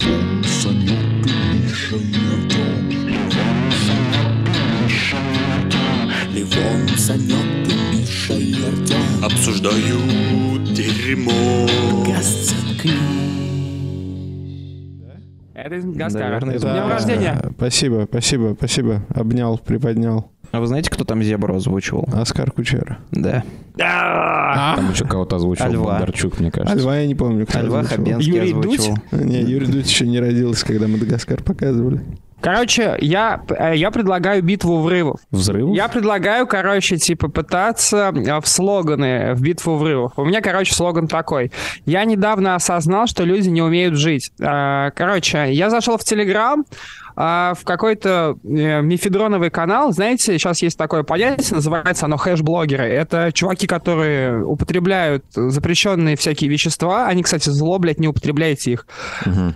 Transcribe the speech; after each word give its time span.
Левон, 0.00 0.42
Санек 0.44 1.26
и 1.26 1.32
Миша 1.62 1.96
и 1.96 2.14
Артем. 2.34 2.90
Левон, 2.90 3.70
Санек 3.70 4.48
и 4.48 4.84
Миша 4.84 5.16
и 5.16 5.44
Артем. 5.54 6.08
Левон, 6.34 6.88
Санек 6.98 7.68
и 7.68 7.96
Миша 7.96 8.34
и 8.34 8.54
Артем. 8.54 9.24
Обсуждают 9.24 10.72
дерьмо. 10.74 11.66
Это 15.54 15.76
из 15.76 15.84
Гаскара. 15.84 16.24
Наверное, 16.40 16.58
С 16.58 16.62
да. 16.62 16.72
днем 16.72 16.88
рождения. 16.90 17.42
Спасибо, 17.56 18.06
спасибо, 18.10 18.54
спасибо. 18.58 19.02
Обнял, 19.14 19.58
приподнял. 19.58 20.33
А 20.54 20.60
вы 20.60 20.68
знаете, 20.68 20.88
кто 20.88 21.04
там 21.04 21.20
зебру 21.20 21.56
озвучивал? 21.56 22.08
Оскар 22.12 22.52
Кучера. 22.52 22.98
Да. 23.10 23.42
Там 23.76 24.92
еще 24.92 25.04
кого-то 25.04 25.34
озвучил 25.36 25.64
А 25.64 25.68
льва? 25.68 25.92
Бондарчук, 25.94 26.38
мне 26.38 26.48
А 26.50 26.52
кажется. 26.52 26.76
льва 26.78 26.96
я 26.98 27.06
не 27.08 27.16
помню, 27.16 27.44
кто 27.44 27.58
А 27.58 27.62
Льва 27.62 27.80
озвучивал. 27.80 28.04
Хабенский 28.04 28.32
Юрий 28.34 28.52
Дудь? 28.52 28.78
озвучивал. 28.78 28.98
Не, 29.24 29.40
Юрий 29.42 29.66
Дудь 29.66 29.88
еще 29.90 30.06
не 30.06 30.20
родился, 30.20 30.64
когда 30.64 30.86
Мадагаскар 30.86 31.42
показывали. 31.42 32.02
Короче, 32.40 32.96
я, 33.00 33.40
э, 33.58 33.72
я 33.74 33.90
предлагаю 33.90 34.42
битву 34.42 34.80
врывов. 34.82 35.18
Взрыв? 35.30 35.74
Я 35.74 35.88
предлагаю, 35.88 36.46
короче, 36.46 36.98
типа 36.98 37.28
пытаться 37.28 38.12
э, 38.14 38.40
в 38.40 38.46
слоганы, 38.46 39.32
в 39.34 39.40
битву 39.40 39.76
врывов. 39.76 40.12
У 40.16 40.24
меня, 40.26 40.42
короче, 40.42 40.74
слоган 40.74 41.08
такой. 41.08 41.50
Я 41.86 42.04
недавно 42.04 42.54
осознал, 42.54 43.06
что 43.06 43.24
люди 43.24 43.48
не 43.48 43.62
умеют 43.62 43.94
жить. 43.96 44.30
Э, 44.38 44.90
Короче, 44.94 45.52
я 45.54 45.70
зашел 45.70 45.96
в 45.96 46.04
Телеграм, 46.04 46.66
э, 47.16 47.52
в 47.58 47.64
какой-то 47.64 48.36
э, 48.44 48.82
мифедроновый 48.82 49.50
канал. 49.50 49.92
Знаете, 49.92 50.38
сейчас 50.38 50.62
есть 50.62 50.78
такое 50.78 51.02
понятие, 51.02 51.54
называется 51.56 52.06
оно 52.06 52.16
хэш-блогеры. 52.16 52.84
Это 52.84 53.30
чуваки, 53.32 53.66
которые 53.66 54.44
употребляют 54.44 55.24
запрещенные 55.34 56.16
всякие 56.16 56.50
вещества. 56.50 57.06
Они, 57.06 57.22
кстати, 57.22 57.48
зло, 57.50 57.78
блядь, 57.78 57.98
не 57.98 58.08
употребляйте 58.08 58.72
их. 58.72 58.86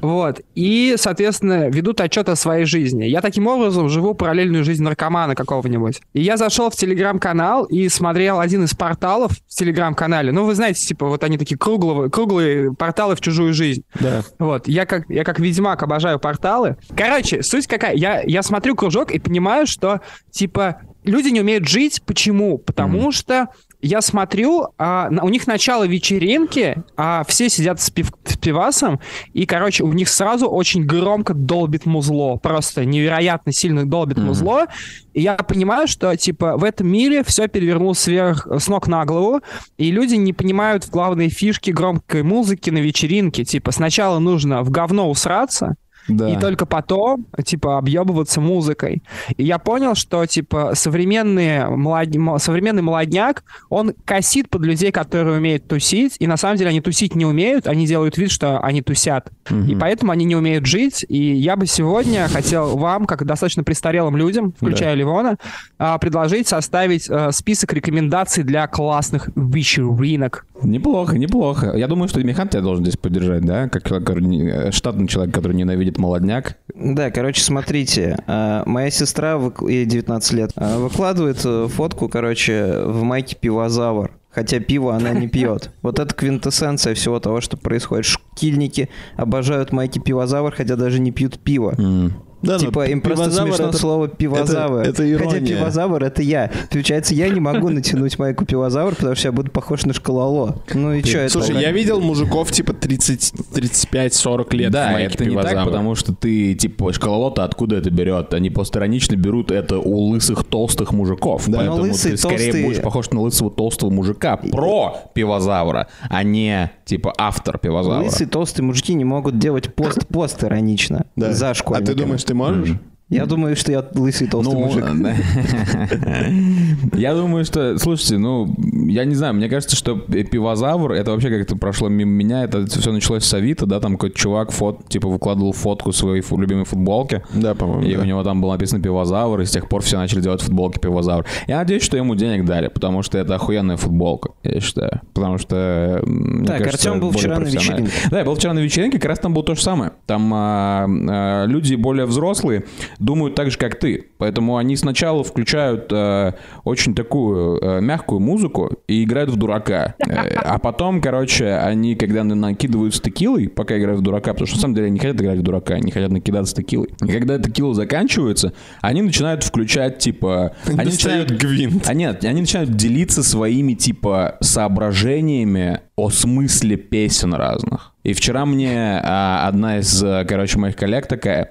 Вот. 0.01 0.41
И, 0.55 0.95
соответственно, 0.97 1.69
ведут 1.69 2.01
отчет 2.01 2.29
о 2.29 2.37
своей 2.37 2.65
жизни. 2.65 3.05
Я 3.05 3.21
таким 3.21 3.47
образом 3.47 3.89
живу 3.89 4.15
параллельную 4.15 4.65
жизнь 4.65 4.83
наркомана 4.83 5.35
какого-нибудь. 5.35 6.01
И 6.15 6.21
я 6.21 6.37
зашел 6.37 6.71
в 6.71 6.77
телеграм-канал 6.77 7.65
и 7.65 7.89
смотрел 7.89 8.41
один 8.41 8.65
из 8.65 8.75
порталов 8.75 9.33
в 9.33 9.55
телеграм-канале. 9.55 10.33
Ну, 10.33 10.45
вы 10.45 10.55
знаете, 10.55 10.85
типа, 10.85 11.07
вот 11.07 11.25
они 11.25 11.39
такие 11.39 11.57
круглые, 11.57 12.11
круглые 12.11 12.73
порталы 12.75 13.17
в 13.17 13.21
чужую 13.21 13.55
жизнь. 13.55 13.83
Да. 14.01 14.23
Вот, 14.39 14.69
я 14.69 14.87
как, 14.87 15.09
я 15.09 15.25
как 15.25 15.39
ведьмак 15.39 15.83
обожаю 15.83 16.19
порталы. 16.19 16.77
Короче, 16.97 17.43
суть 17.49 17.67
какая, 17.67 17.95
я, 17.95 18.23
я 18.23 18.43
смотрю 18.43 18.75
кружок 18.75 19.11
и 19.11 19.19
понимаю, 19.19 19.67
что, 19.67 20.01
типа, 20.31 20.83
люди 21.05 21.29
не 21.29 21.41
умеют 21.41 21.67
жить. 21.67 22.03
Почему? 22.07 22.59
Потому 22.59 23.13
что 23.13 23.49
я 23.81 24.01
смотрю, 24.01 24.69
а, 24.77 25.09
у 25.23 25.29
них 25.29 25.47
начало 25.47 25.87
вечеринки, 25.87 26.83
а 26.97 27.25
все 27.29 27.49
сидят 27.49 27.81
с, 27.81 27.91
пив- 27.91 28.13
с 28.25 28.37
пивасом, 28.37 28.99
и, 29.33 29.47
короче, 29.47 29.85
у 29.85 29.93
них 29.93 30.09
сразу 30.09 30.49
очень 30.49 30.85
громко 30.85 31.33
долбит 31.33 31.87
музло. 31.87 32.37
Просто 32.37 32.85
невероятно 32.85 33.53
сильно 33.53 33.89
долбит 33.89 34.19
музло. 34.19 34.67
И 35.15 35.23
я 35.23 35.37
понимаю, 35.37 35.87
что, 35.87 36.17
типа, 36.17 36.57
в 36.57 36.65
этом 36.65 36.89
мире 36.89 37.23
все 37.23 37.47
перевернулось 37.47 38.01
сверх, 38.01 38.49
с 38.59 38.67
ног 38.67 38.89
на 38.89 39.05
голову, 39.05 39.41
и 39.77 39.93
люди 39.93 40.17
не 40.17 40.33
понимают 40.33 40.89
главные 40.89 41.29
фишки 41.29 41.71
громкой 41.71 42.25
музыки 42.25 42.71
на 42.71 42.79
вечеринке. 42.79 43.45
Типа, 43.45 43.71
сначала 43.71 44.19
нужно 44.19 44.63
в 44.63 44.71
говно 44.71 45.09
усраться, 45.09 45.77
Да. 46.09 46.29
и 46.29 46.39
только 46.39 46.67
потом, 46.67 47.27
типа, 47.45 47.79
объебываться 47.79 48.41
музыкой. 48.41 49.03
И 49.37 49.45
я 49.45 49.59
понял, 49.59 49.95
что, 49.95 50.25
типа, 50.27 50.73
современные 50.75 51.67
молод... 51.69 52.15
мо- 52.17 52.39
современный 52.39 52.83
молодняк, 52.83 53.45
он 53.69 53.95
косит 54.05 54.49
под 54.49 54.63
людей, 54.65 54.91
которые 54.91 55.37
умеют 55.37 55.69
тусить, 55.69 56.17
и 56.19 56.27
на 56.27 56.37
самом 56.37 56.57
деле 56.57 56.71
они 56.71 56.81
тусить 56.81 57.15
не 57.15 57.27
умеют, 57.27 57.67
они 57.67 57.87
делают 57.87 58.17
вид, 58.19 58.31
что 58.31 58.61
они 58.61 58.83
тусят. 58.83 59.31
И 59.51 59.75
поэтому 59.75 60.13
они 60.13 60.25
не 60.25 60.37
умеют 60.37 60.67
жить. 60.67 61.05
И 61.09 61.35
я 61.35 61.57
бы 61.57 61.67
сегодня 61.67 62.29
хотел 62.29 62.77
вам, 62.77 63.07
как 63.07 63.25
достаточно 63.25 63.65
престарелым 63.65 64.17
людям, 64.17 64.53
включая 64.53 64.95
Ливона, 64.95 65.37
а, 65.79 65.99
предложить 65.99 66.49
составить 66.49 67.09
э, 67.09 67.31
список 67.33 67.73
рекомендаций 67.73 68.45
для 68.45 68.67
классных 68.67 69.31
вечеринок. 69.37 70.47
Неплохо, 70.63 71.19
неплохо. 71.19 71.73
Я 71.77 71.87
думаю, 71.87 72.09
что 72.09 72.23
Михан 72.23 72.49
тебя 72.49 72.63
должен 72.63 72.85
здесь 72.85 72.97
поддержать, 72.97 73.45
да? 73.45 73.69
Как 73.69 73.87
человек, 73.87 74.11
э, 74.11 74.71
штатный 74.73 75.07
человек, 75.07 75.35
который 75.35 75.57
ненавидит 75.57 75.98
молодняк. 75.99 76.57
Да, 76.75 77.11
короче, 77.11 77.43
смотрите, 77.43 78.19
а, 78.27 78.63
моя 78.67 78.91
сестра, 78.91 79.41
ей 79.69 79.85
19 79.85 80.33
лет, 80.33 80.53
а, 80.57 80.79
выкладывает 80.79 81.41
э, 81.45 81.69
фотку, 81.69 82.09
короче, 82.09 82.83
в 82.85 83.03
майке 83.03 83.37
пивозавр. 83.37 84.13
Хотя 84.31 84.61
пиво 84.61 84.95
она 84.95 85.11
не 85.11 85.27
пьет. 85.27 85.71
Вот 85.83 85.99
это 85.99 86.15
квинтэссенция 86.15 86.95
всего 86.95 87.19
того, 87.19 87.41
что 87.41 87.57
происходит. 87.57 88.05
Шкильники 88.05 88.89
обожают 89.17 89.73
майки 89.73 89.99
пивозавр, 89.99 90.55
хотя 90.55 90.77
даже 90.77 91.01
не 91.01 91.11
пьют 91.11 91.39
пиво. 91.39 91.75
М. 91.79 92.15
Да, 92.43 92.59
типа 92.59 92.87
им 92.87 93.01
просто 93.01 93.25
пивозавр 93.25 93.49
смешно 93.49 93.69
это- 93.69 93.79
слово 93.79 94.09
пивозавр. 94.09 94.79
это- 94.81 95.03
это 95.03 95.19
Хотя 95.25 95.37
ирония. 95.39 95.57
пивозавр 95.57 96.05
это 96.05 96.23
я. 96.23 96.51
Получается, 96.71 97.15
я 97.15 97.29
не 97.29 97.41
могу 97.41 97.69
натянуть 97.69 98.19
майку 98.19 98.45
пивозавр, 98.45 98.95
потому 98.95 99.15
что 99.17 99.29
я 99.29 99.33
буду 99.33 99.51
похож 99.51 99.85
на 99.87 99.93
шкалоло. 99.93 100.63
Ну 100.73 100.93
и 100.95 101.03
что 101.03 101.19
это? 101.19 101.31
Слушай, 101.33 101.61
я 101.61 101.73
видел 101.73 102.01
мужиков 102.01 102.51
типа 102.53 102.73
30, 102.75 103.33
35-40 103.53 104.53
лет 104.55 104.69
в 104.71 104.73
Да, 104.73 104.91
майке 104.93 105.15
это 105.15 105.25
не 105.25 105.37
так, 105.37 105.65
потому 105.65 105.95
что 105.95 106.15
ты, 106.15 106.55
типа, 106.55 106.93
шкалолота 106.93 107.45
откуда 107.45 107.77
это 107.77 107.91
берет? 107.91 108.33
Они 108.35 108.51
постранично 108.51 109.17
берут 109.17 109.51
это 109.51 109.79
у 109.79 109.97
лысых 110.09 110.45
толстых 110.45 110.93
мужиков. 110.93 111.45
Да. 111.49 111.59
Поэтому 111.59 111.77
Но 111.79 111.83
лысые, 111.85 112.13
ты 112.13 112.19
скорее 112.19 112.65
будешь 112.67 112.81
похож 112.83 113.11
на 113.11 113.21
лысого 113.21 113.51
толстого 113.51 113.91
мужика 113.91 114.37
про 114.37 114.97
пивозавра, 115.15 115.89
а 116.09 116.23
не, 116.23 116.71
типа, 116.85 117.13
автор 117.19 117.59
пивозавра. 117.59 118.05
Лысые 118.05 118.29
толстые 118.29 118.65
мужики 118.65 118.95
не 118.95 119.05
могут 119.05 119.39
делать 119.39 119.75
пост 119.75 120.07
пост 120.09 120.43
иронично 120.45 121.07
Да. 121.17 121.33
за 121.33 121.51
А 121.51 121.55
школьниками. 121.55 121.95
ты 121.95 122.03
думаешь, 122.03 122.25
ты 122.29 122.35
можешь? 122.35 122.77
Я 123.11 123.25
думаю, 123.25 123.57
что 123.57 123.73
я 123.73 123.83
лысый 123.95 124.29
толстый 124.29 124.53
Ну, 124.53 124.67
мужик. 124.67 124.85
Я 126.95 127.15
думаю, 127.15 127.45
что, 127.47 127.79
слушайте, 127.79 128.19
ну, 128.19 128.55
я 128.89 129.05
не 129.05 129.15
знаю, 129.15 129.35
мне 129.35 129.49
кажется, 129.49 129.77
что 129.77 129.97
пи- 129.97 130.25
пивозавр, 130.25 130.93
это 130.93 131.13
вообще 131.13 131.31
как-то 131.31 131.57
прошло 131.57 131.89
мимо 131.89 132.11
меня, 132.11 132.45
это 132.45 132.67
все 132.67 132.93
началось 132.93 133.25
с 133.25 133.33
Авито, 133.33 133.67
да, 133.67 133.81
там 133.81 133.93
какой-то 133.93 134.19
чувак 134.19 134.51
фот, 134.53 134.89
типа 134.89 135.09
выкладывал 135.09 135.53
фотку 135.53 135.93
своей 135.93 136.23
любимой 136.37 136.65
футболки, 136.65 137.23
Да, 137.33 137.55
по-моему. 137.55 137.83
и 137.83 137.97
у 137.97 138.05
него 138.05 138.23
там 138.25 138.41
было 138.41 138.53
написано 138.53 138.83
пивозавр, 138.83 139.41
и 139.41 139.45
с 139.47 139.51
тех 139.51 139.69
пор 139.69 139.83
все 139.83 139.97
начали 139.97 140.21
делать 140.21 140.43
футболки 140.43 140.79
пивозавр. 140.79 141.25
Я 141.47 141.59
надеюсь, 141.59 141.83
что 141.83 141.97
ему 141.97 142.15
денег 142.15 142.45
дали, 142.45 142.69
потому 142.69 143.03
что 143.03 143.19
это 143.19 143.35
охуенная 143.35 143.77
футболка, 143.77 144.31
я 144.43 144.61
считаю. 144.61 145.01
Потому 145.15 145.39
что... 145.39 146.03
Так, 146.47 146.67
Артем 146.67 147.01
был 147.01 147.13
вчера 147.13 147.39
на 147.39 147.45
вечеринке. 147.45 147.93
Да, 148.11 148.19
я 148.19 148.25
был 148.25 148.35
вчера 148.35 148.53
на 148.53 148.61
вечеринке, 148.61 148.99
как 148.99 149.09
раз 149.09 149.19
там 149.19 149.33
было 149.33 149.45
то 149.45 149.55
же 149.55 149.63
самое. 149.63 149.93
Там 150.07 150.31
а, 150.35 150.87
а, 150.87 151.45
люди 151.47 151.75
более 151.75 152.07
взрослые 152.07 152.65
думают 152.99 153.35
так 153.35 153.51
же, 153.51 153.59
как 153.59 153.79
ты. 153.79 154.07
Поэтому 154.19 154.57
они 154.57 154.77
сначала 154.77 155.23
включают 155.25 155.89
а, 155.93 156.35
очень 156.65 156.95
такую 156.95 157.59
а, 157.63 157.81
мягкую 157.81 158.21
музыку 158.21 158.71
и 158.87 159.05
играют 159.05 159.31
в 159.31 159.37
дурака. 159.37 159.95
Э, 159.99 160.35
А 160.37 160.59
потом, 160.59 161.01
короче, 161.01 161.55
они, 161.55 161.95
когда 161.95 162.25
на- 162.25 162.35
накидываются 162.35 163.01
текилой, 163.03 163.49
пока 163.49 163.79
играют 163.79 164.01
в 164.01 164.03
дурака, 164.03 164.33
потому 164.33 164.47
что 164.47 164.57
на 164.57 164.63
самом 164.63 164.75
деле 164.75 164.87
они 164.87 164.95
не 164.95 165.01
хотят 165.01 165.21
играть 165.21 165.39
в 165.39 165.43
дурака, 165.43 165.75
они 165.75 165.91
хотят 165.93 166.11
накидаться 166.11 166.55
текилой. 166.57 166.89
И 167.03 167.13
когда 167.13 167.39
текила 167.39 167.75
заканчивается, 167.75 168.53
они 168.81 169.03
начинают 169.03 169.45
включать, 169.45 169.99
типа... 169.99 170.53
Они 170.67 170.77
Достают 170.91 171.31
начинают 171.31 171.31
гвинт. 171.33 171.89
а 171.89 171.95
нет, 171.95 172.25
они 172.25 172.41
начинают 172.41 172.75
делиться 172.77 173.23
своими, 173.23 173.75
типа, 173.75 174.37
соображениями 174.41 175.81
о 175.97 176.11
смысле 176.11 176.77
песен 176.77 177.35
разных. 177.35 177.93
И 178.05 178.13
вчера 178.13 178.47
мне 178.47 179.01
а, 179.03 179.47
одна 179.47 179.79
из, 179.79 180.03
а, 180.03 180.25
короче, 180.25 180.59
моих 180.59 180.77
коллег 180.77 181.07
такая, 181.07 181.51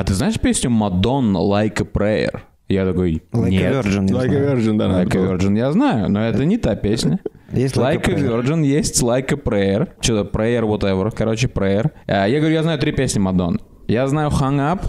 а 0.00 0.04
ты 0.04 0.14
знаешь 0.14 0.38
песню 0.38 0.70
Madonna 0.70 1.38
Like 1.38 1.80
a 1.80 1.84
Prayer? 1.84 2.40
Я 2.68 2.84
такой, 2.84 3.22
Like 3.32 3.46
a 3.46 3.50
нет. 3.50 3.74
Virgin, 3.86 4.02
не 4.02 4.12
Like 4.12 4.26
a 4.26 4.30
знаю. 4.30 4.56
Virgin, 4.58 4.76
да, 4.78 4.84
Like 4.86 5.16
a. 5.16 5.34
Virgin 5.36 5.56
я 5.58 5.72
знаю, 5.72 6.10
но 6.10 6.20
это 6.24 6.44
не 6.44 6.56
та 6.58 6.74
песня. 6.76 7.18
Есть 7.52 7.76
Like 7.76 8.08
a 8.08 8.14
Virgin, 8.14 8.62
есть 8.64 9.02
Like 9.02 9.32
a 9.32 9.36
Prayer. 9.36 9.88
Что-то 10.00 10.30
Prayer, 10.30 10.62
whatever. 10.64 11.10
Короче, 11.16 11.46
Prayer. 11.48 11.90
А, 12.06 12.26
Я 12.28 12.38
говорю, 12.40 12.54
я 12.54 12.62
знаю 12.62 12.78
три 12.78 12.92
песни 12.92 13.18
Мадонны. 13.20 13.58
Я 13.86 14.06
знаю 14.06 14.28
Hang 14.30 14.58
Up, 14.58 14.80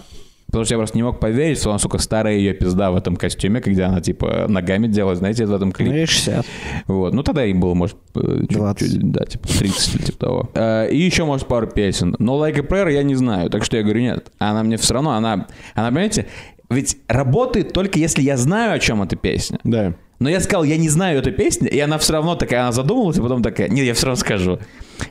потому 0.49 0.65
что 0.65 0.73
я 0.73 0.77
просто 0.77 0.97
не 0.97 1.03
мог 1.03 1.19
поверить, 1.19 1.59
что 1.59 1.69
она, 1.69 1.79
сука, 1.79 1.97
старая 1.97 2.35
ее 2.35 2.53
пизда 2.53 2.91
в 2.91 2.95
этом 2.95 3.15
костюме, 3.15 3.61
где 3.65 3.83
она, 3.83 4.01
типа, 4.01 4.45
ногами 4.47 4.87
делает, 4.87 5.19
знаете, 5.19 5.45
в 5.45 5.53
этом 5.53 5.69
Ну, 5.69 5.73
клипе. 5.73 5.95
ей 5.95 6.05
60. 6.05 6.45
Вот. 6.87 7.13
Ну, 7.13 7.23
тогда 7.23 7.45
им 7.45 7.59
было, 7.59 7.73
может, 7.73 7.97
э, 8.15 8.39
чуть- 8.41 8.57
20. 8.57 8.91
чуть- 8.91 9.11
да, 9.11 9.25
типа 9.25 9.47
30 9.47 9.95
или 9.95 10.01
типа 10.03 10.17
того. 10.19 10.49
Э, 10.53 10.89
И 10.91 10.97
еще, 10.97 11.25
может, 11.25 11.47
пару 11.47 11.67
песен. 11.67 12.15
Но 12.19 12.37
Like 12.37 12.59
a 12.59 12.61
Prayer 12.63 12.91
я 12.93 13.03
не 13.03 13.15
знаю, 13.15 13.49
так 13.49 13.63
что 13.63 13.77
я 13.77 13.83
говорю, 13.83 14.01
нет. 14.01 14.31
Она 14.39 14.63
мне 14.63 14.77
все 14.77 14.93
равно, 14.93 15.11
она, 15.11 15.47
она, 15.75 15.87
понимаете, 15.89 16.25
ведь 16.69 16.97
работает 17.07 17.73
только 17.73 17.97
если 17.99 18.21
я 18.21 18.37
знаю, 18.37 18.73
о 18.73 18.79
чем 18.79 19.01
эта 19.01 19.15
песня. 19.15 19.59
Да. 19.63 19.93
Но 20.19 20.29
я 20.29 20.39
сказал, 20.41 20.63
я 20.65 20.77
не 20.77 20.89
знаю 20.89 21.19
эту 21.19 21.31
песню, 21.31 21.69
и 21.69 21.79
она 21.79 21.97
все 21.97 22.13
равно 22.13 22.35
такая, 22.35 22.61
она 22.63 22.71
задумалась, 22.73 23.17
и 23.17 23.21
потом 23.21 23.41
такая, 23.41 23.69
нет, 23.69 23.85
я 23.85 23.93
все 23.93 24.07
равно 24.07 24.19
скажу, 24.19 24.59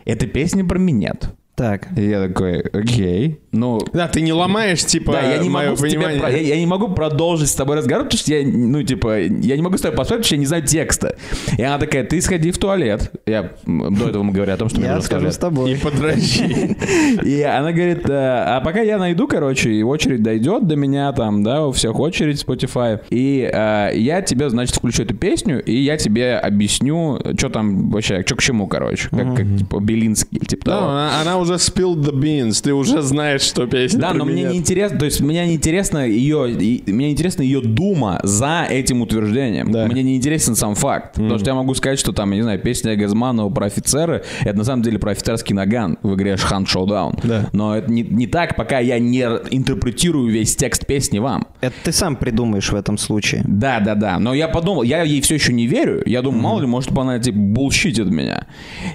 эта 0.05 0.26
песня 0.26 0.64
про 0.67 0.79
минет. 0.79 1.31
Так. 1.58 1.88
И 1.96 2.08
я 2.08 2.28
такой, 2.28 2.60
окей. 2.60 3.40
Ну, 3.50 3.81
Да, 3.93 4.06
ты 4.06 4.20
не 4.20 4.32
ломаешь, 4.32 4.84
типа, 4.84 5.12
да, 5.12 5.22
я 5.22 5.38
не, 5.38 5.49
мое 5.49 5.70
могу 5.70 5.76
с 5.76 5.81
тебя 5.90 6.02
понимание. 6.02 6.20
про- 6.20 6.31
я, 6.31 6.38
я 6.38 6.56
не 6.60 6.66
могу 6.66 6.88
продолжить 6.88 7.49
с 7.49 7.55
тобой 7.55 7.76
разговор, 7.78 8.05
потому 8.05 8.19
что 8.20 8.32
я, 8.32 8.46
ну, 8.46 8.81
типа, 8.84 9.19
я 9.22 9.56
не 9.56 9.62
могу 9.62 9.76
с 9.76 9.81
тобой 9.81 9.96
поспорить, 9.96 10.20
потому 10.22 10.25
что 10.25 10.34
я 10.37 10.38
не 10.38 10.46
знаю 10.46 10.62
текста. 10.62 11.16
И 11.58 11.62
она 11.62 11.78
такая, 11.78 12.05
ты 12.05 12.20
сходи 12.20 12.52
в 12.52 12.58
туалет. 12.58 13.10
Я 13.26 13.50
до 13.66 14.08
этого 14.08 14.22
мы 14.22 14.32
говорили 14.32 14.55
о 14.55 14.56
том, 14.56 14.69
что 14.69 14.78
мне 14.78 14.88
Я 14.88 15.00
скажу 15.00 15.31
с 15.32 15.37
тобой. 15.37 15.72
И 15.72 15.76
подращи. 15.76 16.76
И 17.25 17.43
она 17.43 17.72
говорит, 17.72 18.08
э, 18.08 18.12
а 18.12 18.60
пока 18.60 18.81
я 18.82 18.99
найду, 18.99 19.26
короче, 19.26 19.70
и 19.72 19.82
очередь 19.82 20.22
дойдет 20.22 20.66
до 20.69 20.76
меня, 20.76 21.12
там, 21.12 21.43
да, 21.43 21.66
у 21.66 21.72
всех 21.72 21.99
очередь 21.99 22.44
Spotify, 22.46 23.00
и 23.10 23.50
э, 23.52 23.90
я 23.96 24.22
тебе, 24.22 24.49
значит, 24.50 24.76
включу 24.76 25.02
эту 25.02 25.14
песню, 25.14 25.60
и 25.64 25.75
я 25.75 25.96
тебе 25.96 26.37
объясню, 26.37 27.19
что 27.37 27.49
там 27.49 27.90
вообще, 27.90 28.22
что 28.25 28.37
к 28.37 28.43
чему, 28.43 28.69
короче, 28.69 29.08
как, 29.10 29.37
типа, 29.58 29.81
Белинский, 29.81 30.38
типа 30.38 30.64
Да, 30.66 30.72
того. 30.78 30.88
она, 30.90 31.20
она 31.22 31.38
уже 31.48 31.54
spilled 31.58 32.00
the 32.02 32.12
beans, 32.12 32.62
ты 32.62 32.72
уже 32.74 33.02
знаешь, 33.02 33.42
что 33.42 33.66
песня 33.66 34.00
Да, 34.00 34.08
про 34.10 34.18
но 34.18 34.24
мне 34.24 34.42
меня. 34.42 34.50
не 34.50 34.58
интересно, 34.58 34.98
то 34.98 35.04
есть 35.04 35.20
мне 35.20 35.46
не 35.46 35.54
интересно 35.54 36.06
ее, 36.06 36.50
и- 36.50 36.82
мне 36.90 37.10
интересно 37.10 37.42
ее 37.42 37.60
дума 37.60 38.20
за 38.22 38.66
этим 38.68 39.02
утверждением. 39.02 39.70
Да. 39.70 39.86
Мне 39.86 40.02
не 40.02 40.16
интересен 40.16 40.54
сам 40.54 40.74
факт, 40.74 41.14
потому 41.14 41.38
что 41.38 41.50
я 41.50 41.54
могу 41.54 41.74
сказать, 41.74 41.98
что 41.98 42.12
там, 42.12 42.30
я 42.30 42.36
не 42.36 42.42
знаю, 42.42 42.60
песня 42.60 42.96
Газманова 42.96 43.50
про 43.50 43.66
офицера, 43.66 44.22
это 44.42 44.56
на 44.58 44.64
самом 44.64 44.82
деле 44.82 44.98
про 44.98 45.12
офицерский 45.12 45.54
наган 45.54 45.98
в 46.02 46.14
игре 46.14 46.36
Шхан 46.36 46.66
Шоудаун. 46.66 47.14
Да. 47.22 47.48
Но 47.52 47.76
это 47.76 47.90
не, 47.90 48.02
не 48.02 48.26
так, 48.26 48.56
пока 48.56 48.78
я 48.78 48.98
не 48.98 49.20
интерпретирую 49.50 50.30
весь 50.30 50.56
текст 50.56 50.86
песни 50.86 51.18
вам. 51.18 51.46
Это 51.60 51.74
ты 51.84 51.92
сам 51.92 52.16
придумаешь 52.16 52.70
в 52.70 52.74
этом 52.76 52.98
случае. 52.98 53.42
Да, 53.46 53.80
да, 53.80 53.94
да. 53.94 54.18
Но 54.18 54.34
я 54.34 54.48
подумал, 54.48 54.82
я 54.82 55.02
ей 55.02 55.20
все 55.20 55.34
еще 55.34 55.52
не 55.52 55.66
верю. 55.66 56.02
Я 56.06 56.22
думаю, 56.22 56.42
мало 56.42 56.60
ли, 56.60 56.66
может, 56.66 56.96
она 56.96 57.18
типа 57.18 57.38
bullshit 57.38 57.93
ит 57.93 58.06
меня. 58.06 58.46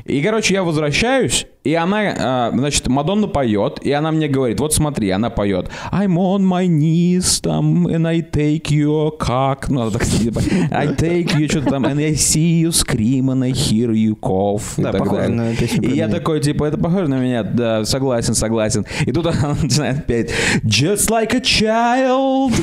И, 0.05 0.21
короче, 0.21 0.53
я 0.53 0.63
возвращаюсь, 0.63 1.45
и 1.63 1.73
она, 1.75 1.99
а, 2.17 2.51
значит, 2.53 2.87
Мадонна 2.87 3.27
поет, 3.27 3.79
и 3.81 3.91
она 3.91 4.11
мне 4.11 4.27
говорит, 4.27 4.59
вот 4.59 4.73
смотри, 4.73 5.09
она 5.11 5.29
поет 5.29 5.69
I'm 5.91 6.15
on 6.17 6.41
my 6.41 6.67
knees, 6.67 7.41
там, 7.41 7.87
and 7.87 8.07
I 8.07 8.19
take 8.21 8.65
your 8.69 9.17
cock, 9.17 9.65
ну, 9.69 9.89
так, 9.91 10.03
типа, 10.05 10.41
I 10.71 10.87
take 10.87 11.35
you, 11.37 11.49
что-то 11.49 11.71
там, 11.71 11.85
and 11.85 11.99
I 11.99 12.11
see 12.13 12.61
you 12.63 12.69
scream, 12.71 13.29
and 13.29 13.43
I 13.43 13.51
hear 13.51 13.91
you 13.91 14.15
cough. 14.19 14.73
и 14.77 14.81
Да, 14.83 14.91
так 14.91 15.03
похоже 15.03 15.21
далее. 15.21 15.37
на 15.37 15.55
песню 15.55 15.89
И 15.89 15.95
я 15.95 16.07
такой, 16.07 16.41
типа, 16.41 16.65
это 16.65 16.77
похоже 16.77 17.07
на 17.07 17.19
меня? 17.19 17.43
Да, 17.43 17.85
согласен, 17.85 18.33
согласен. 18.35 18.85
И 19.05 19.11
тут 19.11 19.27
она 19.27 19.55
начинает 19.61 20.05
петь 20.05 20.31
Just 20.63 21.09
like 21.09 21.33
a 21.33 21.39
child. 21.39 22.53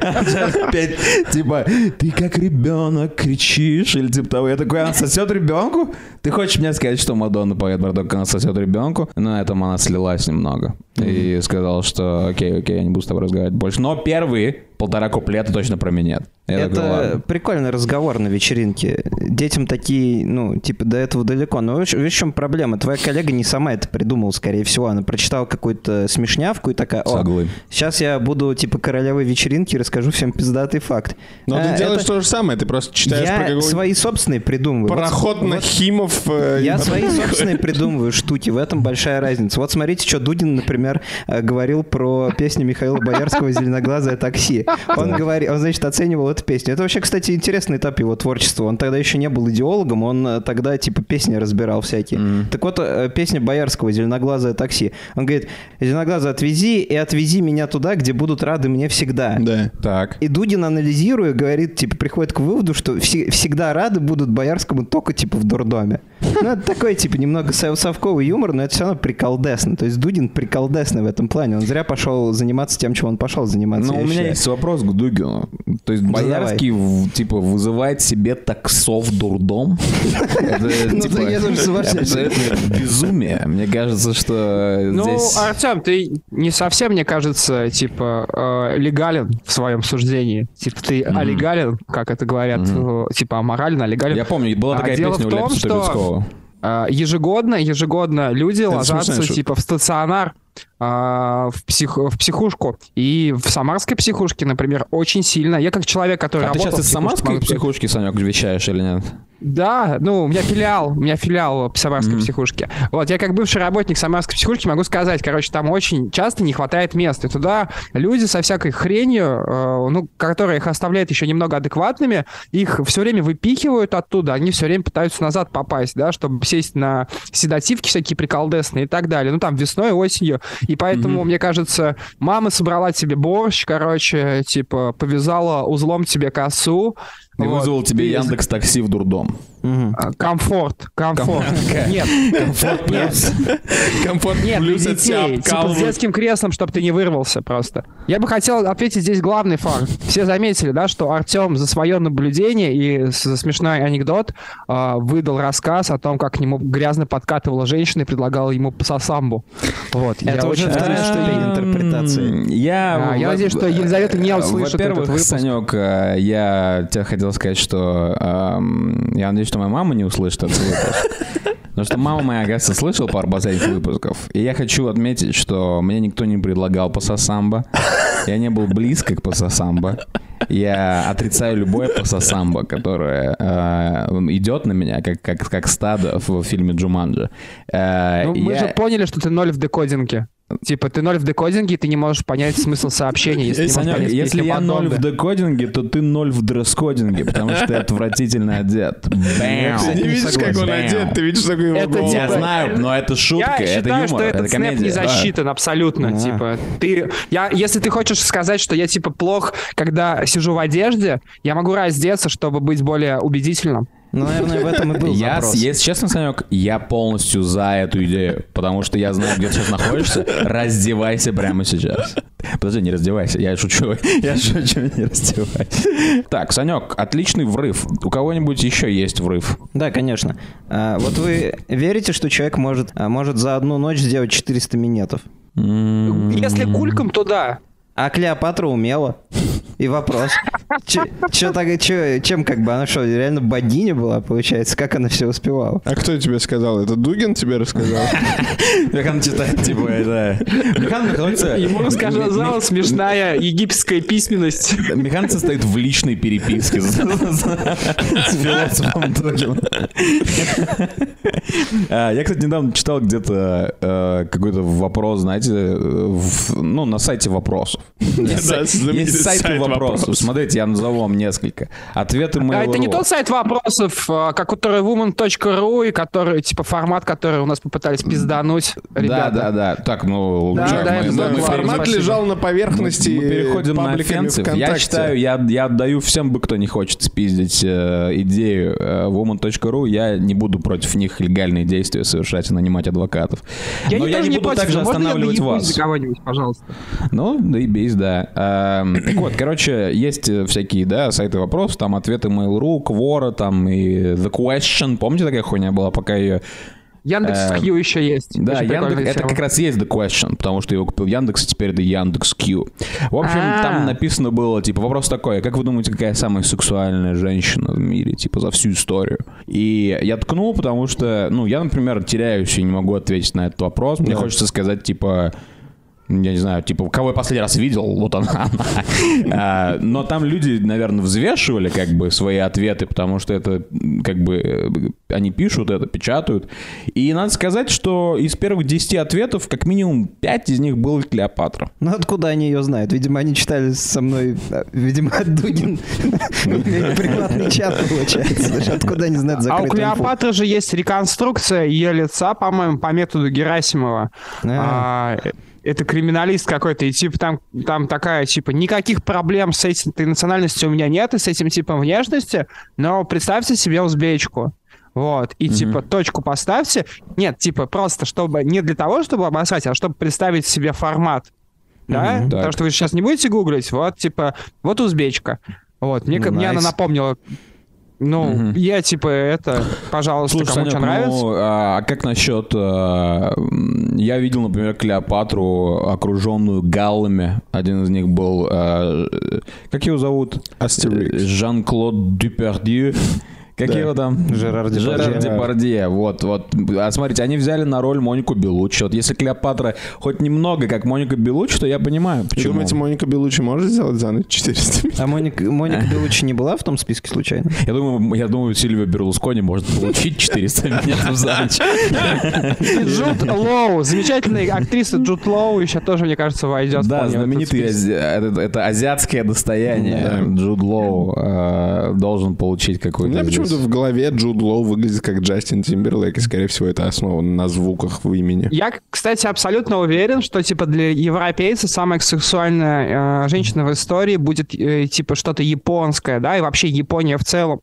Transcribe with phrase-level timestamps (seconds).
[0.00, 0.96] Опять,
[1.32, 1.64] типа,
[1.98, 4.48] ты как ребенок кричишь, или типа того.
[4.48, 5.94] Я такой, она сосет ребенку?
[6.22, 9.08] Ты хочешь мне сказать, что Мадонна поет про то, как она сосет ребенку?
[9.16, 10.76] На этом она слилась немного.
[10.96, 13.80] И сказала, что окей, окей, я не буду с тобой разговаривать больше.
[13.80, 16.22] Но первые полтора куплета точно про минет.
[16.48, 17.20] Я такой, это «Ладно».
[17.20, 19.04] прикольный разговор на вечеринке.
[19.20, 21.60] Детям такие, ну, типа, до этого далеко.
[21.60, 22.76] Но видишь, в чем проблема?
[22.78, 24.86] Твоя коллега не сама это придумала, скорее всего.
[24.88, 27.48] Она прочитала какую-то смешнявку и такая, о, Соглы.
[27.70, 31.14] сейчас я буду, типа, королевой вечеринки и расскажу всем пиздатый факт.
[31.46, 33.94] Но А, ты делаешь это- то же самое, ты просто читаешь про Я какого-нибудь свои
[33.94, 34.88] собственные придумываю.
[34.88, 36.22] Вот- пароход на вот Химов.
[36.26, 39.60] э, Я свои собственные придумываю штуки, в этом большая разница.
[39.60, 44.64] Вот смотрите, что Дудин, например, э, говорил про песню Михаила Боярского «Зеленоглазое такси».
[44.96, 46.74] Он говорил, он, значит, оценивал эту песню.
[46.74, 48.64] Это вообще, кстати, интересный этап его творчества.
[48.64, 52.44] Он тогда еще не был идеологом, он э, тогда, типа, песни разбирал всякие.
[52.50, 54.92] Так вот, э, песня Боярского «Зеленоглазое такси».
[55.16, 55.48] Он говорит,
[55.80, 59.36] «Зеленоглазое, отвези и отвези меня туда, где будут рады мне всегда».
[59.40, 59.70] Да.
[59.82, 60.16] Так.
[60.20, 65.12] И Дудин, анализируя, говорит, типа, приходит к выводу, что все- всегда рады будут Боярскому только,
[65.12, 66.00] типа, в дурдоме.
[66.20, 69.76] Ну, это такой, типа, немного сов- совковый юмор, но это все равно приколдесно.
[69.76, 71.56] То есть Дудин приколдесный в этом плане.
[71.56, 73.92] Он зря пошел заниматься тем, чем он пошел заниматься.
[73.92, 75.48] Ну, у меня есть вопрос к Дугину.
[75.84, 79.78] То есть Боярский, в- типа, вызывает себе таксов дурдом?
[80.40, 81.96] Это, Ну, типа, соглашусь.
[81.96, 83.42] абсолютно безумие.
[83.46, 85.36] Мне кажется, что Ну, здесь...
[85.36, 88.26] Артем, ты не совсем, мне кажется, типа,
[88.72, 90.46] э, легален в своем суждении.
[90.56, 94.16] Типа, ты олегален, как это говорят, э, типа, аморален, олегален.
[94.16, 96.24] Я помню, была А такая песня у том, Ляписа что-.
[96.62, 100.34] А, Ежегодно, ежегодно люди ложатся типа в стационар
[100.78, 102.78] в, псих, в психушку.
[102.94, 105.56] И в самарской психушке, например, очень сильно.
[105.56, 108.80] Я как человек, который А ты работал сейчас из самарской могу психушки, Санек, вещаешь или
[108.80, 109.04] нет?
[109.40, 112.68] Да, ну, у меня филиал, у меня филиал в Самарской психушке.
[112.92, 116.94] Вот, я как бывший работник Самарской психушки могу сказать, короче, там очень часто не хватает
[116.94, 117.24] мест.
[117.24, 122.80] И туда люди со всякой хренью, э, ну, которая их оставляет еще немного адекватными, их
[122.86, 127.88] все время выпихивают оттуда, они все время пытаются назад попасть, да, чтобы сесть на седативки
[127.88, 129.32] всякие приколдесные и так далее.
[129.32, 130.40] Ну, там весной, осенью.
[130.66, 136.96] И поэтому, мне кажется, мама собрала тебе борщ, короче, типа, повязала узлом тебе косу,
[137.38, 137.60] И вот.
[137.60, 139.36] вызвал тебе Ты- Яндекс Такси в дурдом.
[139.62, 141.46] а, Комфорт, комфорт.
[141.88, 142.06] Нет,
[142.38, 143.32] Комфорт нет,
[144.04, 145.42] Комфорт нет, для плюс от тебя детей.
[145.42, 147.84] Типа с детским креслом, чтобы ты не вырвался просто.
[148.06, 149.88] Я бы хотел ответить здесь главный факт.
[150.06, 154.34] Все заметили, да, что Артем за свое наблюдение и за смешной анекдот
[154.68, 159.44] а, выдал рассказ о том, как к нему грязно подкатывала женщина и предлагала ему пососамбу.
[159.92, 160.18] Вот.
[160.22, 162.52] Это я уже очень вторая надеюсь, что интерпретации.
[162.54, 165.28] Я, А, я во- надеюсь, что Елизавета не услышит Во-первых, этот выпуск.
[165.28, 170.42] Санек, э, я тебе хотел сказать, что эм, я надеюсь, что моя мама не услышит
[170.42, 171.06] этот выпуск.
[171.70, 174.28] Потому что мама моя, оказывается, слышала пару последних выпусков.
[174.32, 177.64] И я хочу отметить, что мне никто не предлагал пасасамбо.
[178.26, 179.98] Я не был близко к пасасамбо.
[180.48, 186.72] Я отрицаю любое пасасамбо, которое э, идет на меня, как, как, как стадо в фильме
[186.74, 187.30] Джуманджи.
[187.72, 190.26] Э, Ну, мы я- же поняли, что ты ноль в декодинге.
[190.64, 194.42] Типа, ты ноль в декодинге, ты не можешь понять смысл сообщения, если Санек, понять если
[194.42, 199.00] я ноль в декодинге, то ты ноль в дресс-кодинге, потому что ты отвратительно одет.
[199.08, 199.78] Бэм.
[199.78, 202.12] Ты не видишь, как он одет, ты видишь, такой его Это голос.
[202.12, 204.84] Я типа- знаю, но это шутка, Я это считаю, юмор, что это этот снэп комедия.
[204.84, 206.18] не засчитан абсолютно.
[206.18, 211.20] Типа, ты, я, если ты хочешь сказать, что я типа плох, когда сижу в одежде,
[211.44, 213.88] я могу раздеться, чтобы быть более убедительным.
[214.12, 215.54] Ну, наверное, в этом и был Я, запрос.
[215.54, 219.70] если честно, Санек, я полностью за эту идею, потому что я знаю, где ты сейчас
[219.70, 220.26] находишься.
[220.42, 222.16] Раздевайся прямо сейчас.
[222.54, 226.24] Подожди, не раздевайся, я шучу, я шучу, не раздевайся.
[226.28, 227.86] Так, Санек, отличный врыв.
[228.04, 229.58] У кого-нибудь еще есть врыв?
[229.74, 230.36] Да, конечно.
[230.68, 235.20] А, вот вы верите, что человек может, а, может за одну ночь сделать 400 минетов?
[235.54, 237.58] Если гульком, то да.
[237.94, 239.18] А Клеопатра умела.
[239.80, 240.30] И вопрос.
[240.86, 241.00] Че,
[241.32, 244.76] че так, че- чем как бы она что, реально богиня была, получается?
[244.76, 245.80] Как она все успевала?
[245.84, 246.80] А кто тебе сказал?
[246.80, 248.04] Это Дугин тебе рассказал?
[248.92, 249.80] Механ читает, типа,
[251.08, 251.56] находится...
[251.56, 254.76] Ему рассказала смешная египетская письменность.
[254.94, 256.96] Механ состоит в личной переписке с,
[258.42, 259.58] философом Догином.
[261.88, 266.18] А, Я, кстати, недавно читал где-то э, какой-то вопрос, знаете, э,
[266.56, 267.80] ну, на сайте вопросов.
[267.98, 270.00] Есть Да, сайты вопросов.
[270.00, 270.24] вопросов.
[270.24, 271.68] Смотрите, я назову вам несколько.
[271.94, 272.68] Ответы А Mail.ru.
[272.70, 277.46] это не тот сайт вопросов, а, как который woman.ru, и который, типа, формат, который у
[277.46, 279.30] нас попытались пиздануть, Да, ребята.
[279.34, 279.76] да, да.
[279.76, 281.96] Так, ну, Да, чё, да, мы- это мы- мы Формат спасибо.
[281.98, 284.54] лежал на поверхности Мы переходим на offensive.
[284.54, 289.88] Я считаю, я, я отдаю всем бы, кто не хочет спиздить э, идею э, woman.ru,
[289.88, 293.42] я не буду против них легальные действия совершать и нанимать адвокатов.
[293.88, 295.72] Я Но не, я тоже не буду против, также но можно я останавливать вас.
[295.74, 296.64] кого-нибудь, пожалуйста?
[297.12, 298.28] Ну, да и бейс, да.
[298.82, 303.68] Эм, Так вот, короче, есть э, всякие, да, сайты вопросов, там ответы Mail.ru, Quora, там
[303.68, 304.96] и The Question.
[304.96, 306.40] Помните, такая хуйня была, пока ее...
[307.02, 308.32] Яндекс Э, Кью еще есть.
[308.42, 311.70] Да, Яндекс, это как раз есть The Question, потому что его купил Яндекс, и теперь
[311.70, 312.66] это Яндекс Q.
[313.10, 313.62] В общем, А.
[313.62, 318.12] там написано было, типа, вопрос такой, как вы думаете, какая самая сексуальная женщина в мире,
[318.12, 319.18] типа, за всю историю?
[319.46, 323.60] И я ткнул, потому что, ну, я, например, теряюсь и не могу ответить на этот
[323.62, 324.00] вопрос.
[324.00, 325.32] Мне хочется сказать, типа,
[326.10, 328.30] я не знаю, типа, кого я последний раз видел, вот она.
[328.30, 328.50] она.
[329.32, 333.62] А, Но там люди, наверное, взвешивали как бы свои ответы, потому что это
[334.02, 334.68] как бы э,
[335.14, 336.48] они пишут это, печатают.
[336.94, 341.70] И надо сказать, что из первых 10 ответов как минимум 5 из них был Клеопатра.
[341.80, 342.92] Ну откуда они ее знают?
[342.92, 345.78] Видимо, они читали со мной, а, видимо, Дугин
[346.44, 348.74] имеет прикладный чат, получается.
[348.74, 349.66] Откуда они знают А у?
[349.66, 354.10] Клеопатры же есть реконструкция ее лица, по-моему, по методу Герасимова.
[355.62, 360.72] Это криминалист какой-то, и типа там, там такая, типа, никаких проблем с этой национальностью у
[360.72, 362.46] меня нет, и с этим типом внешности,
[362.78, 364.54] но представьте себе узбечку.
[364.94, 366.84] Вот, и типа точку поставьте.
[367.16, 371.26] Нет, типа просто чтобы не для того, чтобы обосрать, а чтобы представить себе формат.
[371.86, 372.14] Да?
[372.14, 372.24] Мгм.
[372.24, 372.52] Потому Так.
[372.52, 375.38] что вы сейчас не будете гуглить, вот типа, вот узбечка.
[375.80, 376.64] Вот, мне, ка- мне она Nice.
[376.64, 377.16] напомнила.
[378.00, 378.52] Ну, Мгм.
[378.56, 381.20] я типа это, пожалуйста, Слушай, кому что Санек, нравится.
[381.20, 382.50] ну, а как насчет...
[382.54, 387.42] а, м, я видел, например, Клеопатру, окруженную галлами.
[387.52, 388.48] Один из них был...
[388.50, 389.40] а, э,
[389.70, 390.38] как его зовут?
[390.58, 391.20] Астерикс.
[391.22, 392.94] Жан-Клод Дюпердью.
[393.60, 393.78] Как Да.
[393.78, 394.34] его там?
[394.34, 394.80] Жерар Депардье.
[394.80, 395.88] Жерар Депардье.
[395.88, 396.46] Вот, вот.
[396.78, 398.82] А смотрите, они взяли на роль Монику Белуччи.
[398.82, 402.52] Вот если Клеопатра хоть немного как Моника Белуччи, то я понимаю, Вы почему.
[402.54, 405.00] думаете, Моника Белучи может сделать за ночь 400 минут?
[405.00, 407.50] А Моника, Моника Белуччи не была в том списке случайно?
[407.66, 411.58] Я думаю, я думаю, Сильвия Берлускони может получить 400 минут за ночь.
[412.86, 419.24] Джуд Лоу, замечательная актриса Джуд Лоу еще тоже, мне кажется, войдет Да, знаменитый это, азиатское
[419.24, 420.24] достояние.
[420.34, 423.14] Джуд Лоу э, должен получить У какую-то...
[423.22, 426.86] меня здесь- почему-то в голове Джуд Лоу выглядит как Джастин Тимберлейк, и, скорее всего, это
[426.86, 428.48] основано на звуках в имени.
[428.50, 434.54] Я, кстати, абсолютно уверен, что типа для европейца самая сексуальная э, женщина в истории будет
[434.54, 437.60] э, типа что-то японское, да, и вообще Япония в целом.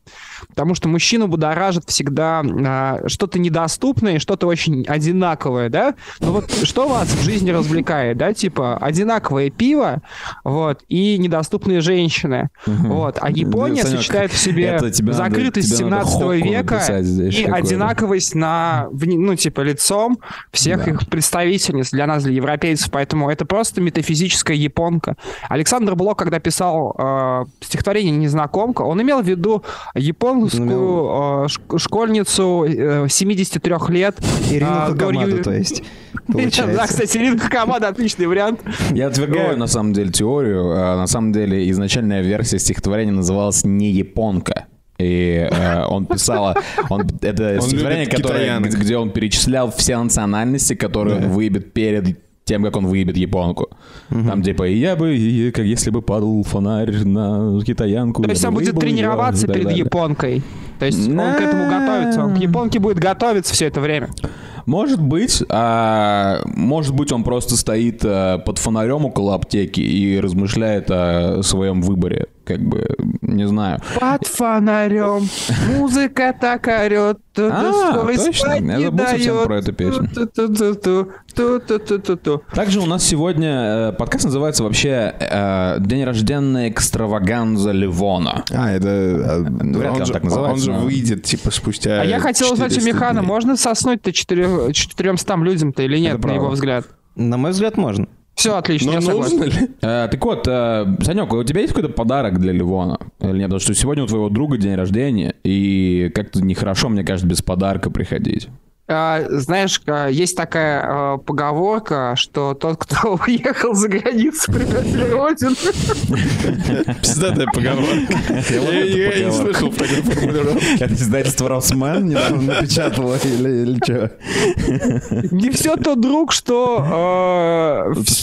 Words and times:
Потому 0.48 0.74
что 0.74 0.88
мужчину 0.88 1.26
будоражит 1.28 1.84
всегда 1.86 2.42
э, 2.44 3.08
что-то 3.08 3.38
недоступное 3.38 4.16
и 4.16 4.18
что-то 4.18 4.46
очень 4.46 4.84
одинаковое, 4.86 5.68
да. 5.68 5.94
Ну 6.20 6.32
вот 6.32 6.50
что 6.62 6.88
вас 6.88 7.08
в 7.08 7.22
жизни 7.22 7.50
развлекает, 7.50 8.16
да, 8.16 8.32
типа 8.32 8.76
одинаковое 8.76 9.50
пиво, 9.50 10.02
вот, 10.44 10.80
и 10.88 11.18
недоступные 11.18 11.80
женщины, 11.80 12.48
вот. 12.66 13.18
А 13.20 13.30
Япония 13.30 13.82
Санек, 13.82 13.98
сочетает 13.98 14.32
в 14.32 14.38
себе 14.38 14.64
это 14.64 14.84
надо- 14.84 15.12
закрытость 15.12 15.77
тебе 15.78 15.88
надо 15.88 16.06
17 16.06 16.22
хокку 16.22 16.32
века 16.32 16.74
написать 16.74 17.04
здесь 17.04 17.38
и 17.38 17.44
одинаковость 17.44 18.34
на, 18.34 18.88
ну, 18.92 19.34
типа, 19.34 19.60
лицом 19.62 20.18
всех 20.52 20.84
Да. 20.84 20.90
их 20.92 21.08
представительниц 21.08 21.90
для 21.90 22.06
нас, 22.06 22.22
для 22.24 22.32
европейцев. 22.34 22.90
Поэтому 22.90 23.30
это 23.30 23.44
просто 23.44 23.80
метафизическая 23.80 24.56
японка. 24.56 25.16
Александр 25.48 25.94
Блок, 25.94 26.18
когда 26.18 26.38
писал 26.40 26.94
э, 26.98 27.44
стихотворение 27.60 28.14
«Незнакомка», 28.16 28.82
он 28.82 29.00
имел 29.02 29.22
в 29.22 29.26
виду 29.26 29.62
японскую 29.94 31.44
э, 31.44 31.46
шк- 31.46 31.78
школьницу 31.78 32.64
э, 32.68 33.06
73 33.08 33.74
лет. 33.88 34.16
Ирину 34.50 34.70
Хакамаду, 34.70 35.36
Горью- 35.36 35.42
то 35.42 35.52
есть, 35.52 35.82
Да, 36.28 36.32
получается. 36.34 36.84
кстати, 36.86 37.18
Ирина 37.18 37.38
Хакамада 37.38 37.88
отличный 37.88 38.26
вариант. 38.26 38.60
Я 38.90 39.06
отвергаю, 39.08 39.50
Вот. 39.50 39.58
на 39.58 39.66
самом 39.66 39.92
деле, 39.92 40.10
теорию. 40.10 40.72
А, 40.76 40.96
На 40.96 41.06
самом 41.06 41.32
деле, 41.32 41.68
изначальная 41.70 42.22
версия 42.22 42.58
стихотворения 42.58 43.12
называлась 43.12 43.64
«Не 43.64 43.90
японка». 43.90 44.66
И 44.98 45.48
э, 45.50 45.84
он 45.84 46.06
писал, 46.06 46.56
он, 46.90 47.02
это 47.22 47.54
Он 47.56 47.62
стихотворение, 47.62 48.06
которое, 48.06 48.58
где 48.60 48.96
он 48.96 49.10
перечислял 49.10 49.70
все 49.70 49.96
национальности, 50.02 50.74
которые 50.74 51.18
он 51.18 51.28
выебет 51.28 51.72
перед 51.72 52.18
тем, 52.44 52.64
как 52.64 52.76
он 52.76 52.86
выебет 52.86 53.16
японку. 53.16 53.68
Там 54.08 54.42
типа, 54.42 54.64
я 54.64 54.96
бы, 54.96 55.16
и- 55.16 55.50
как 55.52 55.66
если 55.66 55.90
бы 55.90 56.02
падал 56.02 56.42
фонарь 56.42 56.90
на 57.04 57.60
китаянку. 57.64 58.22
То 58.22 58.30
есть 58.30 58.44
он 58.44 58.54
будет 58.54 58.68
выебал 58.68 58.82
её», 58.82 58.90
тренироваться 58.96 59.46
так 59.46 59.54
перед 59.54 59.68
далее. 59.68 59.84
японкой. 59.84 60.42
То 60.78 60.86
есть 60.86 61.08
он 61.08 61.34
к 61.34 61.40
этому 61.40 61.68
готовится. 61.70 62.24
Он 62.24 62.34
к 62.34 62.38
японке 62.38 62.78
будет 62.78 62.98
готовиться 62.98 63.52
все 63.54 63.66
это 63.66 63.80
время. 63.80 64.08
Может 64.66 65.00
быть, 65.00 65.42
а, 65.48 66.40
может 66.46 66.94
быть, 66.94 67.10
он 67.12 67.22
просто 67.22 67.56
стоит 67.56 68.00
а, 68.04 68.38
под 68.38 68.58
фонарем 68.58 69.04
около 69.06 69.34
аптеки 69.34 69.80
и 69.80 70.18
размышляет 70.20 70.90
о 70.90 71.40
своем 71.42 71.80
выборе, 71.82 72.26
как 72.48 72.60
бы, 72.60 72.86
не 73.20 73.46
знаю. 73.46 73.78
Под 74.00 74.26
фонарем 74.26 75.28
музыка 75.68 76.34
так 76.40 76.66
орет. 76.66 77.18
А, 77.36 78.06
точно, 78.16 78.54
я 78.54 78.80
забыл 78.80 79.06
совсем 79.06 79.44
про 79.44 79.58
эту 79.58 79.72
песню. 79.74 80.08
Также 82.54 82.80
у 82.80 82.86
нас 82.86 83.04
сегодня 83.04 83.90
э, 83.90 83.92
подкаст 83.92 84.24
называется 84.24 84.64
вообще 84.64 85.14
э, 85.20 85.76
«День 85.80 86.04
рождения 86.04 86.70
экстраваганза 86.70 87.72
Ливона». 87.72 88.44
А, 88.50 88.72
это... 88.72 88.88
а, 88.88 89.40
Вряд 89.42 89.96
ли 89.96 90.02
он, 90.02 90.08
так 90.08 90.24
называется, 90.24 90.70
он 90.70 90.78
же 90.78 90.84
выйдет, 90.84 91.24
типа, 91.24 91.50
спустя 91.50 92.00
А 92.00 92.04
я 92.04 92.18
хотел 92.18 92.50
узнать 92.50 92.72
у 92.72 92.80
400 92.80 92.96
Механа, 92.96 93.20
дней. 93.20 93.28
можно 93.28 93.56
соснуть-то 93.58 94.10
400 94.10 95.36
людям-то 95.36 95.82
или 95.82 95.98
нет, 95.98 96.24
на 96.24 96.32
его 96.32 96.48
взгляд? 96.48 96.86
На 97.14 97.36
мой 97.36 97.50
взгляд, 97.50 97.76
можно. 97.76 98.08
Все, 98.38 98.56
отлично, 98.56 98.92
Но 98.92 98.94
я 98.94 99.00
согласен. 99.00 99.36
нужно 99.36 99.50
ли? 99.50 99.68
Э, 99.82 100.06
так 100.08 100.24
вот, 100.24 100.46
э, 100.46 100.86
Санек, 101.02 101.32
у 101.32 101.42
тебя 101.42 101.60
есть 101.60 101.72
какой-то 101.74 101.92
подарок 101.92 102.38
для 102.38 102.52
Ливона? 102.52 102.96
Или 103.20 103.38
нет? 103.38 103.46
Потому 103.46 103.58
что 103.58 103.74
сегодня 103.74 104.04
у 104.04 104.06
твоего 104.06 104.28
друга 104.28 104.56
день 104.58 104.76
рождения, 104.76 105.34
и 105.42 106.08
как-то 106.14 106.40
нехорошо, 106.40 106.88
мне 106.88 107.02
кажется, 107.02 107.26
без 107.26 107.42
подарка 107.42 107.90
приходить. 107.90 108.48
А, 108.90 109.22
знаешь, 109.28 109.82
а, 109.86 110.08
есть 110.08 110.34
такая 110.34 110.82
а, 110.82 111.18
поговорка, 111.18 112.14
что 112.16 112.54
тот, 112.54 112.78
кто 112.78 113.18
уехал 113.26 113.74
за 113.74 113.88
границу, 113.88 114.50
предатель 114.50 115.04
Родины. 115.12 115.54
Пиздатая 117.02 117.46
поговорка. 117.52 118.16
Я 118.50 119.24
не 119.26 119.30
слышал 119.30 119.70
такой 119.70 120.02
формулировки. 120.02 120.82
Это 120.82 120.94
издательство 120.94 121.50
«Росмен» 121.50 122.08
напечатало 122.46 123.16
или 123.16 123.76
что? 123.84 124.10
Не 125.32 125.50
все 125.50 125.76
тот 125.76 126.00
друг, 126.00 126.32
что 126.32 126.78
в- 127.94 128.14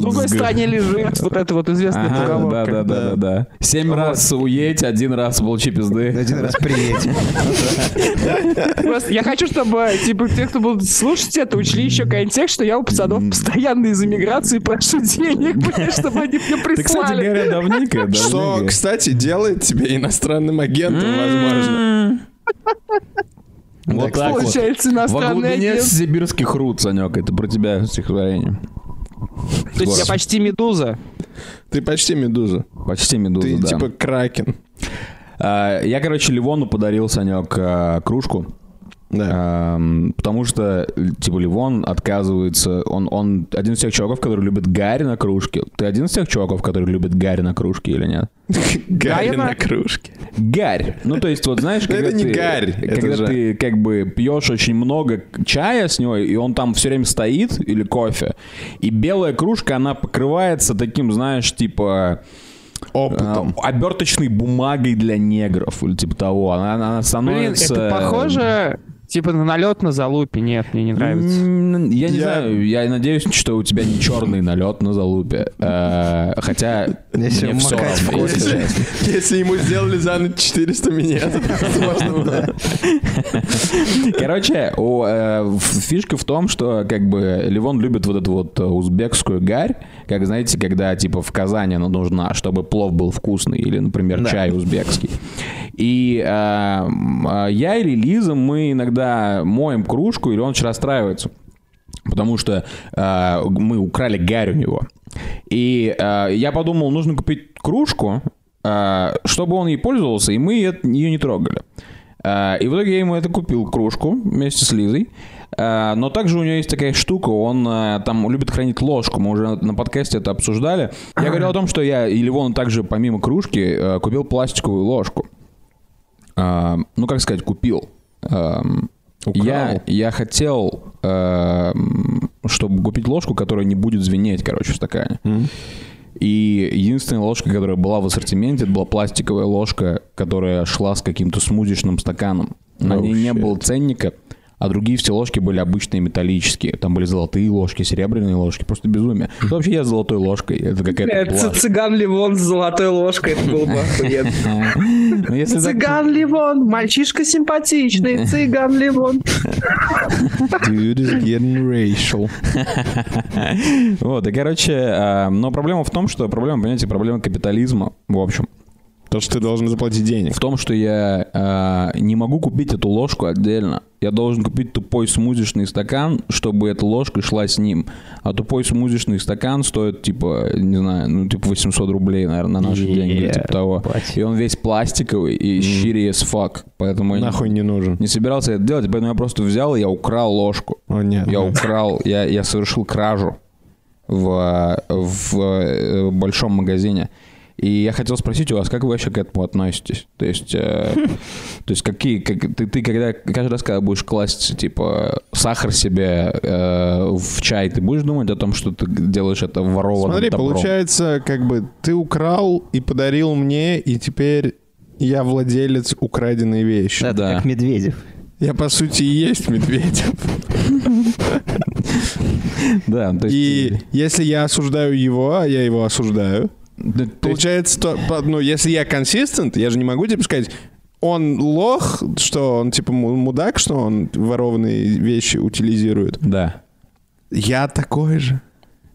другой 0.00 0.28
стране 0.28 0.66
лежит. 0.66 1.20
Вот 1.20 1.36
это 1.36 1.54
вот 1.54 1.68
известная 1.68 2.08
поговорка. 2.08 2.72
да, 2.72 2.82
да, 2.82 3.00
да, 3.10 3.16
да. 3.16 3.46
Семь 3.60 3.92
раз 3.94 4.32
уедь, 4.32 4.82
один 4.82 5.12
раз 5.12 5.38
получи 5.38 5.70
пизды. 5.70 6.08
Один 6.08 6.40
раз 6.40 6.54
приедь. 6.54 7.08
Просто 9.04 9.12
я 9.12 9.22
хочу, 9.22 9.46
чтобы 9.46 9.90
типа 10.04 10.28
те, 10.28 10.46
кто 10.46 10.60
будут 10.60 10.88
слушать 10.88 11.36
это, 11.36 11.56
учли 11.56 11.84
еще 11.84 12.06
контекст, 12.06 12.54
что 12.54 12.64
я 12.64 12.78
у 12.78 12.82
пацанов 12.82 13.28
постоянно 13.28 13.86
из 13.86 14.02
иммиграции 14.02 14.58
прошу 14.58 15.00
денег, 15.00 15.56
чтобы 15.92 16.20
они 16.20 16.38
мне 16.38 16.56
Ты, 16.56 16.82
кстати 16.82 16.82
прислали. 16.82 17.24
говоря, 17.24 17.50
давненько, 17.50 18.12
Что, 18.12 18.64
кстати, 18.66 19.10
делает 19.10 19.62
тебя 19.62 19.94
иностранным 19.96 20.60
агентом, 20.60 21.08
возможно. 21.16 22.20
Вот 23.86 24.12
так 24.12 24.32
вот. 24.32 24.42
Получается, 24.42 24.88
Во 24.88 24.94
иностранный 24.94 25.34
глубине 25.34 25.72
агент. 25.72 25.86
сибирских 25.86 26.54
руд, 26.54 26.80
Санек, 26.80 27.16
это 27.18 27.34
про 27.34 27.46
тебя 27.46 27.84
стихотворение. 27.84 28.58
То 29.76 29.84
есть 29.84 29.98
я 29.98 30.06
почти 30.06 30.38
медуза. 30.38 30.98
Ты 31.70 31.82
почти 31.82 32.14
медуза. 32.14 32.64
Почти 32.86 33.18
медуза, 33.18 33.46
Ты 33.48 33.58
да. 33.58 33.68
типа 33.68 33.88
кракен. 33.90 34.56
А, 35.38 35.82
Я, 35.82 36.00
короче, 36.00 36.32
Ливону 36.32 36.66
подарил, 36.66 37.08
Санек, 37.08 37.52
а, 37.58 38.00
кружку. 38.00 38.46
Да. 39.16 39.74
Ам, 39.74 40.12
Потому 40.16 40.44
что, 40.44 40.86
типа, 41.20 41.38
Ливон 41.38 41.84
отказывается... 41.86 42.82
Он, 42.86 43.08
он 43.10 43.46
один 43.52 43.74
из 43.74 43.80
тех 43.80 43.92
чуваков, 43.92 44.20
который 44.20 44.44
любит 44.44 44.66
Гарри 44.66 45.04
на 45.04 45.16
кружке. 45.16 45.62
Ты 45.76 45.86
один 45.86 46.06
из 46.06 46.12
тех 46.12 46.28
чуваков, 46.28 46.62
который 46.62 46.90
любит 46.90 47.14
Гарри 47.14 47.42
на 47.42 47.54
кружке 47.54 47.92
или 47.92 48.06
нет? 48.06 48.30
Гарри 48.88 49.36
на 49.36 49.54
кружке. 49.54 50.12
Гарь. 50.36 50.96
Ну, 51.04 51.20
то 51.20 51.28
есть, 51.28 51.46
вот 51.46 51.60
знаешь, 51.60 51.82
когда 51.86 52.08
это 52.08 52.16
не 52.16 52.24
ты, 52.24 52.32
гарь, 52.32 52.72
когда 52.72 53.26
ты 53.26 53.54
как 53.54 53.78
бы 53.78 54.10
пьешь 54.14 54.50
очень 54.50 54.74
много 54.74 55.24
чая 55.44 55.88
с 55.88 55.98
ней, 55.98 56.26
и 56.26 56.36
он 56.36 56.54
там 56.54 56.74
все 56.74 56.88
время 56.88 57.04
стоит, 57.04 57.60
или 57.60 57.82
кофе, 57.82 58.34
и 58.80 58.90
белая 58.90 59.32
кружка, 59.32 59.76
она 59.76 59.94
покрывается 59.94 60.74
таким, 60.74 61.12
знаешь, 61.12 61.54
типа... 61.54 62.22
Опытом. 62.92 63.54
а, 63.62 63.68
оберточной 63.68 64.28
бумагой 64.28 64.94
для 64.94 65.16
негров 65.16 65.82
или 65.82 65.96
типа 65.96 66.14
того. 66.14 66.52
Она, 66.52 66.74
она 66.74 66.90
Блин, 66.90 67.02
становится... 67.02 67.74
это 67.74 67.90
похоже 67.90 68.78
типа 69.14 69.32
на 69.32 69.44
налет 69.44 69.80
на 69.82 69.92
залупе. 69.92 70.40
Нет, 70.40 70.66
мне 70.72 70.82
не 70.82 70.92
нравится. 70.92 71.38
Я 71.38 72.08
не 72.08 72.16
Я- 72.16 72.22
знаю, 72.22 72.66
я 72.66 72.88
надеюсь, 72.90 73.22
что 73.30 73.56
у 73.56 73.62
тебя 73.62 73.84
не 73.84 74.00
черный 74.00 74.42
налет 74.42 74.82
на 74.82 74.92
залупе. 74.92 75.52
Э, 75.60 76.32
Хотя 76.38 76.88
Если 77.14 77.46
мне 77.46 77.60
все 77.60 77.76
равно, 77.76 78.22
если. 78.26 78.66
Если 79.06 79.36
ему 79.38 79.56
сделали 79.56 79.98
за 79.98 80.18
ночь 80.18 80.34
400 80.38 80.90
минет, 80.90 81.28
возможно, 81.78 82.24
да. 82.24 82.46
Короче, 84.18 84.72
у, 84.76 85.04
э, 85.06 85.58
фишка 85.60 86.16
в 86.16 86.24
том, 86.24 86.48
что 86.48 86.84
как 86.88 87.08
бы 87.08 87.44
Ливон 87.48 87.80
любит 87.80 88.06
вот 88.06 88.16
эту 88.16 88.32
вот 88.32 88.58
э, 88.58 88.64
узбекскую 88.64 89.40
гарь, 89.40 89.76
как 90.08 90.26
знаете, 90.26 90.58
когда 90.58 90.96
типа 90.96 91.22
в 91.22 91.30
Казани 91.30 91.76
она 91.76 91.88
нужна, 91.88 92.34
чтобы 92.34 92.64
плов 92.64 92.92
был 92.92 93.12
вкусный 93.12 93.58
или, 93.58 93.78
например, 93.78 94.22
Да. 94.22 94.30
чай 94.30 94.50
узбекский. 94.50 95.10
И 95.76 96.20
э, 96.24 96.28
э, 96.28 97.48
я 97.52 97.76
или 97.76 97.94
Лиза, 97.94 98.34
мы 98.34 98.72
иногда 98.72 99.03
моем 99.44 99.84
кружку, 99.84 100.32
или 100.32 100.40
он 100.40 100.50
очень 100.50 100.64
расстраивается. 100.64 101.30
Потому 102.04 102.36
что 102.36 102.64
э, 102.96 103.42
мы 103.48 103.78
украли 103.78 104.18
гарь 104.18 104.50
у 104.50 104.54
него. 104.54 104.82
И 105.48 105.94
э, 105.96 106.28
я 106.34 106.52
подумал, 106.52 106.90
нужно 106.90 107.14
купить 107.14 107.54
кружку, 107.54 108.20
э, 108.64 109.14
чтобы 109.24 109.56
он 109.56 109.68
ей 109.68 109.78
пользовался, 109.78 110.32
и 110.32 110.38
мы 110.38 110.54
ее 110.54 110.78
не 110.82 111.18
трогали. 111.18 111.62
Э, 112.22 112.58
и 112.60 112.68
в 112.68 112.74
итоге 112.74 112.92
я 112.92 112.98
ему 112.98 113.14
это 113.14 113.28
купил, 113.28 113.66
кружку, 113.70 114.10
вместе 114.10 114.64
с 114.64 114.72
Лизой. 114.72 115.08
Но 115.56 116.10
также 116.12 116.36
у 116.36 116.42
него 116.42 116.56
есть 116.56 116.68
такая 116.68 116.92
штука, 116.94 117.28
он 117.28 117.64
там 118.02 118.28
любит 118.28 118.50
хранить 118.50 118.82
ложку. 118.82 119.20
Мы 119.20 119.30
уже 119.30 119.56
на 119.64 119.72
подкасте 119.72 120.18
это 120.18 120.32
обсуждали. 120.32 120.90
Я 121.16 121.28
говорил 121.28 121.48
о 121.48 121.52
том, 121.52 121.68
что 121.68 121.80
я 121.80 122.08
и 122.08 122.20
Ливон 122.20 122.54
также 122.54 122.82
помимо 122.82 123.20
кружки 123.20 124.00
купил 124.00 124.24
пластиковую 124.24 124.82
ложку. 124.84 125.28
Ну, 126.36 127.06
как 127.06 127.20
сказать, 127.20 127.44
купил. 127.44 127.88
Эм, 129.26 129.32
Я, 129.34 129.82
я 129.86 130.10
хотел, 130.10 130.94
эм, 131.02 132.30
чтобы 132.46 132.82
купить 132.82 133.08
ложку, 133.08 133.34
которая 133.34 133.64
не 133.64 133.74
будет 133.74 134.02
звенеть, 134.02 134.42
короче, 134.42 134.72
в 134.72 134.76
стакане. 134.76 135.18
И 136.20 136.70
единственная 136.72 137.22
ложка, 137.22 137.50
которая 137.50 137.76
была 137.76 138.00
в 138.00 138.06
ассортименте, 138.06 138.64
это 138.64 138.72
была 138.72 138.84
пластиковая 138.84 139.46
ложка, 139.46 140.02
которая 140.14 140.64
шла 140.64 140.94
с 140.94 141.02
каким-то 141.02 141.40
смузишным 141.40 141.98
стаканом. 141.98 142.56
На 142.78 142.94
Oh, 142.94 143.00
ней 143.02 143.12
не 143.14 143.28
shit. 143.30 143.40
было 143.40 143.56
ценника, 143.56 144.12
а 144.58 144.68
другие 144.68 144.98
все 144.98 145.14
ложки 145.14 145.38
были 145.40 145.58
обычные 145.58 146.00
металлические. 146.00 146.76
Там 146.76 146.94
были 146.94 147.04
золотые 147.04 147.50
ложки, 147.50 147.82
серебряные 147.82 148.34
ложки. 148.34 148.64
Просто 148.64 148.88
безумие. 148.88 149.30
Что 149.38 149.56
вообще 149.56 149.72
я 149.72 149.84
с 149.84 149.88
золотой 149.88 150.18
ложкой? 150.18 150.58
Это 150.58 150.82
какая-то 150.82 151.12
Это 151.12 151.50
цыган 151.50 151.94
Ливон 151.94 152.36
с 152.36 152.40
золотой 152.40 152.88
ложкой, 152.88 153.34
это 153.34 153.50
было 153.50 153.66
бы 153.66 153.80
охуенно. 153.80 154.30
Ну, 155.26 155.46
Цыган 155.46 156.10
Ливон, 156.10 156.66
мальчишка 156.66 157.24
симпатичный, 157.24 158.26
цыган 158.26 158.76
Ливон. 158.76 159.20
Dude 160.66 160.98
is 160.98 161.22
getting 161.22 161.68
racial. 161.68 162.30
Вот, 164.00 164.26
и, 164.26 164.32
короче, 164.32 164.74
а, 164.74 165.30
но 165.30 165.50
проблема 165.50 165.84
в 165.84 165.90
том, 165.90 166.08
что 166.08 166.28
проблема, 166.28 166.62
понимаете, 166.62 166.86
проблема 166.86 167.20
капитализма, 167.20 167.92
в 168.08 168.18
общем, 168.18 168.48
То, 169.14 169.20
что 169.20 169.34
ты 169.34 169.40
должен 169.40 169.68
заплатить 169.68 170.02
денег. 170.02 170.34
в 170.34 170.40
том, 170.40 170.56
что 170.56 170.74
я 170.74 171.28
а, 171.32 171.92
не 171.94 172.16
могу 172.16 172.40
купить 172.40 172.74
эту 172.74 172.88
ложку 172.88 173.26
отдельно. 173.26 173.84
Я 174.00 174.10
должен 174.10 174.42
купить 174.42 174.72
тупой 174.72 175.06
смузишный 175.06 175.68
стакан, 175.68 176.22
чтобы 176.28 176.68
эта 176.68 176.84
ложка 176.84 177.22
шла 177.22 177.46
с 177.46 177.56
ним. 177.56 177.86
А 178.24 178.32
тупой 178.32 178.64
смузишный 178.64 179.20
стакан 179.20 179.62
стоит, 179.62 180.02
типа, 180.02 180.50
не 180.54 180.78
знаю, 180.78 181.08
ну, 181.08 181.28
типа 181.28 181.50
800 181.50 181.90
рублей, 181.90 182.26
наверное, 182.26 182.60
на 182.60 182.70
наши 182.70 182.86
деньги, 182.86 183.12
или 183.12 183.32
типа 183.32 183.46
того. 183.46 183.82
Ебать. 183.84 184.16
И 184.16 184.22
он 184.24 184.34
весь 184.34 184.56
пластиковый 184.56 185.36
и 185.36 185.60
shitty 185.60 186.10
as 186.10 186.26
fuck. 186.28 186.64
Поэтому 186.76 187.14
я 187.14 187.20
не- 187.20 187.26
Нахуй 187.26 187.50
не 187.50 187.62
нужен. 187.62 187.96
не 188.00 188.08
собирался 188.08 188.54
это 188.54 188.64
делать, 188.64 188.86
поэтому 188.86 189.12
я 189.12 189.14
просто 189.14 189.44
взял 189.44 189.76
и 189.76 189.80
я 189.80 189.88
украл 189.88 190.34
ложку. 190.34 190.78
О, 190.88 191.02
нет. 191.02 191.30
Я 191.30 191.40
украл, 191.40 192.00
я, 192.04 192.24
я 192.24 192.42
совершил 192.42 192.84
кражу 192.84 193.36
в, 194.08 194.82
в 194.88 195.38
э, 195.38 196.10
большом 196.10 196.50
магазине. 196.50 197.10
И 197.56 197.68
я 197.84 197.92
хотел 197.92 198.16
спросить 198.16 198.50
у 198.50 198.56
вас, 198.56 198.68
как 198.68 198.82
вы 198.82 198.90
вообще 198.90 199.10
к 199.10 199.18
этому 199.18 199.44
относитесь? 199.44 200.06
То 200.16 200.24
есть, 200.26 200.54
э, 200.54 200.92
то 201.64 201.70
есть 201.70 201.82
какие, 201.82 202.18
как, 202.18 202.54
ты, 202.56 202.66
ты 202.66 202.82
когда 202.82 203.12
каждый 203.12 203.48
раз, 203.48 203.62
когда 203.62 203.80
будешь 203.80 204.02
класть 204.02 204.56
типа 204.58 205.22
сахар 205.32 205.72
себе 205.72 206.32
э, 206.42 207.08
в 207.16 207.40
чай, 207.40 207.70
ты 207.70 207.80
будешь 207.80 208.02
думать 208.02 208.28
о 208.30 208.36
том, 208.36 208.54
что 208.54 208.72
ты 208.72 208.86
делаешь 208.88 209.42
это 209.42 209.62
ворованным 209.62 210.12
Смотри, 210.12 210.30
добром? 210.30 210.48
получается, 210.48 211.22
как 211.24 211.46
бы 211.46 211.68
ты 211.80 211.94
украл 211.94 212.64
и 212.72 212.80
подарил 212.80 213.34
мне, 213.36 213.78
и 213.78 213.98
теперь 214.00 214.56
я 214.98 215.22
владелец 215.22 215.94
украденной 216.00 216.64
вещи. 216.64 217.04
Это 217.04 217.14
Да. 217.14 217.34
как 217.36 217.44
Медведев. 217.44 217.94
Я, 218.40 218.52
по 218.52 218.68
сути, 218.68 219.04
и 219.04 219.06
есть 219.06 219.48
Медведев. 219.48 220.12
Да, 222.86 223.12
то 223.12 223.26
есть... 223.26 223.34
И 223.36 223.78
если 223.92 224.24
я 224.24 224.44
осуждаю 224.44 224.98
его, 224.98 225.36
а 225.36 225.46
я 225.46 225.62
его 225.64 225.84
осуждаю, 225.84 226.50
Да, 226.76 227.04
то 227.04 227.10
получается, 227.20 227.78
то, 227.80 227.98
по- 228.08 228.20
ну, 228.22 228.40
если 228.40 228.70
я 228.70 228.84
консистент, 228.84 229.56
я 229.56 229.70
же 229.70 229.78
не 229.78 229.84
могу, 229.84 230.06
типа, 230.06 230.22
сказать, 230.24 230.50
он 231.00 231.40
лох, 231.40 232.02
что 232.16 232.56
он, 232.58 232.70
типа, 232.70 232.92
му- 232.92 233.14
мудак, 233.16 233.58
что 233.58 233.74
он 233.76 234.08
ворованные 234.14 234.84
вещи 234.98 235.36
утилизирует. 235.36 236.18
да. 236.20 236.62
Я 237.30 237.66
такой 237.68 238.18
же. 238.18 238.40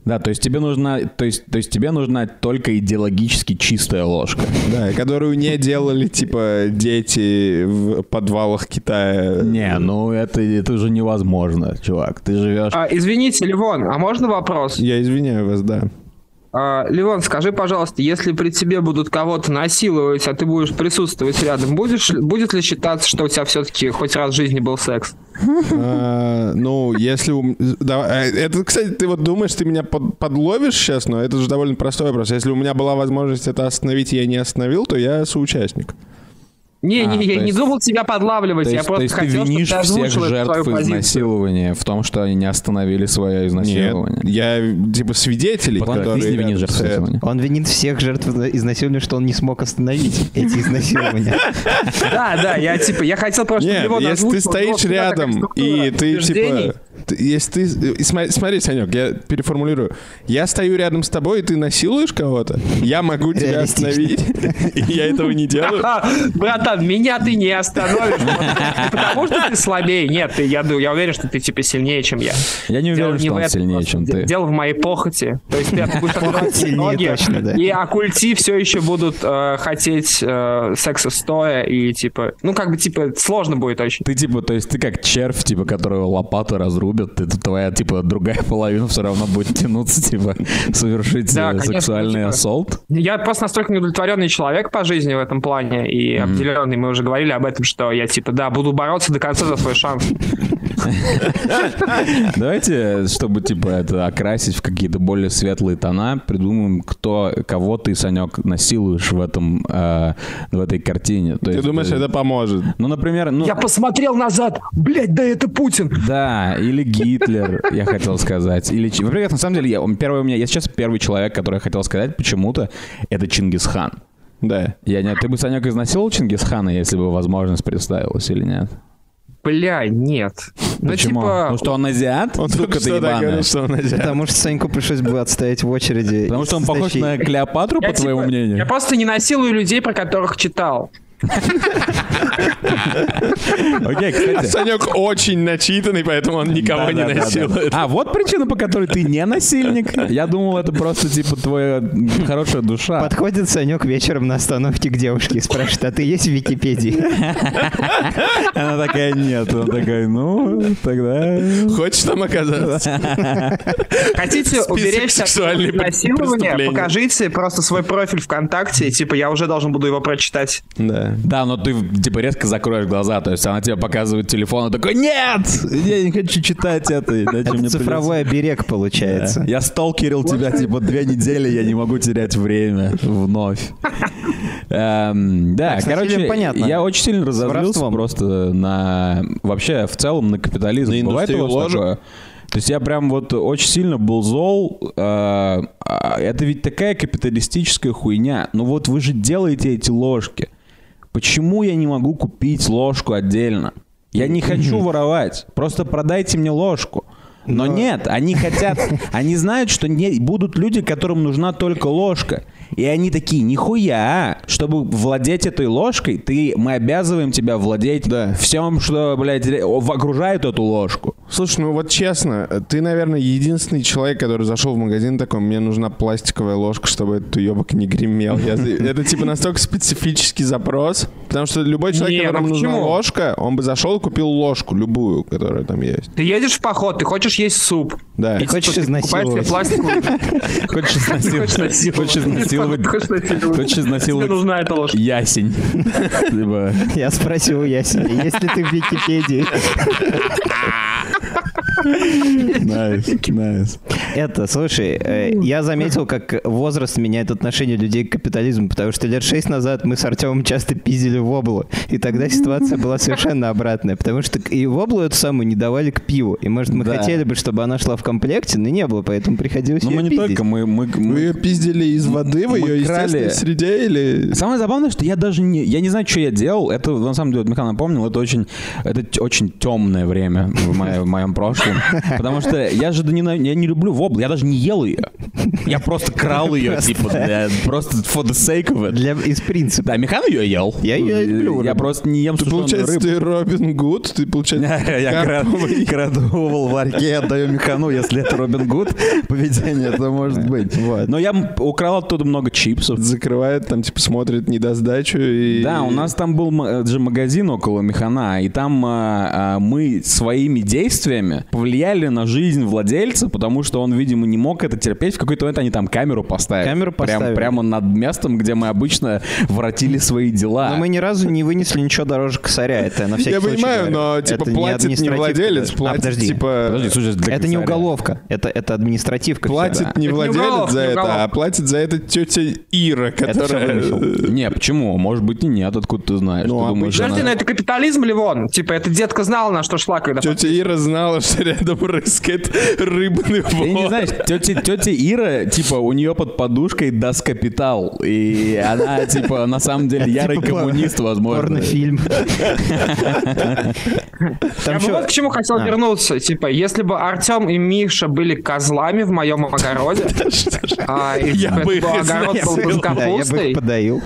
Да, 0.06 0.18
то 0.18 0.30
есть 0.30 0.42
тебе 0.42 0.60
нужна, 0.60 1.00
то 1.02 1.26
есть, 1.26 1.46
то 1.46 1.58
есть 1.58 1.70
тебе 1.72 1.92
нужна 1.92 2.26
только 2.26 2.78
идеологически 2.80 3.54
чистая 3.56 4.06
ложка. 4.06 4.42
Да, 4.72 4.92
которую 4.94 5.38
не 5.38 5.56
делали, 5.58 6.08
типа, 6.08 6.66
дети 6.70 7.64
в 7.66 8.02
подвалах 8.04 8.66
Китая. 8.68 9.44
Не, 9.44 9.78
ну 9.78 10.12
это, 10.12 10.42
это 10.42 10.74
уже 10.74 10.90
невозможно, 10.90 11.76
чувак. 11.82 12.22
Ты 12.22 12.38
живешь... 12.38 12.72
А, 12.74 12.88
извините, 12.90 13.46
Ливон, 13.46 13.84
а 13.84 13.98
можно 14.00 14.28
вопрос? 14.30 14.80
Я 14.80 15.02
извиняю 15.02 15.46
вас, 15.48 15.62
да. 15.62 15.84
А, 16.52 16.88
Ливон, 16.90 17.22
скажи, 17.22 17.52
пожалуйста, 17.52 18.02
если 18.02 18.32
при 18.32 18.50
тебе 18.50 18.82
будут 18.82 19.10
кого-то 19.12 19.52
насиловать, 19.52 20.28
а 20.28 20.34
ты 20.34 20.48
будешь 20.48 20.74
присутствовать 20.74 21.42
рядом, 21.44 21.76
будешь, 21.76 22.10
будет 22.12 22.54
ли 22.54 22.62
считаться, 22.62 23.08
что 23.08 23.26
у 23.26 23.28
тебя 23.28 23.46
все-таки 23.46 23.90
хоть 23.90 24.16
раз 24.16 24.32
в 24.32 24.36
жизни 24.36 24.60
был 24.60 24.76
секс? 24.78 25.16
А, 25.72 26.54
Ну, 26.56 26.94
если... 26.98 27.34
а, 27.92 28.24
Это, 28.26 28.64
кстати, 28.64 28.90
ты 28.90 29.08
вот 29.08 29.22
думаешь, 29.24 29.54
ты 29.54 29.64
меня 29.64 29.84
под- 29.84 30.18
подловишь 30.18 30.76
сейчас, 30.76 31.08
но 31.08 31.22
это 31.22 31.38
же 31.38 31.48
довольно 31.48 31.76
простой 31.76 32.08
вопрос. 32.08 32.32
Если 32.32 32.50
у 32.50 32.56
меня 32.56 32.74
была 32.74 32.96
возможность 32.96 33.48
это 33.48 33.68
остановить, 33.68 34.12
я 34.12 34.26
не 34.26 34.38
остановил, 34.38 34.88
то 34.88 34.98
я 34.98 35.26
соучастник. 35.26 35.94
Не, 36.82 37.02
А, 37.02 37.06
не, 37.08 37.26
я 37.26 37.36
не 37.36 37.48
есть- 37.48 37.58
думал 37.58 37.80
тебя 37.80 38.06
подлавливать, 38.06 38.64
То 38.66 38.70
я 38.70 38.78
есть, 38.78 38.88
то 38.88 38.94
просто 38.94 39.04
есть 39.04 39.16
ты 39.16 39.20
хотел, 39.20 39.42
чтобы 39.44 39.50
винишь 39.50 39.70
ты 39.70 39.82
всех 39.82 40.12
жертв 40.12 40.68
изнасилования 40.68 41.74
в 41.74 41.84
том, 41.84 42.04
что 42.04 42.24
они 42.24 42.36
не 42.36 42.46
остановили 42.46 43.06
свое 43.06 43.42
Нет, 43.42 43.48
изнасилование? 43.50 44.22
я 44.24 44.92
типа 44.94 45.14
свидетелей, 45.14 45.82
Ладно, 45.82 45.96
которые 45.96 46.22
ты 46.24 46.30
не 46.32 46.38
винишь 46.38 46.60
рядом 46.60 46.60
жертв 46.60 46.76
изнасилования. 46.76 47.20
Он 47.22 47.40
винит 47.40 47.68
всех 47.68 48.00
жертв 48.00 48.28
изнасилования, 48.28 49.00
что 49.02 49.18
он 49.18 49.26
не 49.26 49.34
смог 49.34 49.62
остановить 49.62 50.32
эти 50.34 50.60
изнасилования. 50.60 51.36
Да, 52.12 52.40
да, 52.42 52.56
я 52.56 52.78
типа, 52.78 53.04
я 53.04 53.18
хотел 53.18 53.46
просто 53.46 53.70
Нет, 53.70 53.92
если 54.00 54.30
ты 54.30 54.40
стоишь 54.40 54.86
рядом, 54.86 55.46
и 55.56 55.92
ты 55.92 56.18
типа... 56.22 56.76
Если 57.18 57.52
ты... 57.52 57.92
и 57.92 58.04
смотри, 58.04 58.32
смотри, 58.32 58.60
Санек, 58.60 58.94
я 58.94 59.14
переформулирую. 59.14 59.92
Я 60.28 60.48
стою 60.48 60.78
рядом 60.78 61.04
с 61.04 61.10
тобой, 61.10 61.40
и 61.40 61.42
ты 61.42 61.58
насилуешь 61.58 62.14
кого-то, 62.14 62.60
я 62.82 63.02
могу 63.02 63.34
тебя 63.34 63.62
остановить, 63.62 64.24
и 64.76 64.92
я 64.92 65.08
этого 65.08 65.32
не 65.32 65.48
делаю. 65.48 65.84
Братан, 66.36 66.86
меня 66.86 67.20
ты 67.20 67.36
не 67.36 67.52
остановишь. 67.52 68.20
Не 68.20 68.92
Потому 68.92 69.28
что 69.28 69.50
ты 69.50 69.56
слабее. 69.56 70.08
Нет, 70.08 70.38
я, 70.40 70.62
уверен, 70.62 71.14
что 71.14 71.28
ты 71.28 71.40
типа 71.40 71.62
сильнее, 71.62 72.04
чем 72.04 72.20
я. 72.20 72.34
Я 72.68 72.82
не 72.82 72.92
уверен, 72.92 73.20
что 73.20 73.34
он 73.34 73.50
сильнее, 73.50 73.84
чем 73.84 74.06
ты. 74.06 74.24
Дело 74.24 74.46
в 74.46 74.52
моей 74.52 74.74
похоти. 74.74 75.40
То 75.50 75.58
есть 75.58 75.72
ты 75.72 76.00
будешь 76.00 76.16
открывать 76.16 76.72
ноги, 76.72 77.60
и 77.60 77.70
оккульти 77.70 78.36
все 78.36 78.58
еще 78.58 78.82
будут 78.82 79.18
э, 79.22 79.58
хотеть 79.60 80.20
э, 80.22 80.74
секса 80.78 81.10
стоя, 81.10 81.64
и 81.64 81.94
типа, 81.94 82.34
ну 82.42 82.54
как 82.54 82.72
бы 82.72 82.78
типа 82.78 83.14
сложно 83.18 83.56
будет 83.56 83.82
очень. 83.82 84.04
Ты 84.06 84.16
типа, 84.16 84.42
то 84.42 84.54
есть 84.54 84.70
ты 84.70 84.80
как 84.80 85.02
червь, 85.02 85.44
типа, 85.44 85.66
которого 85.66 86.06
лопата 86.06 86.58
разрубят, 87.00 87.16
ты, 87.16 87.26
твоя, 87.40 87.72
типа, 87.72 88.02
другая 88.04 88.38
половина 88.50 88.88
все 88.88 89.02
равно 89.02 89.26
будет 89.26 89.56
тянуться, 89.56 90.02
типа, 90.02 90.36
совершить 90.74 91.34
Да, 91.34 91.50
э, 91.50 91.52
конечно, 91.52 91.74
сексуальный 91.74 92.22
типа- 92.22 92.30
ассолт. 92.30 92.82
Я 92.90 93.18
просто 93.18 93.44
настолько 93.46 93.74
неудовлетворенный 93.74 94.30
человек 94.30 94.72
по 94.72 94.84
жизни 94.84 95.14
в 95.14 95.20
этом 95.20 95.42
плане, 95.42 95.90
и 95.92 96.18
обделенный, 96.18 96.78
мы 96.78 96.90
уже 96.90 97.04
говорили 97.04 97.32
об 97.32 97.46
этом, 97.46 97.64
что 97.64 97.92
я 97.92 98.08
типа, 98.08 98.32
да, 98.32 98.50
буду 98.50 98.74
бороться 98.74 99.12
до 99.14 99.20
конца 99.20 99.46
за 99.46 99.58
свой 99.58 99.76
шанс. 99.76 100.06
Давайте, 102.36 103.08
чтобы, 103.08 103.42
типа, 103.42 103.70
это 103.70 104.06
окрасить 104.06 104.56
в 104.56 104.62
какие-то 104.62 105.00
более 105.00 105.30
светлые 105.30 105.78
тона, 105.78 106.22
придумаем, 106.26 106.82
кто, 106.82 107.34
кого 107.48 107.78
ты, 107.78 107.96
Санек, 107.96 108.44
насилуешь 108.44 109.12
в 109.12 109.20
этом, 109.20 109.66
э, 109.70 110.14
в 110.52 110.60
этой 110.60 110.80
картине. 110.80 111.38
То 111.38 111.46
Ты 111.46 111.52
есть, 111.52 111.66
думаешь, 111.66 111.92
э, 111.92 111.96
это 111.96 112.10
поможет? 112.10 112.64
Ну, 112.78 112.88
например, 112.88 113.32
ну... 113.32 113.46
Я 113.46 113.56
посмотрел 113.56 114.16
назад, 114.16 114.60
блядь, 114.72 115.14
да 115.14 115.24
это 115.24 115.50
Путин. 115.50 115.92
Да, 116.08 116.56
или 116.56 116.84
Гитлер, 116.84 117.62
я 117.72 117.86
хотел 117.86 118.18
сказать. 118.18 118.72
Или, 118.72 118.92
например, 119.02 119.32
на 119.32 119.38
самом 119.38 119.56
деле, 119.56 119.70
я, 119.70 119.96
первый 119.96 120.22
у 120.22 120.24
меня, 120.24 120.36
я 120.36 120.48
сейчас 120.48 120.68
первый 120.68 121.00
человек, 121.00 121.34
который 121.36 121.56
я 121.56 121.60
хотел 121.60 121.84
сказать 121.84 122.18
почему-то, 122.18 122.70
это 123.10 123.28
Чингисхан. 123.28 123.92
Да. 124.42 124.76
Я 124.86 125.02
не, 125.02 125.14
ты 125.16 125.28
бы, 125.28 125.38
Санек, 125.38 125.66
изнасиловал 125.66 126.10
Чингисхана, 126.10 126.70
если 126.70 126.98
бы 126.98 127.12
возможность 127.12 127.64
представилась 127.64 128.30
или 128.30 128.44
нет? 128.44 128.70
Бля, 129.44 129.88
нет. 129.88 130.34
Ну, 130.80 130.90
Почему? 130.90 131.22
типа, 131.22 131.48
Ну 131.52 131.58
что, 131.58 131.74
он 131.74 131.86
азиат? 131.86 132.38
Он 132.38 132.50
только 132.50 132.80
что 132.80 133.00
так 133.00 133.22
говорил, 133.22 133.44
что 133.44 133.64
он 133.64 133.74
азиат. 133.74 134.02
Потому 134.02 134.26
что 134.26 134.36
Саньку 134.36 134.70
пришлось 134.70 135.02
бы 135.02 135.20
отстоять 135.20 135.64
в 135.64 135.70
очереди. 135.70 136.26
Потому 136.26 136.46
что 136.46 136.58
он 136.58 136.66
похож 136.66 136.94
на 136.96 137.18
Клеопатру, 137.18 137.82
по 137.82 137.94
твоему 137.94 138.22
типа, 138.22 138.28
мнению? 138.28 138.58
Я 138.58 138.66
просто 138.66 138.96
не 138.96 139.06
насилую 139.06 139.54
людей, 139.54 139.82
про 139.82 139.94
которых 139.94 140.38
читал. 140.38 140.92
Окей, 143.86 144.12
кстати. 144.12 144.46
Санек 144.46 144.96
очень 144.96 145.40
начитанный, 145.40 146.04
поэтому 146.04 146.38
он 146.38 146.50
никого 146.54 146.92
не 146.92 147.04
насилует. 147.06 147.74
А, 147.74 147.88
вот 147.88 148.14
причина, 148.14 148.46
по 148.46 148.56
которой 148.56 148.88
ты 148.88 149.04
не 149.04 149.26
насильник. 149.26 150.10
Я 150.10 150.28
думал, 150.28 150.58
это 150.58 150.72
просто, 150.72 151.10
типа, 151.10 151.36
твоя 151.36 151.84
хорошая 152.26 152.62
душа. 152.62 153.02
Подходит 153.02 153.50
Санек 153.50 153.86
вечером 153.86 154.28
на 154.28 154.36
остановке 154.36 154.90
к 154.90 154.98
девушке 154.98 155.40
и 155.40 155.42
спрашивает, 155.42 155.86
а 155.86 155.92
ты 155.92 156.04
есть 156.04 156.26
в 156.26 156.32
Википедии? 156.32 156.98
Она 158.56 158.78
такая, 158.86 159.14
нет. 159.14 159.54
Он 159.54 159.66
такой, 159.68 160.08
ну, 160.08 160.76
тогда... 160.82 161.40
Хочешь 161.76 162.04
там 162.04 162.24
оказаться? 162.24 163.00
Хотите 164.16 164.62
уберечься 164.64 165.24
от 165.24 165.36
насилования? 165.76 166.70
Покажите 166.70 167.30
просто 167.30 167.62
свой 167.62 167.84
профиль 167.84 168.22
ВКонтакте, 168.22 168.92
типа 168.92 169.16
я 169.16 169.30
уже 169.30 169.48
должен 169.48 169.72
буду 169.72 169.88
его 169.88 170.02
прочитать. 170.02 170.64
Да. 170.78 171.09
Да, 171.24 171.46
но 171.46 171.58
ты, 171.58 171.74
типа, 172.02 172.20
резко 172.20 172.48
закроешь 172.48 172.86
глаза. 172.86 173.22
То 173.22 173.32
есть 173.32 173.46
она 173.46 173.62
тебе 173.62 173.78
показывает 173.78 174.28
телефон, 174.28 174.70
и 174.70 174.72
такой, 174.72 174.96
нет! 174.96 175.48
Я 175.72 176.04
не 176.04 176.12
хочу 176.12 176.42
читать 176.42 176.90
это. 176.92 177.14
Это 177.14 177.70
цифровой 177.70 178.22
оберег 178.22 178.66
придется». 178.66 178.70
получается. 178.70 179.44
Я 179.48 179.62
сталкерил 179.62 180.24
тебя, 180.24 180.52
типа, 180.52 180.80
две 180.80 181.06
недели, 181.06 181.50
я 181.50 181.64
не 181.64 181.74
могу 181.74 181.98
терять 181.98 182.36
время 182.36 182.94
вновь. 183.02 183.72
Эм, 184.70 185.56
Да, 185.56 185.80
короче, 185.84 186.20
понятно. 186.28 186.66
я 186.66 186.82
очень 186.82 187.04
сильно 187.04 187.26
разозлился 187.26 187.90
просто 187.90 188.54
на... 188.54 189.24
Вообще, 189.44 189.88
в 189.88 189.96
целом, 189.98 190.30
на 190.32 190.40
капитализм. 190.40 190.94
На 190.94 191.04
Бывает 191.04 191.30
у 191.32 191.48
вас 191.48 191.72
такое? 191.72 192.00
То 192.50 192.58
есть 192.58 192.70
я 192.70 192.80
прям 192.80 193.10
вот 193.10 193.32
очень 193.34 193.68
сильно 193.68 193.98
был 193.98 194.24
зол. 194.24 194.92
э, 194.96 195.00
а 195.00 196.16
Это 196.20 196.46
ведь 196.46 196.64
такая 196.64 196.96
капиталистическая 196.96 197.92
хуйня. 197.94 198.50
Ну 198.54 198.66
вот 198.66 198.88
вы 198.88 199.02
же 199.02 199.14
делаете 199.14 199.76
эти 199.76 199.92
ложки. 199.92 200.50
Почему 201.12 201.64
я 201.64 201.76
не 201.76 201.88
могу 201.88 202.16
купить 202.16 202.68
ложку 202.70 203.14
отдельно? 203.14 203.74
Я 204.12 204.28
не 204.28 204.42
хочу 204.42 204.80
воровать. 204.80 205.46
Просто 205.56 205.86
продайте 205.86 206.38
мне 206.38 206.52
ложку. 206.52 207.06
Но 207.46 207.66
нет, 207.66 208.08
они 208.08 208.36
хотят, 208.36 208.78
они 209.12 209.36
знают, 209.36 209.70
что 209.70 209.88
не, 209.88 210.20
будут 210.20 210.58
люди, 210.58 210.82
которым 210.82 211.24
нужна 211.24 211.52
только 211.54 211.88
ложка. 211.88 212.44
И 212.76 212.86
они 212.86 213.10
такие, 213.12 213.42
нихуя, 213.44 214.40
чтобы 214.48 214.84
владеть 214.84 215.46
этой 215.46 215.68
ложкой, 215.68 216.18
ты, 216.18 216.54
мы 216.56 216.74
обязываем 216.74 217.32
тебя 217.32 217.58
владеть 217.58 218.08
Да. 218.08 218.34
всем, 218.34 218.80
что, 218.80 219.16
блядь, 219.18 219.48
окружает 219.48 220.46
эту 220.46 220.64
ложку. 220.64 221.16
Слушай, 221.30 221.62
ну 221.62 221.74
вот 221.74 221.90
честно, 221.90 222.48
ты, 222.68 222.82
наверное, 222.82 223.20
единственный 223.20 223.84
человек, 223.84 224.20
который 224.20 224.46
зашел 224.46 224.74
в 224.76 224.78
магазин 224.78 225.18
такой, 225.18 225.40
мне 225.40 225.60
нужна 225.60 225.90
пластиковая 225.90 226.56
ложка, 226.56 226.88
чтобы 226.88 227.18
этот 227.18 227.36
уебок 227.36 227.74
не 227.74 227.88
гремел. 227.88 228.38
Это 228.38 229.04
типа 229.04 229.26
настолько 229.26 229.60
специфический 229.60 230.44
запрос, 230.44 231.08
потому 231.28 231.46
что 231.46 231.62
любой 231.62 231.94
человек, 231.94 232.12
Не, 232.12 232.22
ну 232.22 232.28
которому 232.28 232.48
нужна 232.50 232.78
ложка, 232.78 233.34
он 233.38 233.56
бы 233.56 233.64
зашел 233.64 233.98
и 233.98 234.00
купил 234.00 234.28
ложку, 234.28 234.76
любую, 234.76 235.24
которая 235.24 235.64
там 235.64 235.82
есть. 235.82 236.10
Ты 236.16 236.24
едешь 236.24 236.54
в 236.54 236.62
поход, 236.62 237.00
ты 237.00 237.06
хочешь 237.06 237.36
есть 237.40 237.58
суп. 237.62 237.96
Да. 238.18 238.38
Ты 238.38 238.46
хочешь 238.48 238.78
изнасиловать. 238.78 239.48
Хочешь 239.48 240.96
изнасиловать? 240.98 241.96
Хочешь 241.96 242.18
изнасиловать? 242.64 243.56
Хочешь 243.56 243.78
изнасиловать? 243.78 244.30
Нужна 244.30 244.62
эта 244.62 244.74
ложка. 244.76 244.98
Ясень. 244.98 245.54
Либо... 246.32 246.74
Я 246.96 247.12
спросил 247.12 247.62
у 247.62 247.64
ясеня, 247.64 248.24
есть 248.24 248.42
ли 248.42 248.50
ты 248.54 248.66
в 248.66 248.72
Википедии? 248.72 249.46
Nice, 251.90 253.08
nice. 253.28 253.80
Это, 254.16 254.48
слушай, 254.48 254.98
э, 255.02 255.32
я 255.42 255.64
заметил, 255.64 256.06
как 256.06 256.42
возраст 256.44 256.98
меняет 256.98 257.32
отношение 257.32 257.78
людей 257.78 258.06
к 258.06 258.12
капитализму, 258.12 258.70
потому 258.70 258.92
что 258.92 259.08
лет 259.08 259.24
шесть 259.24 259.50
назад 259.50 259.86
мы 259.86 259.96
с 259.96 260.06
Артемом 260.06 260.44
часто 260.44 260.76
пиздили 260.76 261.18
воблу, 261.18 261.66
и 261.90 261.98
тогда 261.98 262.30
ситуация 262.30 262.78
была 262.78 262.98
совершенно 262.98 263.50
обратная, 263.50 263.96
потому 263.96 264.22
что 264.22 264.40
и 264.40 264.66
воблу 264.66 265.02
эту 265.02 265.16
самую 265.16 265.48
не 265.48 265.56
давали 265.56 265.92
к 265.92 266.02
пиву, 266.02 266.36
и 266.36 266.48
может 266.50 266.74
мы 266.74 266.86
Да. 266.86 266.98
хотели 266.98 267.24
бы, 267.24 267.36
чтобы 267.36 267.64
она 267.64 267.78
шла 267.78 267.96
в 267.96 268.04
комплекте, 268.04 268.58
но 268.60 268.70
не 268.70 268.86
было, 268.88 269.02
поэтому 269.02 269.38
приходилось 269.38 269.84
Ну 269.84 269.92
мы 269.92 270.04
не 270.04 270.10
пиздить. 270.10 270.28
только, 270.28 270.44
мы... 270.44 270.66
мы, 270.66 270.86
Вы 270.86 271.00
мы- 271.02 271.20
ее 271.20 271.34
пиздили 271.34 271.86
из 271.86 272.06
воды 272.06 272.48
в 272.48 272.52
мы 272.52 272.60
ее 272.60 272.86
крали. 272.86 273.30
среде 273.30 273.86
или... 273.86 274.34
Самое 274.34 274.58
забавное, 274.60 274.90
что 274.92 275.04
я 275.06 275.16
даже 275.16 275.42
не... 275.42 275.64
Я 275.64 275.82
не 275.82 275.90
знаю, 275.90 276.06
что 276.08 276.20
я 276.20 276.32
делал. 276.32 276.70
Это, 276.72 276.92
на 276.92 277.14
самом 277.14 277.32
деле, 277.32 277.44
вот 277.44 277.50
Михаил 277.50 277.72
напомнил, 277.72 278.06
это 278.06 278.20
очень, 278.20 278.48
это 278.84 279.22
очень 279.24 279.50
темное 279.50 280.06
время 280.06 280.52
в 280.54 281.06
моем 281.06 281.34
прошлом. 281.34 281.76
Потому 282.18 282.42
что 282.42 282.68
я 282.68 282.92
же 282.92 283.04
да 283.04 283.12
не, 283.12 283.22
я 283.48 283.56
не 283.56 283.68
люблю 283.68 283.94
воблу, 283.94 284.20
я 284.20 284.28
даже 284.30 284.46
не 284.46 284.58
ел 284.58 284.84
ее. 284.84 285.00
Я 285.66 285.80
просто 285.80 286.12
крал 286.12 286.56
ее, 286.56 286.78
типа, 286.82 287.10
для- 287.10 287.48
просто 287.66 287.98
for 287.98 288.24
the 288.24 288.32
sake 288.34 288.68
of 288.74 288.90
it. 288.90 288.92
Для, 288.92 289.14
из 289.14 289.42
принципа. 289.42 289.90
Да, 289.90 289.98
механ 289.98 290.24
ее 290.28 290.50
ел. 290.50 290.76
Я 290.82 290.96
её 290.98 291.24
люблю, 291.26 291.64
Я 291.64 291.76
просто 291.76 292.10
не 292.10 292.22
ем 292.22 292.36
Ты, 292.38 292.46
сушеную 292.46 292.64
получается, 292.68 292.94
рыбу. 292.94 293.06
ты 293.06 293.20
Робин 293.20 293.76
Гуд, 293.76 294.14
ты, 294.16 294.26
получается, 294.26 294.92
Я 295.00 295.24
краду 295.88 296.28
в 296.28 296.74
ларьке, 296.74 297.18
отдаю 297.18 297.48
механу, 297.52 297.90
если 297.90 298.22
это 298.22 298.38
Робин 298.38 298.68
Гуд 298.68 298.90
поведение, 299.28 299.92
то 299.92 300.10
может 300.12 300.48
быть. 300.48 300.74
Но 301.08 301.18
я 301.20 301.32
украл 301.60 301.98
оттуда 301.98 302.26
много 302.26 302.52
чипсов. 302.52 303.00
закрывает, 303.00 303.68
там, 303.68 303.82
типа, 303.82 304.00
смотрит 304.00 304.48
не 304.50 304.60
до 304.60 304.76
сдачу 304.76 305.20
и... 305.20 305.62
Да, 305.64 305.84
у 305.84 305.92
нас 305.92 306.14
там 306.14 306.36
был 306.36 306.50
м- 306.50 306.86
же 306.86 307.00
магазин 307.00 307.50
около 307.50 307.82
механа, 307.82 308.42
и 308.42 308.50
там 308.50 308.84
а, 308.86 309.56
а, 309.56 309.60
мы 309.60 310.02
своими 310.04 310.62
действиями 310.62 311.46
повлияли 311.60 312.08
на 312.08 312.26
жизнь 312.26 312.64
владельца, 312.64 313.28
потому 313.28 313.64
что 313.64 313.82
он, 313.82 313.94
видимо, 313.94 314.26
не 314.26 314.38
мог 314.38 314.64
это 314.64 314.78
терпеть. 314.78 315.16
В 315.16 315.20
какой-то 315.20 315.46
момент 315.46 315.58
они 315.60 315.72
там 315.72 315.88
камеру 315.88 316.24
поставили. 316.24 316.66
Камеру 316.70 316.92
Прям- 316.94 317.08
поставили. 317.20 317.36
прямо 317.36 317.62
над 317.64 317.84
местом, 317.84 318.38
где 318.38 318.56
мы 318.56 318.70
обычно 318.70 319.22
воротили 319.50 319.98
свои 319.98 320.32
дела. 320.32 320.70
Но 320.70 320.78
мы 320.78 320.88
ни 320.88 320.98
разу 321.00 321.30
не 321.30 321.44
вынесли 321.44 321.82
ничего 321.82 322.06
дороже 322.06 322.40
косаря. 322.40 322.80
Это 322.80 323.08
на 323.08 323.18
всякий 323.18 323.32
Я 323.32 323.42
случай 323.42 323.56
понимаю, 323.58 323.92
говорю. 323.92 323.98
но, 323.98 324.22
типа, 324.22 324.42
Это 324.44 324.52
платит 324.54 325.00
не 325.02 325.10
владелец, 325.10 325.62
даже. 325.66 325.78
платит, 325.78 326.00
а, 326.00 326.02
подожди. 326.08 326.28
типа... 326.28 326.66
Подожди, 326.68 326.90
слушай, 326.90 327.14
для 327.16 327.36
Это 327.36 327.48
не 327.50 327.58
уголовка, 327.58 328.22
это, 328.30 328.48
это 328.50 328.74
административка. 328.74 329.50
Платит 329.50 329.82
не 329.82 329.88
Это 329.90 330.00
не 330.00 330.08
владелец 330.10 330.46
уголовка, 330.46 330.72
за 330.72 330.86
не 330.86 330.92
это, 330.92 331.24
а 331.24 331.28
платит 331.28 331.68
за 331.68 331.78
это 331.80 332.00
тетя 332.00 332.42
Ира, 332.72 333.12
которая... 333.12 333.82
Не, 334.30 334.50
почему? 334.50 334.98
Может 334.98 335.24
быть 335.26 335.44
и 335.44 335.48
нет, 335.48 335.76
откуда 335.76 336.04
ты 336.04 336.18
знаешь? 336.18 336.48
Ну, 336.48 336.60
ты 336.60 336.66
а 336.66 336.70
думаешь, 336.70 336.96
Подожди, 336.98 337.20
она- 337.22 337.30
но 337.30 337.36
это 337.36 337.44
капитализм, 337.44 338.04
Ливон. 338.06 338.48
Типа, 338.48 338.72
эта 338.72 338.90
детка 338.90 339.24
знала, 339.26 339.52
на 339.52 339.64
что 339.64 339.78
шла, 339.78 340.00
когда... 340.00 340.22
Тетя 340.22 340.48
Ира 340.48 340.78
знала, 340.78 341.20
что 341.20 341.44
рядом 341.50 341.84
рыскает 341.84 342.48
рыбный 342.80 343.42
Ты 343.42 343.56
не 343.58 343.74
вор. 343.74 343.88
знаешь, 343.90 344.10
тетя, 344.26 344.62
тетя 344.62 344.92
Ира, 344.92 345.46
типа, 345.46 345.76
у 345.76 345.92
нее 345.94 346.16
под 346.16 346.38
подушкой 346.38 346.92
Das 346.92 347.24
Капитал. 347.24 348.00
И 348.04 348.56
она, 348.56 349.06
типа, 349.06 349.46
на 349.46 349.60
самом 349.60 349.88
деле 349.88 350.12
ярый 350.12 350.38
Типа 350.38 350.48
коммунист, 350.48 351.00
возможно. 351.00 351.42
Порнофильм. 351.42 352.00
Я 354.66 354.80
вот 354.80 355.06
к 355.06 355.10
чему 355.10 355.30
хотел 355.30 355.58
А. 355.58 355.66
вернуться. 355.66 356.20
Типа, 356.20 356.48
если 356.48 356.82
бы 356.84 357.00
Артем 357.00 357.50
и 357.50 357.58
Миша 357.58 358.08
были 358.08 358.36
козлами 358.36 359.04
в 359.04 359.12
моем 359.12 359.46
огороде, 359.46 360.06
а, 360.88 361.18
и, 361.18 361.32
Я 361.32 361.52
бы 361.52 361.78
огород 361.78 362.38
был 362.46 362.56
бы. 362.58 362.64
Да, 362.82 362.90
я 362.90 362.94
бы 362.94 363.02
капустой, 363.12 363.52
их 363.52 363.56
подоил. 363.56 364.02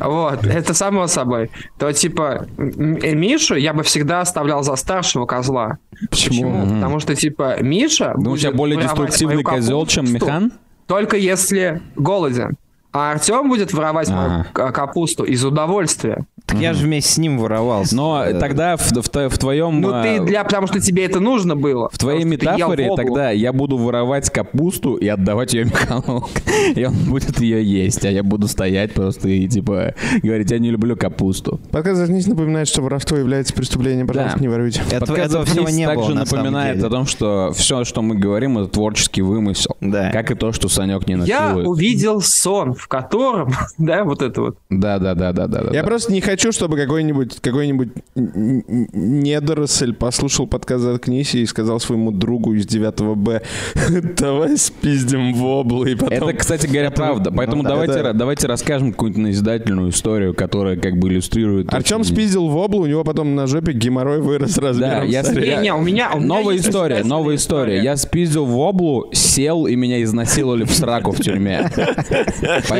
вот, 0.00 0.44
это 0.46 0.74
само 0.74 1.06
собой, 1.06 1.50
то, 1.78 1.92
типа, 1.92 2.46
Мишу 2.56 3.54
я 3.56 3.72
бы 3.72 3.82
всегда 3.82 4.20
оставлял 4.20 4.62
за 4.62 4.76
старшего 4.76 5.26
козла. 5.26 5.78
Почему? 6.10 6.41
Потому 6.42 7.00
что, 7.00 7.14
типа, 7.14 7.62
Миша 7.62 8.14
Ну, 8.16 8.32
у 8.32 8.36
тебя 8.36 8.52
более 8.52 8.80
деструктивный 8.80 9.42
козел, 9.42 9.86
чем 9.86 10.12
механ? 10.12 10.52
Только 10.86 11.16
если 11.16 11.80
голоден. 11.96 12.56
А 12.92 13.12
Артем 13.12 13.48
будет 13.48 13.72
воровать 13.72 14.08
Ага. 14.10 14.46
капусту 14.52 15.24
из 15.24 15.44
удовольствия. 15.44 16.24
Так 16.44 16.58
я 16.58 16.72
же 16.74 16.84
вместе 16.86 17.12
с 17.12 17.18
ним 17.18 17.38
воровал. 17.38 17.84
Но 17.92 18.24
Э, 18.26 18.38
тогда 18.38 18.76
в, 18.76 18.82
в, 18.90 19.28
в 19.30 19.38
твоем... 19.38 19.80
Ну, 19.80 20.02
ты 20.02 20.20
для... 20.20 20.42
Потому 20.44 20.66
что 20.66 20.80
тебе 20.80 21.04
это 21.06 21.20
нужно 21.20 21.56
было. 21.56 21.88
В 21.92 21.96
твоей 21.98 22.24
метафоре 22.24 22.90
тогда 22.96 23.30
я 23.30 23.52
буду 23.52 23.78
воровать 23.78 24.28
капусту 24.28 24.96
и 24.96 25.06
отдавать 25.06 25.54
ее 25.54 25.64
механу. 25.64 26.28
И 26.74 26.84
он 26.84 26.94
будет 27.08 27.40
ее 27.40 27.64
есть, 27.64 28.04
а 28.04 28.10
я 28.10 28.22
буду 28.22 28.46
стоять 28.48 28.92
просто 28.92 29.28
и 29.28 29.48
типа 29.48 29.94
говорить, 30.22 30.50
я 30.50 30.58
не 30.58 30.70
люблю 30.70 30.96
капусту. 30.96 31.60
Подкаст 31.70 31.98
«Заткнись» 31.98 32.26
напоминает, 32.26 32.68
что 32.68 32.82
воровство 32.82 33.16
является 33.16 33.52
преступлением. 33.54 34.06
Пожалуйста, 34.06 34.36
Да. 34.38 34.42
не 34.42 34.48
воруйте. 34.48 34.80
Этого, 34.90 35.00
Подкаст 35.00 35.28
этого 35.30 35.44
всего 35.44 35.68
не 35.68 35.86
также 35.86 36.10
было, 36.10 36.14
напоминает 36.20 36.82
о 36.84 36.90
том, 36.90 37.06
что 37.06 37.52
все, 37.54 37.84
что 37.84 38.02
мы 38.02 38.16
говорим, 38.16 38.58
это 38.58 38.68
творческий 38.68 39.22
вымысел. 39.22 39.76
Да. 39.80 40.10
Как 40.12 40.30
и 40.30 40.34
то, 40.34 40.52
что 40.52 40.68
Санек 40.68 41.06
не 41.06 41.14
Я 41.14 41.18
насилует. 41.18 41.66
увидел 41.66 42.20
сон, 42.20 42.74
в 42.82 42.88
котором, 42.88 43.52
да, 43.78 44.02
вот 44.02 44.22
это 44.22 44.40
вот. 44.40 44.58
Да, 44.68 44.98
да, 44.98 45.14
да, 45.14 45.32
да, 45.32 45.46
да. 45.46 45.60
Я 45.72 45.82
да. 45.82 45.86
просто 45.86 46.12
не 46.12 46.20
хочу, 46.20 46.50
чтобы 46.50 46.76
какой-нибудь 46.76 47.40
какой-нибудь 47.40 47.90
недоросль 48.16 49.94
послушал 49.94 50.48
подкаст 50.48 50.82
«Заткнись» 50.82 51.36
и 51.36 51.46
сказал 51.46 51.78
своему 51.78 52.10
другу 52.10 52.54
из 52.54 52.66
9 52.66 53.16
Б, 53.16 53.42
давай 54.18 54.56
спиздим 54.56 55.32
воблу, 55.34 55.84
и 55.84 55.94
потом... 55.94 56.28
Это, 56.28 56.32
кстати 56.36 56.66
говоря, 56.66 56.90
правда. 57.02 57.30
Поэтому 57.30 57.62
ну 57.62 57.68
да, 57.68 57.74
давайте, 57.74 58.00
это- 58.00 58.12
давайте 58.14 58.48
расскажем 58.48 58.90
какую-нибудь 58.90 59.22
назидательную 59.22 59.90
историю, 59.90 60.34
которая 60.34 60.76
как 60.76 60.98
бы 60.98 61.08
иллюстрирует... 61.08 61.72
Артем 61.72 62.00
очень- 62.00 62.12
спиздил 62.12 62.48
воблу, 62.48 62.80
у 62.80 62.86
него 62.86 63.04
потом 63.04 63.36
на 63.36 63.46
жопе 63.46 63.72
геморрой 63.72 64.20
вырос 64.20 64.58
размером 64.58 65.02
Да, 65.02 65.04
я 65.04 65.22
Не, 65.22 65.62
не, 65.62 65.72
у 65.72 65.80
меня... 65.80 66.10
у 66.12 66.18
меня 66.18 66.26
Новая 66.26 66.56
история, 66.56 67.04
новая 67.04 67.36
история. 67.36 67.80
Я 67.80 67.96
спиздил 67.96 68.44
в 68.44 68.60
облу, 68.60 69.08
сел 69.12 69.66
и 69.68 69.76
меня 69.76 70.02
изнасиловали 70.02 70.64
в 70.64 70.72
сраку 70.72 71.12
в 71.12 71.20
тюрьме. 71.20 71.70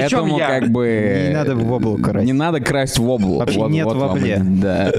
Поэтому 0.00 0.38
я? 0.38 0.48
как 0.48 0.68
бы... 0.70 1.26
Не 1.28 1.34
надо 1.34 1.56
в 1.56 1.72
облу 1.72 1.98
красть. 1.98 2.26
Не 2.26 2.32
надо 2.32 2.60
красть 2.60 2.98
в 2.98 3.10
облу. 3.10 3.38
Вообще 3.38 3.60
нет 3.62 3.86
в 3.86 3.96
вам 3.96 4.10
обле. 4.12 4.40
Да. 4.42 4.90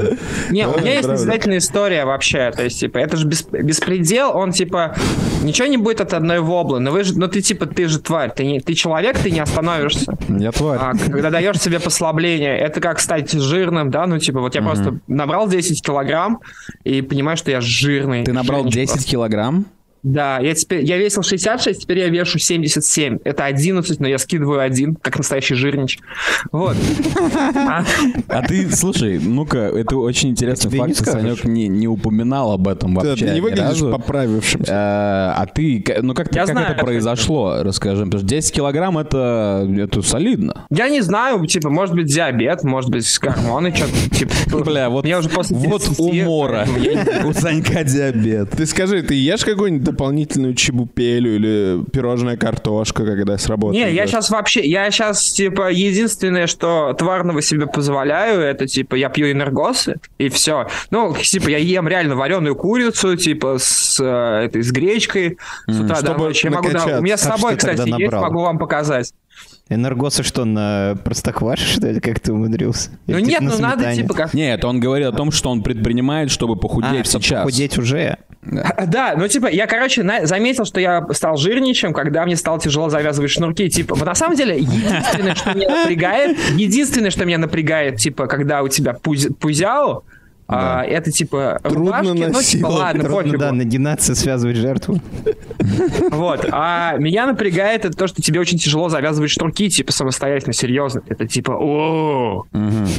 Не, 0.49 0.67
у 0.67 0.79
меня 0.79 0.93
есть 0.95 1.07
назидательная 1.07 1.57
история 1.57 2.05
вообще. 2.05 2.51
То 2.51 2.63
есть, 2.63 2.79
типа, 2.79 2.97
это 2.97 3.17
же 3.17 3.27
бес- 3.27 3.47
беспредел, 3.51 4.35
он, 4.35 4.51
типа, 4.51 4.95
ничего 5.43 5.67
не 5.67 5.77
будет 5.77 6.01
от 6.01 6.13
одной 6.13 6.39
воблы. 6.39 6.79
Но 6.79 6.91
вы 6.91 7.03
же, 7.03 7.17
ну 7.17 7.27
ты, 7.27 7.41
типа, 7.41 7.65
ты 7.65 7.87
же 7.87 7.99
тварь, 7.99 8.31
ты, 8.35 8.45
не, 8.45 8.59
ты 8.59 8.73
человек, 8.73 9.17
ты 9.17 9.31
не 9.31 9.39
остановишься. 9.39 10.17
Я 10.29 10.51
тварь. 10.51 10.79
А 10.81 10.93
когда 10.93 11.29
даешь 11.29 11.59
себе 11.59 11.79
послабление, 11.79 12.57
это 12.57 12.81
как 12.81 12.99
стать 12.99 13.31
жирным, 13.31 13.91
да, 13.91 14.05
ну, 14.07 14.17
типа, 14.19 14.39
вот 14.39 14.55
я 14.55 14.61
просто 14.61 14.99
набрал 15.07 15.47
10 15.47 15.81
килограмм 15.81 16.39
и 16.83 17.01
понимаю, 17.01 17.37
что 17.37 17.51
я 17.51 17.61
жирный. 17.61 18.23
Ты 18.23 18.33
набрал 18.33 18.63
Жирничек 18.63 18.95
10 18.95 19.09
килограмм? 19.09 19.65
Да, 20.03 20.39
я 20.39 20.53
теперь 20.53 20.83
я 20.83 20.97
весил 20.97 21.23
66, 21.23 21.81
теперь 21.81 21.99
я 21.99 22.09
вешу 22.09 22.37
77. 22.37 23.19
Это 23.23 23.45
11, 23.45 23.99
но 24.01 24.07
я 24.07 24.17
скидываю 24.17 24.59
один, 24.59 24.95
как 24.95 25.17
настоящий 25.17 25.55
жирнич. 25.55 25.99
Вот. 26.51 26.75
А, 27.55 27.85
А 28.27 28.41
ты, 28.41 28.69
слушай, 28.75 29.17
ну-ка, 29.19 29.57
это 29.59 29.95
очень 29.95 30.29
интересный 30.31 30.71
факт, 30.77 30.95
что. 30.95 31.11
Санек 31.11 31.45
не, 31.45 31.67
не 31.67 31.87
упоминал 31.87 32.51
об 32.51 32.67
этом 32.67 32.95
вообще 32.95 33.15
ты 33.25 33.31
не 33.31 33.37
ни 33.37 33.39
выглядишь 33.39 33.63
разу. 33.81 33.91
поправившимся. 33.91 34.71
А 34.75 35.33
а 35.37 35.45
ты, 35.45 35.83
ну 36.01 36.13
как, 36.13 36.35
это 36.35 36.75
произошло, 36.79 37.63
расскажи. 37.63 38.03
Потому 38.05 38.19
что 38.19 38.27
10 38.27 38.53
килограмм 38.53 38.97
это, 38.97 39.67
это 39.77 40.01
солидно. 40.01 40.65
Я 40.69 40.89
не 40.89 41.01
знаю, 41.01 41.45
типа, 41.45 41.69
может 41.69 41.95
быть, 41.95 42.07
диабет, 42.07 42.63
может 42.63 42.89
быть, 42.89 43.05
гормоны, 43.19 43.73
что-то, 43.73 44.09
типа. 44.15 44.33
Бля, 44.65 44.89
вот, 44.89 45.05
Я 45.05 45.19
уже 45.19 45.29
после 45.29 45.55
вот 45.55 45.83
30, 45.83 45.99
умора. 45.99 46.65
не- 46.65 47.25
У 47.25 47.33
Санька 47.33 47.83
диабет. 47.83 48.49
Ты 48.51 48.65
скажи, 48.65 49.01
ты 49.01 49.15
ешь 49.15 49.43
какую-нибудь 49.45 49.92
дополнительную 49.93 50.55
чебупелю 50.55 51.35
или 51.35 51.83
пирожная 51.91 52.35
картошка, 52.35 53.05
когда 53.05 53.37
с 53.37 53.47
работы 53.47 53.77
Не, 53.77 53.93
я 53.93 54.07
сейчас 54.07 54.29
вообще, 54.29 54.61
я 54.67 54.89
сейчас, 54.91 55.31
типа, 55.31 55.71
единственное, 55.71 56.47
что 56.47 56.93
тварного 56.93 57.41
себе 57.41 57.67
позволяю, 57.67 58.41
это, 58.41 58.67
типа, 58.67 58.95
я 58.95 59.09
пью 59.09 59.31
энергосы, 59.31 59.99
и 60.17 60.29
все. 60.29 60.67
Ну, 60.89 61.15
типа, 61.15 61.49
я 61.49 61.57
ем 61.57 61.87
реально 61.87 62.15
вареную 62.15 62.55
курицу, 62.55 63.15
типа, 63.15 63.57
с, 63.59 63.99
э, 64.01 64.45
этой, 64.45 64.63
с 64.63 64.71
гречкой 64.71 65.37
с 65.67 65.79
утра 65.79 66.01
до 66.01 66.07
чтобы 66.07 66.25
ночи. 66.25 66.45
Я 66.45 66.51
могу, 66.51 66.69
да, 66.71 66.99
у 66.99 67.01
меня 67.01 67.17
с 67.17 67.21
собой, 67.21 67.55
кстати, 67.55 67.87
есть, 67.87 68.11
могу 68.11 68.41
вам 68.41 68.57
показать. 68.57 69.13
Энергосы 69.69 70.23
что, 70.23 70.45
на 70.45 70.97
простокваше, 71.03 71.65
что 71.65 71.87
ли, 71.87 71.99
как 71.99 72.19
ты 72.19 72.33
умудрился? 72.33 72.91
Ну 73.07 73.17
Или 73.17 73.25
нет, 73.25 73.39
типа 73.39 73.43
на 73.43 73.51
ну 73.51 73.61
надо, 73.61 73.77
сметане? 73.77 74.01
типа, 74.01 74.13
как... 74.13 74.33
Нет, 74.33 74.65
он 74.65 74.79
говорит 74.79 75.07
о 75.07 75.11
том, 75.13 75.31
что 75.31 75.49
он 75.49 75.63
предпринимает, 75.63 76.31
чтобы 76.31 76.57
похудеть 76.57 77.01
А, 77.01 77.03
чтобы 77.03 77.23
сейчас. 77.23 77.43
похудеть 77.43 77.77
уже. 77.77 78.17
Да, 78.87 79.13
ну 79.17 79.27
типа, 79.27 79.47
я, 79.47 79.67
короче, 79.67 80.03
на- 80.03 80.25
заметил, 80.25 80.65
что 80.65 80.79
я 80.79 81.05
стал 81.11 81.37
жирничем, 81.37 81.93
когда 81.93 82.25
мне 82.25 82.35
стало 82.35 82.59
тяжело 82.59 82.89
завязывать 82.89 83.31
шнурки. 83.31 83.69
Типа, 83.69 83.95
вот 83.95 84.05
на 84.05 84.15
самом 84.15 84.35
деле, 84.35 84.57
единственное, 84.57 85.35
что 85.35 85.53
меня 85.53 85.69
напрягает, 85.69 86.37
единственное, 86.55 87.11
что 87.11 87.25
меня 87.25 87.37
напрягает, 87.37 87.97
типа, 87.97 88.27
когда 88.27 88.61
у 88.61 88.67
тебя 88.67 88.93
пуз- 88.93 89.29
пузяо, 90.53 90.79
а, 90.79 90.83
это 90.83 91.11
типа 91.11 91.59
Трудно 91.63 92.01
рубашки, 92.01 92.31
ну 92.33 92.41
типа, 92.41 92.67
ладно, 92.67 93.03
Трудно, 93.03 93.23
пофигу. 93.23 93.37
да, 93.37 93.51
нагинаться, 93.51 94.15
связывать 94.15 94.57
жертву. 94.57 95.01
Вот. 96.11 96.45
А 96.51 96.95
меня 96.97 97.25
напрягает 97.25 97.85
это 97.85 97.97
то, 97.97 98.07
что 98.07 98.21
тебе 98.21 98.39
очень 98.39 98.57
тяжело 98.57 98.89
завязывать 98.89 99.31
шнурки, 99.31 99.69
типа, 99.69 99.91
самостоятельно, 99.91 100.53
серьезно. 100.53 101.01
Это 101.07 101.27
типа, 101.27 101.51
о 101.51 102.45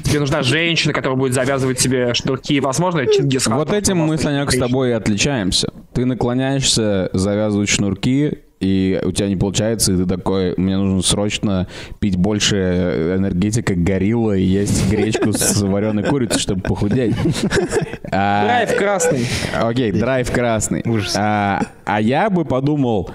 тебе 0.04 0.20
нужна 0.20 0.42
женщина, 0.42 0.92
которая 0.92 1.18
будет 1.18 1.34
завязывать 1.34 1.78
тебе 1.78 2.14
шнурки. 2.14 2.60
Возможно, 2.60 3.06
Чингисхан. 3.06 3.54
Вот 3.54 3.72
этим 3.72 3.98
мы, 3.98 4.18
Санек, 4.18 4.52
с 4.52 4.58
тобой 4.58 4.90
и 4.90 4.92
отличаемся. 4.92 5.68
Ты 5.92 6.04
наклоняешься 6.04 7.10
завязывать 7.12 7.68
шнурки, 7.68 8.38
и 8.60 9.00
у 9.04 9.12
тебя 9.12 9.28
не 9.28 9.36
получается, 9.36 9.92
и 9.92 9.96
ты 9.96 10.06
такой, 10.06 10.54
мне 10.56 10.76
нужно 10.76 11.02
срочно 11.02 11.66
пить 12.00 12.16
больше 12.16 13.14
энергетика 13.18 13.74
горилла 13.74 14.32
и 14.32 14.42
есть 14.42 14.90
гречку 14.90 15.32
с 15.32 15.60
вареной 15.62 16.04
курицей, 16.04 16.40
чтобы 16.40 16.62
похудеть. 16.62 17.14
А, 18.10 18.44
Драйв 18.44 18.76
красный. 18.76 19.26
Окей, 19.60 19.92
драйв 19.92 20.30
красный. 20.30 20.82
Ужас. 20.86 21.14
А, 21.16 21.60
а 21.84 22.00
я 22.00 22.30
бы 22.30 22.44
подумал, 22.44 23.10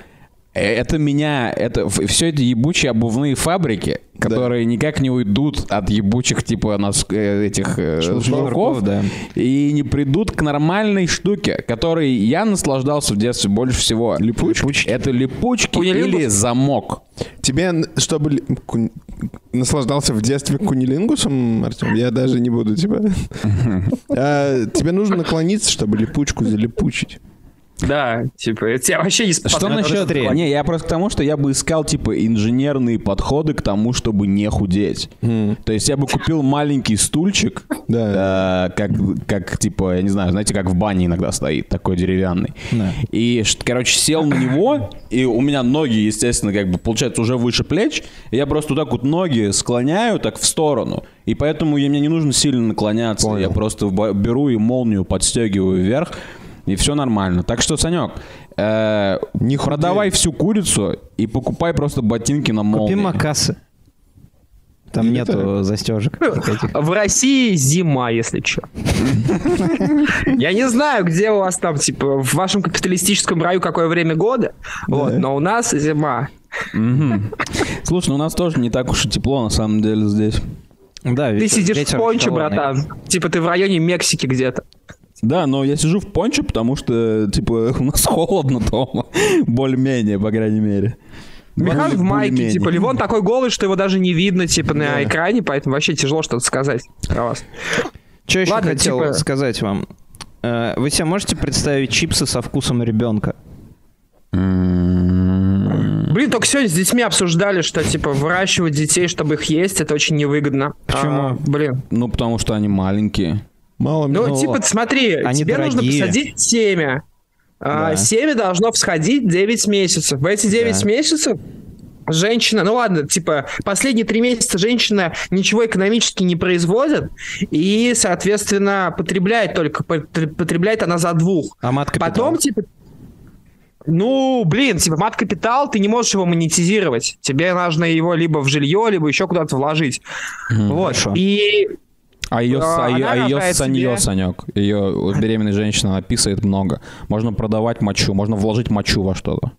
Э, 0.54 0.76
Это 0.76 0.98
меня, 0.98 1.52
это 1.56 1.88
все 1.90 2.30
эти 2.30 2.42
ебучие 2.42 2.92
обувные 2.92 3.36
фабрики, 3.36 4.00
которые 4.20 4.66
никак 4.66 5.00
не 5.00 5.10
уйдут 5.10 5.66
от 5.70 5.90
ебучих 5.90 6.44
типа 6.44 6.78
нас, 6.78 7.06
э, 7.10 7.46
этих 7.46 7.80
э, 7.80 8.02
шнурков, 8.02 8.82
да. 8.82 9.02
и 9.36 9.72
не 9.74 9.84
придут 9.84 10.32
к 10.32 10.42
нормальной 10.42 11.08
штуке, 11.08 11.64
которой 11.68 12.12
я 12.12 12.46
наслаждался 12.46 13.14
в 13.14 13.18
детстве 13.18 13.50
больше 13.50 13.80
всего. 13.80 14.18
Липучки. 14.20 14.88
Это 14.88 15.12
липучки 15.12 15.76
Кунилингус? 15.76 16.14
или 16.14 16.28
замок. 16.28 17.04
Тебе, 17.42 17.74
чтобы 17.98 18.42
кун- 18.66 18.92
наслаждался 19.52 20.14
в 20.14 20.22
детстве 20.22 20.58
кунилингусом, 20.58 21.64
Артем, 21.64 21.94
я 21.96 22.12
даже 22.12 22.40
не 22.40 22.50
буду 22.50 22.76
тебя... 22.76 23.00
А, 24.10 24.66
Тебе 24.68 24.92
нужно 24.92 25.18
наклониться, 25.18 25.72
чтобы 25.72 25.98
липучку 25.98 26.44
залипучить. 26.44 27.20
Да, 27.82 28.26
типа, 28.36 28.66
это 28.66 28.84
тебя 28.86 29.00
вообще 29.02 29.26
не 29.28 29.34
Что 29.34 29.50
спасает. 29.50 29.76
насчет... 29.90 30.10
Не, 30.34 30.50
я 30.50 30.64
просто 30.64 30.88
к 30.88 30.90
тому, 30.90 31.10
что 31.10 31.24
я 31.24 31.38
бы 31.38 31.52
искал, 31.52 31.84
типа, 31.86 32.12
инженерные 32.26 33.00
подходы 33.00 33.54
к 33.54 33.62
тому, 33.62 33.94
чтобы 33.94 34.28
не 34.28 34.50
худеть. 34.50 35.10
То 35.22 35.72
есть 35.74 35.90
я 35.90 35.98
бы 35.98 36.08
купил 36.08 36.42
маленький 36.44 36.96
стульчик, 36.98 37.64
Да. 37.88 38.68
э, 38.70 38.76
как, 38.78 38.92
как, 39.28 39.58
типа, 39.58 39.96
я 39.96 40.02
не 40.02 40.10
знаю, 40.10 40.32
знаете, 40.32 40.54
как 40.54 40.70
в 40.70 40.76
бане 40.76 41.06
иногда 41.06 41.32
стоит, 41.32 41.70
такой 41.70 41.96
деревянный. 41.96 42.54
И, 43.12 43.42
ш- 43.46 43.58
короче, 43.64 43.98
сел 43.98 44.24
на 44.26 44.36
него, 44.36 44.90
и 45.10 45.26
у 45.26 45.40
меня 45.42 45.64
ноги, 45.64 45.94
естественно, 45.98 46.54
как 46.54 46.70
бы, 46.70 46.78
получается, 46.78 47.22
уже 47.22 47.38
выше 47.38 47.64
плеч, 47.64 48.04
и 48.32 48.38
я 48.38 48.46
просто 48.46 48.74
вот 48.74 48.84
так 48.84 48.92
вот 48.92 49.04
ноги 49.04 49.52
склоняю 49.52 50.20
так 50.20 50.38
в 50.38 50.46
сторону, 50.46 51.04
и 51.26 51.36
поэтому 51.36 51.78
я- 51.78 51.90
мне 51.90 52.00
не 52.00 52.08
нужно 52.10 52.34
сильно 52.34 52.62
наклоняться, 52.68 53.30
я 53.38 53.50
просто 53.50 53.88
беру 54.14 54.50
и 54.50 54.58
молнию 54.58 55.06
подстегиваю 55.06 55.82
вверх, 55.84 56.12
и 56.74 56.76
все 56.76 56.96
нормально. 56.96 57.44
Так 57.44 57.62
что, 57.62 57.78
Санек, 57.78 58.12
э, 58.58 59.20
Не 59.34 59.58
продавай 59.58 60.10
всю 60.10 60.32
курицу 60.32 60.98
и 61.18 61.28
покупай 61.28 61.74
просто 61.74 62.02
ботинки 62.02 62.52
на 62.52 62.64
молнии. 62.64 62.94
Купи 62.94 63.04
макасы. 63.04 63.58
Там 64.92 65.14
нету 65.14 65.64
застежек. 65.64 66.20
никаких. 66.20 66.74
В 66.74 66.92
России 66.92 67.56
зима, 67.56 68.10
если 68.10 68.42
что. 68.44 68.64
Я 70.26 70.52
не 70.54 70.68
знаю, 70.68 71.06
где 71.06 71.30
у 71.32 71.40
вас 71.40 71.58
там, 71.58 71.78
типа, 71.78 72.24
в 72.24 72.34
вашем 72.34 72.62
капиталистическом 72.64 73.42
раю 73.44 73.62
какое 73.62 73.88
время 73.88 74.16
года, 74.16 74.54
вот, 74.88 75.14
но 75.14 75.36
у 75.36 75.40
нас 75.40 75.72
зима. 75.72 76.30
Слушай, 77.84 78.10
ну 78.10 78.16
у 78.16 78.18
нас 78.18 78.34
тоже 78.34 78.60
не 78.60 78.72
так 78.72 78.90
уж 78.90 79.06
и 79.06 79.10
тепло, 79.10 79.44
на 79.44 79.50
самом 79.50 79.82
деле, 79.82 80.08
здесь. 80.08 80.42
Да, 81.04 81.32
Ты 81.32 81.48
сидишь 81.48 81.78
в 81.78 81.90
шоколадный. 81.90 82.32
братан. 82.32 82.88
Типа 83.08 83.30
ты 83.30 83.42
в 83.42 83.48
районе 83.48 83.80
Мексики 83.80 84.26
где-то. 84.26 84.64
Да, 85.22 85.46
но 85.48 85.64
я 85.64 85.76
сижу 85.76 86.00
в 86.00 86.08
пончо, 86.08 86.44
потому 86.44 86.76
что, 86.76 87.30
типа, 87.32 87.76
у 87.80 87.84
нас 87.84 88.06
холодно 88.06 88.60
дома. 88.60 89.06
Более-менее, 89.46 90.20
по 90.20 90.32
крайней 90.32 90.60
мере. 90.62 90.98
Михаил 91.56 91.98
в 91.98 92.02
майке, 92.02 92.32
Более-менее. 92.32 92.52
типа, 92.54 92.70
Ливон 92.70 92.98
такой 92.98 93.22
голый, 93.22 93.50
что 93.50 93.66
его 93.66 93.76
даже 93.76 94.00
не 94.00 94.14
видно, 94.14 94.48
типа, 94.48 94.74
на 94.74 95.04
экране, 95.04 95.44
поэтому 95.44 95.74
вообще 95.74 95.94
тяжело 95.94 96.22
что-то 96.22 96.44
сказать 96.46 96.84
про 97.08 97.24
вас. 97.26 97.44
Что 98.28 98.40
еще 98.40 98.54
Ладно, 98.54 98.72
хотел 98.72 99.00
типа- 99.02 99.14
сказать 99.14 99.62
вам? 99.62 99.88
Э, 100.42 100.74
Вы 100.78 100.90
себе 100.90 101.04
можете 101.06 101.36
представить 101.36 101.92
чипсы 101.92 102.26
со 102.26 102.42
вкусом 102.42 102.82
ребенка? 102.82 103.36
Блин, 104.32 106.32
только 106.32 106.46
сегодня 106.48 106.70
с 106.70 106.74
детьми 106.74 107.02
обсуждали, 107.02 107.62
что, 107.62 107.84
типа, 107.84 108.12
выращивать 108.14 108.74
детей, 108.74 109.08
чтобы 109.08 109.36
их 109.36 109.44
есть, 109.46 109.82
это 109.82 109.94
очень 109.94 110.16
невыгодно. 110.16 110.74
Почему? 110.86 111.12
А, 111.22 111.38
блин. 111.46 111.82
Ну, 111.92 112.08
потому 112.10 112.38
что 112.40 112.54
они 112.54 112.68
маленькие. 112.68 113.46
Мало 113.80 114.08
Ну, 114.08 114.28
ну, 114.28 114.40
типа, 114.40 114.60
смотри, 114.62 115.16
они 115.16 115.40
тебе 115.40 115.58
нужно 115.58 115.82
дорогие. 115.82 116.02
посадить 116.04 116.40
семя. 116.40 117.04
А, 117.60 117.92
Да. 117.92 117.96
Семя 117.96 118.36
должно 118.36 118.72
всходить 118.72 119.28
9 119.28 119.68
месяцев. 119.68 120.20
В 120.20 120.26
эти 120.26 120.48
9 120.48 120.82
Да. 120.82 120.88
месяцев 120.88 121.38
женщина, 122.08 122.64
ну 122.64 122.74
ладно, 122.76 123.08
типа, 123.08 123.48
последние 123.64 124.06
три 124.06 124.20
месяца 124.22 124.58
женщина 124.58 125.14
ничего 125.30 125.66
экономически 125.66 126.24
не 126.24 126.36
производит, 126.36 127.10
и, 127.52 127.94
соответственно, 127.96 128.94
потребляет 128.98 129.54
только, 129.54 129.84
пот- 129.84 130.08
потребляет 130.36 130.82
она 130.84 130.98
за 130.98 131.14
двух. 131.14 131.56
А 131.62 131.72
мат-капитал? 131.72 132.10
Потом, 132.10 132.38
типа, 132.38 132.64
ну, 133.86 134.44
блин, 134.46 134.78
типа, 134.78 134.98
мат-капитал, 134.98 135.70
ты 135.70 135.80
не 135.80 135.88
можешь 135.88 136.14
его 136.14 136.26
монетизировать. 136.26 137.18
Тебе 137.22 137.54
нужно 137.54 137.86
его 137.86 138.14
либо 138.14 138.40
в 138.40 138.48
жилье, 138.48 138.88
либо 138.90 139.08
еще 139.08 139.28
куда-то 139.28 139.56
вложить. 139.56 140.02
Вот. 140.52 140.96
хорошо. 140.98 141.14
И 141.16 141.68
А 142.30 142.44
ее, 142.44 142.60
А, 142.62 142.86
а 142.86 142.90
ее, 142.90 143.06
она 143.06 143.12
а 143.12 143.16
ее 143.28 143.54
санье, 143.54 143.82
себе- 143.82 143.98
Санек. 143.98 144.44
Ее 144.56 145.14
беременная 145.20 145.54
женщина 145.54 145.94
написает 145.94 146.44
много. 146.44 146.82
Можно 147.08 147.34
продавать 147.34 147.82
мочу, 147.82 148.14
можно 148.14 148.36
вложить 148.36 148.70
мочу 148.70 149.02
во 149.04 149.16
что-то. 149.16 149.52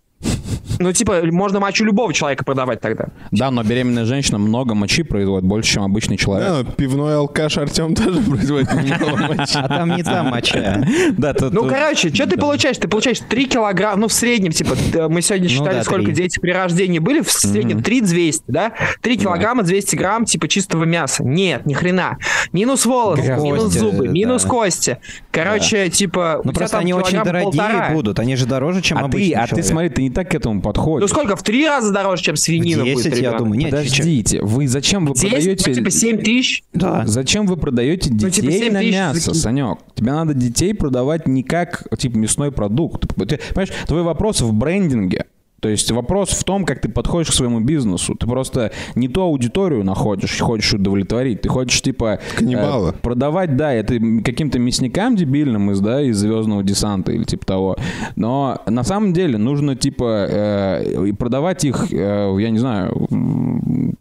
Ну, 0.79 0.93
типа, 0.95 1.21
можно 1.31 1.61
мочу 1.61 1.85
любого 1.85 2.15
человека 2.15 2.43
продавать 2.43 2.81
тогда. 2.81 3.09
Да, 3.31 3.51
но 3.51 3.63
беременная 3.63 4.07
женщина 4.07 4.39
много 4.39 4.75
мочи 4.75 5.03
производит, 5.03 5.47
больше, 5.47 5.75
чем 5.75 5.83
обычный 5.83 6.17
человек. 6.17 6.49
Да, 6.67 6.73
пивной 6.73 7.17
алкаш 7.17 7.59
Артем 7.59 7.95
тоже 7.95 8.21
производит 8.31 8.73
немало 8.73 9.17
мочи. 9.35 9.59
А 9.59 9.69
там 9.69 9.95
не 9.95 10.03
та 10.03 10.23
моча. 10.23 10.83
Да, 11.19 11.35
тут- 11.35 11.53
Ну, 11.53 11.63
тут- 11.63 11.71
короче, 11.73 12.09
что 12.15 12.27
ты 12.27 12.39
получаешь? 12.39 12.79
Ты 12.79 12.89
получаешь 12.89 13.19
3 13.21 13.45
килограмма, 13.47 13.97
ну, 14.01 14.09
в 14.09 14.13
среднем, 14.15 14.53
типа, 14.53 14.75
т- 14.75 15.09
мы 15.09 15.21
сегодня 15.21 15.49
Ну 15.51 15.55
считали, 15.55 15.83
сколько 15.83 16.13
дети 16.13 16.39
при 16.41 16.51
рождении 16.53 16.99
были, 16.99 17.21
в 17.21 17.31
среднем 17.31 17.83
3 17.83 18.01
200, 18.01 18.45
да? 18.49 18.73
3 19.03 19.19
килограмма 19.19 19.65
200 19.65 19.97
грамм, 19.97 20.25
типа, 20.25 20.49
чистого 20.49 20.85
мяса. 20.85 21.23
Нет, 21.25 21.67
ни 21.67 21.75
хрена. 21.75 22.17
Минус 22.53 22.87
волосы, 22.87 23.37
минус 23.39 23.73
зубы, 23.75 24.09
минус 24.09 24.45
кости. 24.47 24.97
Короче, 25.31 25.91
типа, 25.91 26.41
Ну 26.43 26.53
просто 26.55 26.79
они 26.79 26.95
очень 26.95 27.23
дорогие 27.23 27.91
будут. 27.93 28.19
Они 28.19 28.35
же 28.37 28.47
дороже, 28.47 28.81
чем 28.81 28.97
А 28.97 29.01
ты, 29.03 29.07
обычный 29.07 29.33
а 29.35 29.47
ты 29.47 29.63
смотри, 29.63 29.91
ты 29.91 30.03
не 30.03 30.10
так 30.11 30.31
к 30.31 30.35
этому 30.35 30.61
подходишь. 30.61 31.09
Ну, 31.09 31.15
сколько? 31.15 31.37
В 31.37 31.43
3 31.43 31.67
раза 31.67 31.93
дороже, 31.93 32.23
чем 32.23 32.37
свинина 32.37 32.85
будет, 32.85 33.05
10, 33.05 33.19
я 33.19 33.33
думаю. 33.39 33.59
Нет, 33.59 33.71
Подождите, 33.71 34.43
вы 34.43 34.69
зачем 34.69 35.07
вы 35.07 35.15
10, 35.15 35.31
продаете... 35.31 35.71
ну, 35.71 35.75
типа, 35.75 35.91
7 35.91 36.19
тысяч? 36.19 36.65
Да. 36.73 37.07
Зачем 37.07 37.47
вы 37.47 37.57
продаете 37.57 38.11
Ну, 38.11 38.19
детей 38.19 38.43
типа, 38.43 38.53
7 38.53 38.73
на 38.73 38.83
мясо. 38.83 39.35
Санек? 39.35 39.79
Тебе 39.95 40.13
надо 40.13 40.35
детей 40.35 40.75
продавать 40.75 41.27
не 41.27 41.43
как, 41.43 41.85
типа, 41.99 42.17
мясной 42.17 42.53
продукт. 42.53 43.07
Ты, 43.17 43.39
понимаешь, 43.55 43.71
твой 43.87 44.03
вопрос 44.03 44.41
в 44.41 44.53
брендинге. 44.53 45.27
То 45.61 45.69
есть 45.69 45.91
вопрос 45.91 46.31
в 46.31 46.45
том, 46.45 46.65
как 46.65 46.81
ты 46.81 46.89
подходишь 46.89 47.31
к 47.31 47.35
своему 47.35 47.61
бизнесу. 47.61 48.15
Ты 48.15 48.27
просто 48.27 48.73
не 48.95 49.09
ту 49.09 49.23
аудиторию 49.23 49.85
находишь, 49.85 50.39
хочешь 50.41 50.73
удовлетворить. 50.73 51.43
Ты 51.43 51.49
хочешь, 51.49 51.81
типа... 51.83 52.19
Каннибалы. 52.37 52.91
э, 52.91 52.93
продавать, 52.93 53.57
да, 53.57 53.73
это 53.73 53.95
каким-то 54.25 54.59
мясникам 54.59 55.17
дебильным 55.17 55.71
из, 55.71 55.81
да, 55.81 56.03
из 56.03 56.17
«Звездного 56.17 56.63
десанта» 56.63 57.13
или 57.13 57.25
типа 57.25 57.47
того. 57.47 57.77
Но 58.17 58.61
на 58.67 58.83
самом 58.85 59.13
деле 59.13 59.39
нужно, 59.39 59.77
типа, 59.77 60.27
э, 60.29 61.13
продавать 61.19 61.65
их, 61.65 61.93
э, 61.93 62.37
я 62.39 62.51
не 62.51 62.59
знаю, 62.59 63.09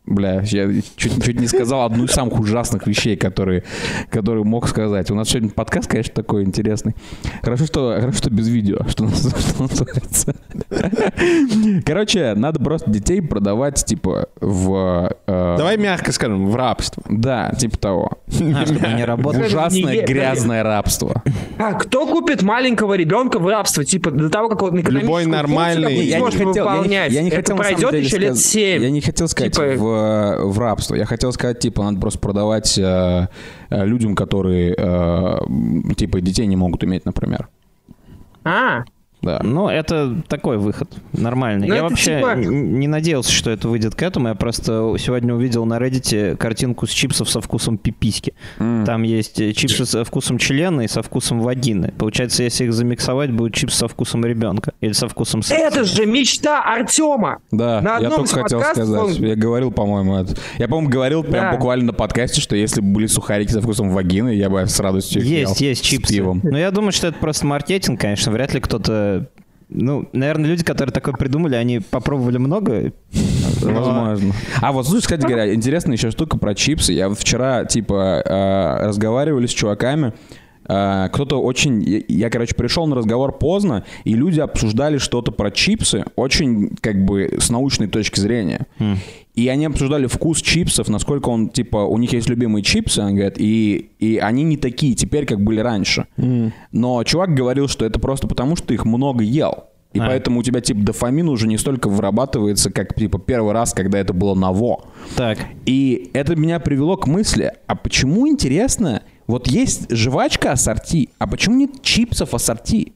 бля, 0.10 0.42
я 0.44 0.68
чуть, 0.96 1.24
чуть 1.24 1.40
не 1.40 1.48
сказал 1.48 1.84
одну 1.86 2.06
из 2.06 2.12
самых 2.12 2.40
ужасных 2.40 2.88
вещей, 2.88 3.16
которые, 3.16 3.64
которые 4.10 4.44
мог 4.44 4.68
сказать. 4.68 5.10
У 5.12 5.16
нас 5.16 5.30
сегодня 5.30 5.50
подкаст, 5.50 5.88
конечно, 5.90 6.14
такой 6.14 6.44
интересный. 6.44 6.96
Хорошо, 7.42 7.66
что, 7.66 7.96
хорошо, 8.00 8.18
что 8.18 8.30
без 8.30 8.48
видео, 8.48 8.80
что, 8.88 9.08
что 9.10 9.64
называется. 9.64 10.36
Короче, 11.86 12.34
надо 12.36 12.60
просто 12.60 12.90
детей 12.92 13.22
продавать, 13.22 13.84
типа, 13.86 14.30
в... 14.40 15.12
э, 15.28 15.56
Давай 15.58 15.78
мягко 15.78 16.12
скажем, 16.12 16.48
в 16.50 16.56
рабство. 16.56 17.04
Да, 17.10 17.52
типа 17.58 17.78
того. 17.78 18.12
А, 18.40 18.66
чтобы 18.66 18.86
они 18.86 19.04
работали. 19.04 19.46
Ужасное 19.48 19.96
Не- 19.96 20.06
грязное 20.06 20.64
рабство. 20.64 21.24
А 21.58 21.74
кто 21.74 22.06
купит 22.08 22.42
маленького 22.42 22.94
ребенка 22.96 23.40
в 23.40 23.48
рабство? 23.48 23.84
Типа, 23.84 24.12
до 24.12 24.30
того, 24.30 24.50
как 24.50 24.62
он 24.64 24.78
Любой 24.80 25.26
нормальный- 25.26 25.96
Я 26.06 26.16
не 26.20 26.32
сможет 26.32 26.40
выполнять. 26.42 27.12
я 27.12 27.22
не 27.22 27.30
хотел 27.32 27.58
пройдет 27.58 27.94
еще 27.94 28.18
лет 28.18 28.36
сказ- 28.36 28.46
7. 28.52 28.84
Я 28.84 28.90
не 28.92 29.02
хотел 29.02 29.28
сказать 29.28 29.54
Типа- 29.54 29.64
в, 30.44 30.60
рабство. 30.60 30.96
Я 30.96 31.06
хотел 31.06 31.32
сказать, 31.32 31.60
типа, 31.60 31.84
надо 31.84 32.00
просто 32.00 32.20
продавать 32.20 32.78
э, 32.78 33.28
э, 33.70 33.86
людям, 33.86 34.16
которые, 34.16 34.76
э, 34.78 35.94
типа, 35.96 36.22
детей 36.22 36.48
не 36.48 36.56
могут 36.56 36.84
иметь, 36.84 37.06
например. 37.06 37.50
А, 38.44 38.84
Да. 39.22 39.42
Ну, 39.44 39.68
это 39.68 40.16
такой 40.28 40.58
выход. 40.58 40.90
Нормальный. 41.14 41.68
Ну, 41.68 41.76
я 41.76 41.84
вообще 41.84 42.18
типа- 42.20 42.36
не 42.36 42.88
надеялся, 42.88 43.32
что 43.32 43.50
это 43.52 43.68
выйдет 43.68 43.94
к 43.96 44.02
этому. 44.02 44.30
Я 44.30 44.36
просто 44.36 44.96
сегодня 44.98 45.34
увидел 45.36 45.66
на 45.66 45.78
Reddit 45.78 46.38
картинку 46.38 46.88
с 46.88 46.92
чипсов 46.92 47.30
со 47.30 47.42
вкусом 47.42 47.78
пиписьки. 47.78 48.34
Там 48.58 49.04
есть 49.04 49.36
чипсы 49.56 49.86
со 49.86 50.04
вкусом 50.06 50.38
члена 50.38 50.82
и 50.82 50.88
со 50.88 51.02
вкусом 51.02 51.42
вагины. 51.42 51.94
Получается, 51.98 52.44
если 52.44 52.66
их 52.66 52.74
замиксовать, 52.74 53.32
будет 53.32 53.54
чипс 53.54 53.76
со 53.76 53.88
вкусом 53.88 54.26
ребенка. 54.26 54.74
Или 54.82 54.94
со 54.94 55.08
вкусом 55.10 55.42
секса. 55.42 55.64
это 55.66 55.84
же 55.84 56.06
мечта 56.06 56.64
Артема. 56.64 57.40
Да, 57.52 57.82
На 57.82 57.90
я 57.90 57.96
одном 58.08 58.12
только 58.26 58.40
из 58.40 58.44
хотел 58.44 58.62
сказать. 58.62 58.88
он- 59.04 59.12
Я 59.26 59.36
говорил, 59.36 59.72
по-моему, 59.72 60.16
это. 60.18 60.36
Я, 60.58 60.68
по-моему, 60.68 60.90
говорил 60.90 61.24
прям 61.24 61.52
Да. 61.52 61.52
буквально 61.58 61.88
на 61.88 61.94
подкасте, 61.94 62.40
что 62.42 62.56
если 62.56 62.82
бы 62.82 62.88
были 62.94 63.08
сухарики 63.08 63.52
со 63.52 63.62
вкусом 63.62 63.90
вагины, 63.90 64.30
я 64.36 64.50
бы 64.50 64.66
с 64.66 64.80
радостью 64.80 65.22
их 65.22 65.28
Есть, 65.28 65.60
ел 65.62 65.68
есть 65.70 65.84
с 65.84 65.88
чипсы. 65.88 66.14
пивом. 66.14 66.40
Но 66.44 66.58
я 66.58 66.72
думаю, 66.72 66.92
что 66.92 67.08
это 67.08 67.18
просто 67.20 67.46
маркетинг, 67.46 68.00
конечно. 68.00 68.32
Вряд 68.32 68.54
ли 68.54 68.60
кто-то... 68.60 69.19
Ну, 69.70 70.10
наверное, 70.14 70.50
люди, 70.50 70.64
которые 70.64 70.92
такое 70.92 71.14
придумали, 71.14 71.54
они 71.56 71.80
попробовали 71.80 72.38
много. 72.38 72.92
но- 73.62 73.72
Возможно. 73.84 74.34
А 74.62 74.72
вот, 74.72 74.88
слушай, 74.88 75.04
кстати 75.04 75.22
говоря, 75.22 75.54
интересная 75.54 75.96
еще 75.96 76.10
штука 76.12 76.38
про 76.38 76.56
чипсы. 76.56 76.94
Я 76.94 77.10
вчера, 77.10 77.66
типа, 77.66 78.22
э, 78.26 78.88
разговаривали 78.88 79.46
с 79.46 79.52
чуваками, 79.52 80.14
кто-то 80.70 81.42
очень... 81.42 82.04
Я, 82.08 82.30
короче, 82.30 82.54
пришел 82.54 82.86
на 82.86 82.96
разговор 82.96 83.38
поздно, 83.38 83.86
и 84.04 84.14
люди 84.14 84.40
обсуждали 84.40 85.00
что-то 85.00 85.32
про 85.32 85.50
чипсы 85.50 86.06
очень, 86.16 86.70
как 86.80 87.04
бы, 87.04 87.38
с 87.40 87.50
научной 87.50 87.88
точки 87.88 88.20
зрения. 88.20 88.68
И 89.34 89.48
они 89.48 89.66
обсуждали 89.66 90.06
вкус 90.06 90.42
чипсов, 90.42 90.90
насколько 90.90 91.30
он, 91.30 91.50
типа, 91.50 91.78
у 91.78 91.98
них 91.98 92.14
есть 92.14 92.30
любимые 92.30 92.62
чипсы, 92.62 93.00
они 93.00 93.16
говорят, 93.16 93.36
и, 93.38 93.90
и 93.98 94.18
они 94.18 94.44
не 94.44 94.58
такие 94.58 94.94
теперь, 94.96 95.26
как 95.26 95.42
были 95.42 95.60
раньше. 95.60 96.06
Но 96.72 97.04
чувак 97.04 97.34
говорил, 97.34 97.68
что 97.68 97.86
это 97.86 98.00
просто 98.00 98.28
потому, 98.28 98.56
что 98.56 98.68
ты 98.68 98.76
их 98.76 98.86
много 98.86 99.24
ел. 99.24 99.66
И 99.92 100.00
А. 100.00 100.06
поэтому 100.06 100.42
у 100.42 100.44
тебя, 100.44 100.62
типа, 100.62 100.82
дофамин 100.82 101.28
уже 101.30 101.48
не 101.48 101.58
столько 101.58 101.90
вырабатывается, 101.90 102.70
как, 102.72 102.94
типа, 102.94 103.18
первый 103.18 103.54
раз, 103.54 103.74
когда 103.74 103.98
это 103.98 104.14
было 104.14 104.36
ново. 104.36 104.86
Так. 105.16 105.40
И 105.66 106.12
это 106.14 106.36
меня 106.36 106.60
привело 106.60 106.96
к 106.96 107.08
мысли, 107.08 107.54
а 107.66 107.76
почему, 107.76 108.28
интересно, 108.28 109.02
вот 109.30 109.48
есть 109.48 109.92
жвачка 109.92 110.54
ассорти, 110.54 111.10
а 111.20 111.28
почему 111.28 111.56
нет 111.56 111.84
чипсов 111.84 112.34
ассорти? 112.34 112.94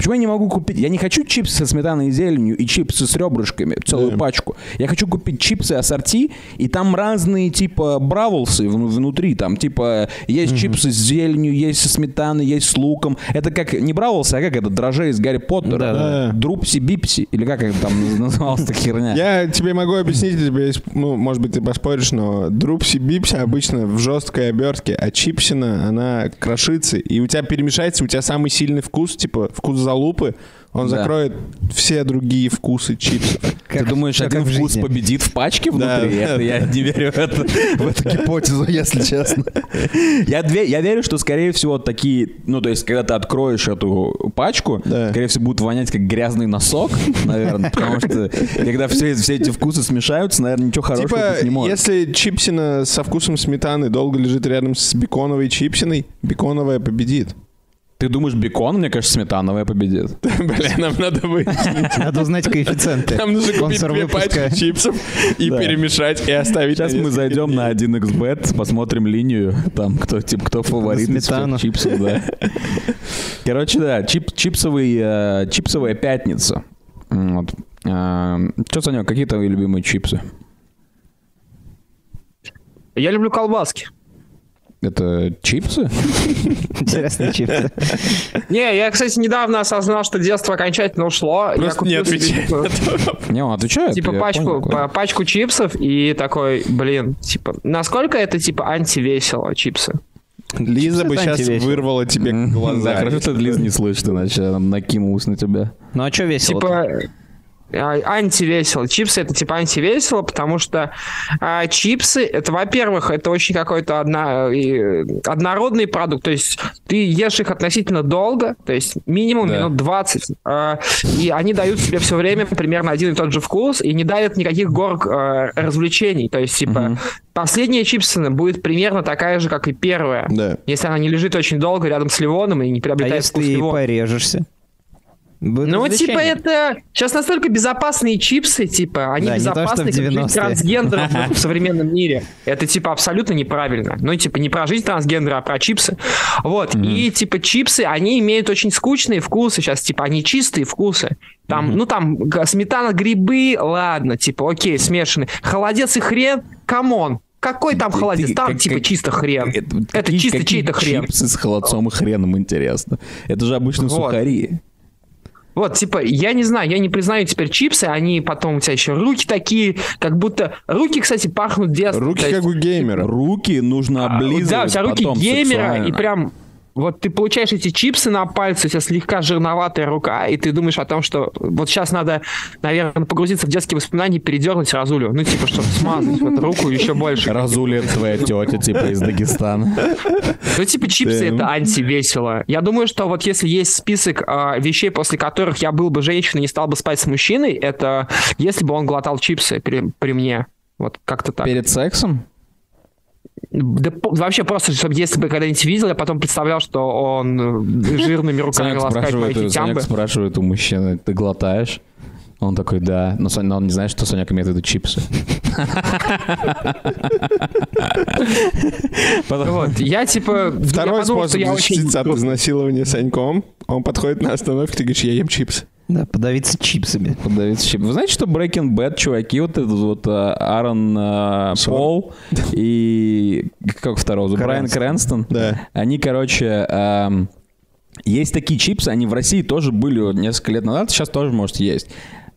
Почему 0.00 0.14
я 0.14 0.20
не 0.20 0.26
могу 0.26 0.48
купить? 0.48 0.78
Я 0.78 0.88
не 0.88 0.96
хочу 0.96 1.24
чипсы 1.24 1.54
со 1.58 1.66
сметаной 1.66 2.08
и 2.08 2.10
зеленью 2.10 2.56
и 2.56 2.64
чипсы 2.64 3.06
с 3.06 3.16
ребрышками, 3.16 3.76
целую 3.84 4.16
пачку. 4.16 4.56
Я 4.78 4.88
хочу 4.88 5.06
купить 5.06 5.38
чипсы 5.38 5.72
ассорти, 5.72 6.30
и 6.56 6.68
там 6.68 6.94
разные 6.94 7.50
типа 7.50 7.98
бравлсы 7.98 8.66
вну- 8.66 8.86
внутри. 8.86 9.34
Там 9.34 9.58
типа 9.58 10.08
есть 10.26 10.56
чипсы 10.56 10.90
с 10.90 10.94
зеленью, 10.94 11.52
есть 11.52 11.82
со 11.82 11.90
сметаной, 11.90 12.46
есть 12.46 12.70
с 12.70 12.78
луком. 12.78 13.18
Это 13.34 13.50
как 13.50 13.74
не 13.74 13.92
бравлсы, 13.92 14.36
а 14.36 14.40
как 14.40 14.56
это 14.56 14.70
дрожжи 14.70 15.10
из 15.10 15.20
Гарри 15.20 15.36
Поттера. 15.36 15.78
Да-да. 15.78 16.32
Друпси-бипси. 16.32 17.28
Или 17.30 17.44
как 17.44 17.62
это 17.62 17.78
там 17.82 17.92
называлась 18.18 18.62
эта 18.62 18.72
херня? 18.72 19.14
Я 19.14 19.48
тебе 19.48 19.74
могу 19.74 19.96
объяснить, 19.96 20.32
тебе 20.38 20.68
есть, 20.68 20.80
ну, 20.94 21.16
может 21.16 21.42
быть, 21.42 21.52
ты 21.52 21.60
поспоришь, 21.60 22.12
но 22.12 22.48
друпси-бипси 22.48 23.36
обычно 23.36 23.84
в 23.84 23.98
жесткой 23.98 24.48
обертке, 24.48 24.94
а 24.94 25.10
чипсина, 25.10 25.86
она 25.86 26.30
крошится, 26.38 26.96
и 26.96 27.20
у 27.20 27.26
тебя 27.26 27.42
перемешается, 27.42 28.02
у 28.02 28.06
тебя 28.06 28.22
самый 28.22 28.48
сильный 28.48 28.80
вкус, 28.80 29.14
типа 29.14 29.50
вкус 29.52 29.89
залупы, 29.90 30.34
он 30.72 30.88
Да. 30.88 30.98
закроет 30.98 31.32
все 31.74 32.04
другие 32.04 32.48
вкусы 32.48 32.94
чипсов. 32.94 33.40
Ты 33.68 33.84
думаешь, 33.84 34.18
как 34.18 34.28
один 34.28 34.44
вкус 34.44 34.72
жизни. 34.72 34.80
победит 34.82 35.22
в 35.22 35.32
пачке 35.32 35.70
внутри? 35.72 35.86
да, 35.88 36.34
Это 36.34 36.42
я 36.42 36.58
не 36.74 36.82
верю 36.82 37.10
в 37.10 37.18
это. 37.18 37.44
В 37.78 37.86
эту 37.88 38.08
гипотезу, 38.08 38.64
если 38.68 39.02
честно. 39.02 39.44
Я, 40.28 40.42
две- 40.44 40.66
я 40.68 40.80
верю, 40.80 41.02
что, 41.02 41.18
скорее 41.18 41.50
всего, 41.52 41.78
такие... 41.78 42.28
Ну, 42.46 42.60
то 42.60 42.68
есть, 42.68 42.84
когда 42.84 43.02
ты 43.02 43.14
откроешь 43.14 43.66
эту 43.66 44.32
пачку, 44.36 44.80
Да. 44.84 45.10
скорее 45.10 45.26
всего, 45.26 45.46
будет 45.46 45.60
вонять 45.60 45.90
как 45.90 46.02
грязный 46.02 46.46
носок, 46.46 46.92
наверное. 47.24 47.70
Потому 47.70 47.98
что, 47.98 48.30
когда 48.56 48.86
все, 48.86 49.14
все 49.14 49.34
эти 49.36 49.50
вкусы 49.50 49.82
смешаются, 49.82 50.40
наверное, 50.42 50.68
ничего 50.68 50.82
хорошего 50.82 51.08
Типа, 51.08 51.30
быть 51.34 51.42
не 51.44 51.50
может. 51.50 51.78
если 51.78 52.12
чипсина 52.12 52.84
со 52.84 53.02
вкусом 53.02 53.36
сметаны 53.36 53.88
долго 53.90 54.18
лежит 54.20 54.46
рядом 54.46 54.76
с 54.76 54.94
беконовой 54.94 55.48
чипсиной, 55.48 56.06
беконовая 56.22 56.78
победит. 56.78 57.34
Ты 58.00 58.08
думаешь, 58.08 58.34
бекон, 58.34 58.78
мне 58.78 58.88
кажется, 58.88 59.12
сметановая 59.12 59.66
победит? 59.66 60.18
Бля, 60.38 60.78
нам 60.78 60.94
надо 60.98 61.28
выяснить. 61.28 61.98
Надо 61.98 62.22
узнать 62.22 62.50
коэффициенты. 62.50 63.16
Нам 63.16 63.34
нужно 63.34 63.52
купить 63.52 63.78
две 63.86 64.08
пачки 64.08 64.56
чипсов 64.56 64.96
и 65.36 65.50
перемешать, 65.50 66.26
и 66.26 66.32
оставить. 66.32 66.78
Сейчас 66.78 66.94
мы 66.94 67.10
зайдем 67.10 67.54
на 67.54 67.70
1xbet, 67.70 68.56
посмотрим 68.56 69.06
линию, 69.06 69.54
там, 69.76 69.98
кто, 69.98 70.22
типа, 70.22 70.46
кто 70.46 70.62
фаворит 70.62 71.10
из 71.10 71.28
чипсов, 71.60 72.00
да. 72.00 72.22
Короче, 73.44 73.78
да, 73.78 74.02
чип, 74.02 74.32
чипсовый, 74.34 74.96
э, 74.98 75.46
чипсовая 75.50 75.92
пятница. 75.94 76.64
М, 77.10 77.36
Вот. 77.36 77.54
Что, 77.82 78.80
Санек, 78.80 79.06
какие 79.06 79.26
твои 79.26 79.46
любимые 79.46 79.82
чипсы? 79.82 80.22
Я 82.94 83.10
люблю 83.10 83.30
колбаски. 83.30 83.88
Это 84.82 85.34
чипсы? 85.42 85.82
Интересные 86.80 87.32
чипсы. 87.34 87.70
Не, 88.48 88.76
я, 88.76 88.90
кстати, 88.90 89.18
недавно 89.18 89.60
осознал, 89.60 90.04
что 90.04 90.18
детство 90.18 90.54
окончательно 90.54 91.04
ушло. 91.06 91.52
Просто 91.54 91.84
не 91.84 91.96
отвечай 91.96 92.46
типа. 92.46 92.66
Не, 93.28 93.44
он 93.44 93.52
отвечает. 93.52 93.94
Типа 93.94 94.12
пачку, 94.12 94.62
пачку 94.94 95.24
чипсов 95.24 95.76
и 95.76 96.14
такой, 96.14 96.64
блин, 96.66 97.14
типа, 97.16 97.56
насколько 97.62 98.16
это 98.16 98.38
типа 98.38 98.68
антивесело 98.68 99.54
чипсы? 99.54 100.00
Лиза 100.58 101.04
бы 101.04 101.16
сейчас 101.16 101.46
вырвала 101.62 102.06
тебе 102.06 102.32
глаза. 102.32 102.94
Да, 102.94 102.96
хорошо, 102.96 103.20
что 103.20 103.32
Лиз 103.32 103.58
не 103.58 103.68
слышит, 103.68 104.08
иначе 104.08 104.44
она 104.44 104.58
накинулась 104.58 105.26
на 105.26 105.36
тебя. 105.36 105.72
Ну 105.92 106.04
а 106.04 106.10
что 106.10 106.24
весело? 106.24 106.60
Типа 106.60 106.86
антивесело. 107.72 108.88
Чипсы 108.88 109.20
это 109.22 109.34
типа 109.34 109.56
антивесело, 109.56 110.22
потому 110.22 110.58
что 110.58 110.92
а, 111.40 111.66
чипсы 111.66 112.24
это, 112.24 112.52
во-первых, 112.52 113.10
это 113.10 113.30
очень 113.30 113.54
какой-то 113.54 114.00
одна, 114.00 114.48
и, 114.52 115.04
однородный 115.26 115.86
продукт. 115.86 116.24
То 116.24 116.30
есть 116.30 116.58
ты 116.86 117.04
ешь 117.06 117.40
их 117.40 117.50
относительно 117.50 118.02
долго, 118.02 118.56
то 118.64 118.72
есть 118.72 118.94
минимум 119.06 119.48
Да. 119.48 119.56
минут 119.58 119.76
20. 119.76 120.22
а, 120.44 120.78
и 121.18 121.30
они 121.30 121.52
дают 121.54 121.78
тебе 121.80 121.98
все 121.98 122.16
время 122.16 122.46
примерно 122.46 122.90
один 122.90 123.12
и 123.12 123.14
тот 123.14 123.32
же 123.32 123.40
вкус 123.40 123.80
и 123.80 123.92
не 123.94 124.04
дают 124.04 124.36
никаких 124.36 124.70
гор 124.70 124.98
а, 125.08 125.50
развлечений. 125.54 126.28
То 126.28 126.38
есть, 126.38 126.56
типа, 126.56 126.98
последняя 127.32 127.84
чипсина 127.84 128.30
будет 128.30 128.62
примерно 128.62 129.02
такая 129.02 129.38
же, 129.40 129.48
как 129.48 129.68
и 129.68 129.72
первая. 129.72 130.26
Да. 130.30 130.56
Если 130.66 130.86
она 130.86 130.98
не 130.98 131.08
лежит 131.08 131.34
очень 131.34 131.58
долго 131.58 131.88
рядом 131.88 132.08
с 132.10 132.20
ливоном 132.20 132.62
и 132.62 132.70
не 132.70 132.80
А 132.80 132.82
приобретает 132.82 133.22
если 133.22 133.30
вкус 133.32 133.44
ты 133.44 133.50
ливона. 133.52 133.72
порежешься? 133.72 134.44
Ну, 135.42 135.88
типа, 135.88 136.18
это... 136.18 136.76
Сейчас 136.92 137.14
настолько 137.14 137.48
безопасные 137.48 138.18
чипсы, 138.18 138.66
типа, 138.66 139.14
они 139.14 139.26
Да, 139.26 139.38
не 139.38 139.44
то, 139.44 139.50
безопасны, 139.50 139.84
как 139.86 139.94
жизнь 139.94 140.08
90-е. 140.18 140.28
трансгендеров 140.28 141.10
в 141.30 141.38
современном 141.38 141.94
мире. 141.94 142.24
Это, 142.44 142.66
типа, 142.66 142.92
абсолютно 142.92 143.32
неправильно. 143.32 143.96
Ну, 144.00 144.14
типа, 144.16 144.36
не 144.36 144.50
про 144.50 144.66
жизнь 144.66 144.84
трансгендера, 144.84 145.38
а 145.38 145.40
про 145.40 145.58
чипсы. 145.58 145.96
Вот. 146.44 146.74
И, 146.74 147.10
типа, 147.10 147.38
чипсы, 147.40 147.80
они 147.80 148.18
имеют 148.20 148.50
очень 148.50 148.70
скучные 148.70 149.20
вкусы 149.20 149.62
сейчас. 149.62 149.80
Типа, 149.80 150.04
они 150.04 150.22
чистые 150.22 150.64
вкусы. 150.66 151.16
Там, 151.46 151.74
ну, 151.74 151.86
там, 151.86 152.18
сметана, 152.44 152.92
грибы, 152.92 153.56
ладно, 153.58 154.16
типа, 154.18 154.50
окей, 154.52 154.78
смешанные. 154.78 155.28
Холодец 155.42 155.96
и 155.96 156.00
хрен, 156.00 156.42
come 156.66 156.97
on. 156.97 157.20
Какой 157.40 157.74
там 157.74 157.90
холодец? 157.90 158.28
Ты- 158.28 158.34
Там, 158.34 158.48
как- 158.48 158.58
типа, 158.60 158.74
как- 158.74 158.84
чисто 158.84 159.10
хрен. 159.10 159.48
Это, 159.48 159.76
Это 159.94 160.02
какие- 160.04 160.18
чисто 160.18 160.44
чей-то 160.44 160.72
хрен. 160.74 161.06
чипсы 161.06 161.26
с 161.26 161.34
холодцом 161.36 161.88
и 161.88 161.90
хреном, 161.90 162.36
интересно. 162.36 162.98
Это 163.26 163.46
же 163.46 163.56
обычно 163.56 163.84
Вот. 163.84 164.10
сухари. 164.12 164.60
Вот, 165.54 165.74
типа, 165.74 165.98
я 166.02 166.32
не 166.32 166.44
знаю, 166.44 166.70
я 166.70 166.78
не 166.78 166.88
признаю 166.88 167.26
теперь 167.26 167.48
чипсы, 167.50 167.84
они 167.84 168.20
потом 168.20 168.56
у 168.56 168.60
тебя 168.60 168.72
еще 168.74 168.94
руки 168.94 169.26
такие, 169.26 169.76
как 169.98 170.16
будто... 170.16 170.54
Руки, 170.66 171.00
кстати, 171.00 171.26
пахнут 171.28 171.72
детством. 171.72 172.06
Руки 172.08 172.22
есть- 172.22 172.34
как 172.34 172.44
у 172.44 172.52
геймера. 172.54 173.06
Руки 173.06 173.60
нужно 173.60 174.06
А, 174.06 174.16
облизывать 174.16 174.50
Да, 174.50 174.64
у 174.64 174.68
тебя 174.68 174.82
руки 174.82 175.04
геймера, 175.20 175.44
сексуально. 175.62 175.86
и 175.86 175.92
прям... 175.92 176.32
Вот 176.74 177.00
ты 177.00 177.10
получаешь 177.10 177.52
эти 177.52 177.70
чипсы 177.70 178.10
на 178.10 178.26
пальце, 178.26 178.66
у 178.66 178.70
тебя 178.70 178.80
слегка 178.80 179.22
жирноватая 179.22 179.86
рука, 179.86 180.26
и 180.26 180.36
ты 180.36 180.52
думаешь 180.52 180.78
о 180.78 180.84
том, 180.84 181.02
что 181.02 181.32
вот 181.34 181.68
сейчас 181.68 181.92
надо, 181.92 182.22
наверное, 182.62 183.06
погрузиться 183.06 183.46
в 183.46 183.50
детские 183.50 183.76
воспоминания 183.76 184.18
и 184.18 184.20
передернуть 184.20 184.72
разулю. 184.72 185.12
Ну, 185.12 185.24
типа, 185.24 185.46
чтобы 185.46 185.68
смазать 185.68 186.20
вот 186.20 186.38
руку 186.38 186.68
еще 186.68 186.94
больше. 186.94 187.32
Разули 187.32 187.78
это 187.78 187.94
твоя 187.94 188.18
тетя, 188.18 188.58
типа, 188.58 188.90
из 188.90 189.00
Дагестана. 189.00 189.74
Ну, 190.58 190.64
типа, 190.64 190.88
чипсы 190.88 191.28
это 191.28 191.48
антивесело. 191.48 192.44
Я 192.46 192.60
думаю, 192.60 192.86
что 192.86 193.08
вот 193.08 193.22
если 193.22 193.48
есть 193.48 193.74
список 193.74 194.22
а, 194.26 194.58
вещей, 194.58 194.90
после 194.90 195.18
которых 195.18 195.58
я 195.58 195.72
был 195.72 195.90
бы 195.90 196.02
женщиной 196.02 196.40
и 196.40 196.42
не 196.42 196.48
стал 196.48 196.66
бы 196.66 196.76
спать 196.76 197.00
с 197.00 197.06
мужчиной, 197.06 197.52
это 197.52 198.08
если 198.38 198.64
бы 198.64 198.74
он 198.74 198.86
глотал 198.86 199.18
чипсы 199.18 199.60
при, 199.60 199.90
при 199.98 200.12
мне. 200.12 200.46
Вот 200.78 200.98
как-то 201.04 201.32
так. 201.32 201.46
Перед 201.46 201.68
сексом? 201.68 202.26
Да 203.50 203.90
вообще 204.02 204.44
просто, 204.44 204.72
чтобы 204.72 204.94
если 204.94 205.18
бы 205.20 205.28
когда-нибудь 205.28 205.64
видел, 205.64 205.88
я 205.88 205.94
потом 205.94 206.20
представлял, 206.20 206.60
что 206.60 206.86
он 206.88 207.40
э, 207.64 207.98
жирными 207.98 208.40
руками 208.40 208.76
ласкает 208.76 209.14
мои 209.14 209.32
спрашивает, 209.32 209.36
у- 209.36 209.48
титямбы. 209.48 209.68
Санек 209.74 209.82
спрашивает 209.82 210.38
у 210.38 210.42
мужчины, 210.42 210.98
ты 210.98 211.12
глотаешь? 211.12 211.80
Он 212.38 212.54
такой, 212.54 212.80
да. 212.80 213.16
Но, 213.18 213.28
Саня- 213.28 213.48
но 213.48 213.56
он 213.56 213.64
не 213.64 213.70
знает, 213.70 213.90
что 213.90 214.06
Санек 214.06 214.30
имеет 214.32 214.46
в 214.46 214.50
виду 214.50 214.60
чипсы. 214.62 215.02
Вот, 219.28 219.78
я 219.78 220.06
типа... 220.06 220.52
Второй 220.62 221.04
способ 221.04 221.40
защититься 221.40 222.00
от 222.00 222.06
изнасилования 222.08 222.84
Саньком. 222.84 223.44
Он 223.66 223.82
подходит 223.82 224.22
на 224.22 224.32
остановке, 224.32 224.78
ты 224.78 224.84
говоришь, 224.84 225.04
я 225.04 225.12
ем 225.12 225.28
чипсы. 225.28 225.64
Да, 225.90 226.06
подавиться 226.06 226.56
чипсами. 226.58 227.16
Подавиться 227.22 227.66
чип. 227.66 227.80
Вы 227.80 227.92
знаете, 227.92 228.12
что 228.12 228.26
Breaking 228.26 228.74
Bad, 228.76 228.96
чуваки, 228.96 229.40
вот 229.40 229.50
этот 229.52 229.70
вот 229.70 230.06
а, 230.06 230.32
Аарон 230.34 230.96
а, 230.98 231.54
Пол 231.66 232.14
и 232.52 233.50
как 233.80 233.98
второго, 233.98 234.28
зовут? 234.28 234.44
Брайан 234.44 234.68
Крэнстон, 234.68 235.26
Да. 235.28 235.68
они, 235.72 235.98
короче, 235.98 236.66
ам, 236.68 237.28
есть 238.04 238.32
такие 238.32 238.58
чипсы, 238.58 238.88
они 238.88 239.06
в 239.06 239.12
России 239.12 239.42
тоже 239.42 239.72
были 239.72 240.00
вот 240.00 240.14
несколько 240.14 240.52
лет 240.52 240.64
назад, 240.64 240.90
сейчас 240.90 241.08
тоже, 241.08 241.32
может, 241.32 241.56
есть. 241.56 241.88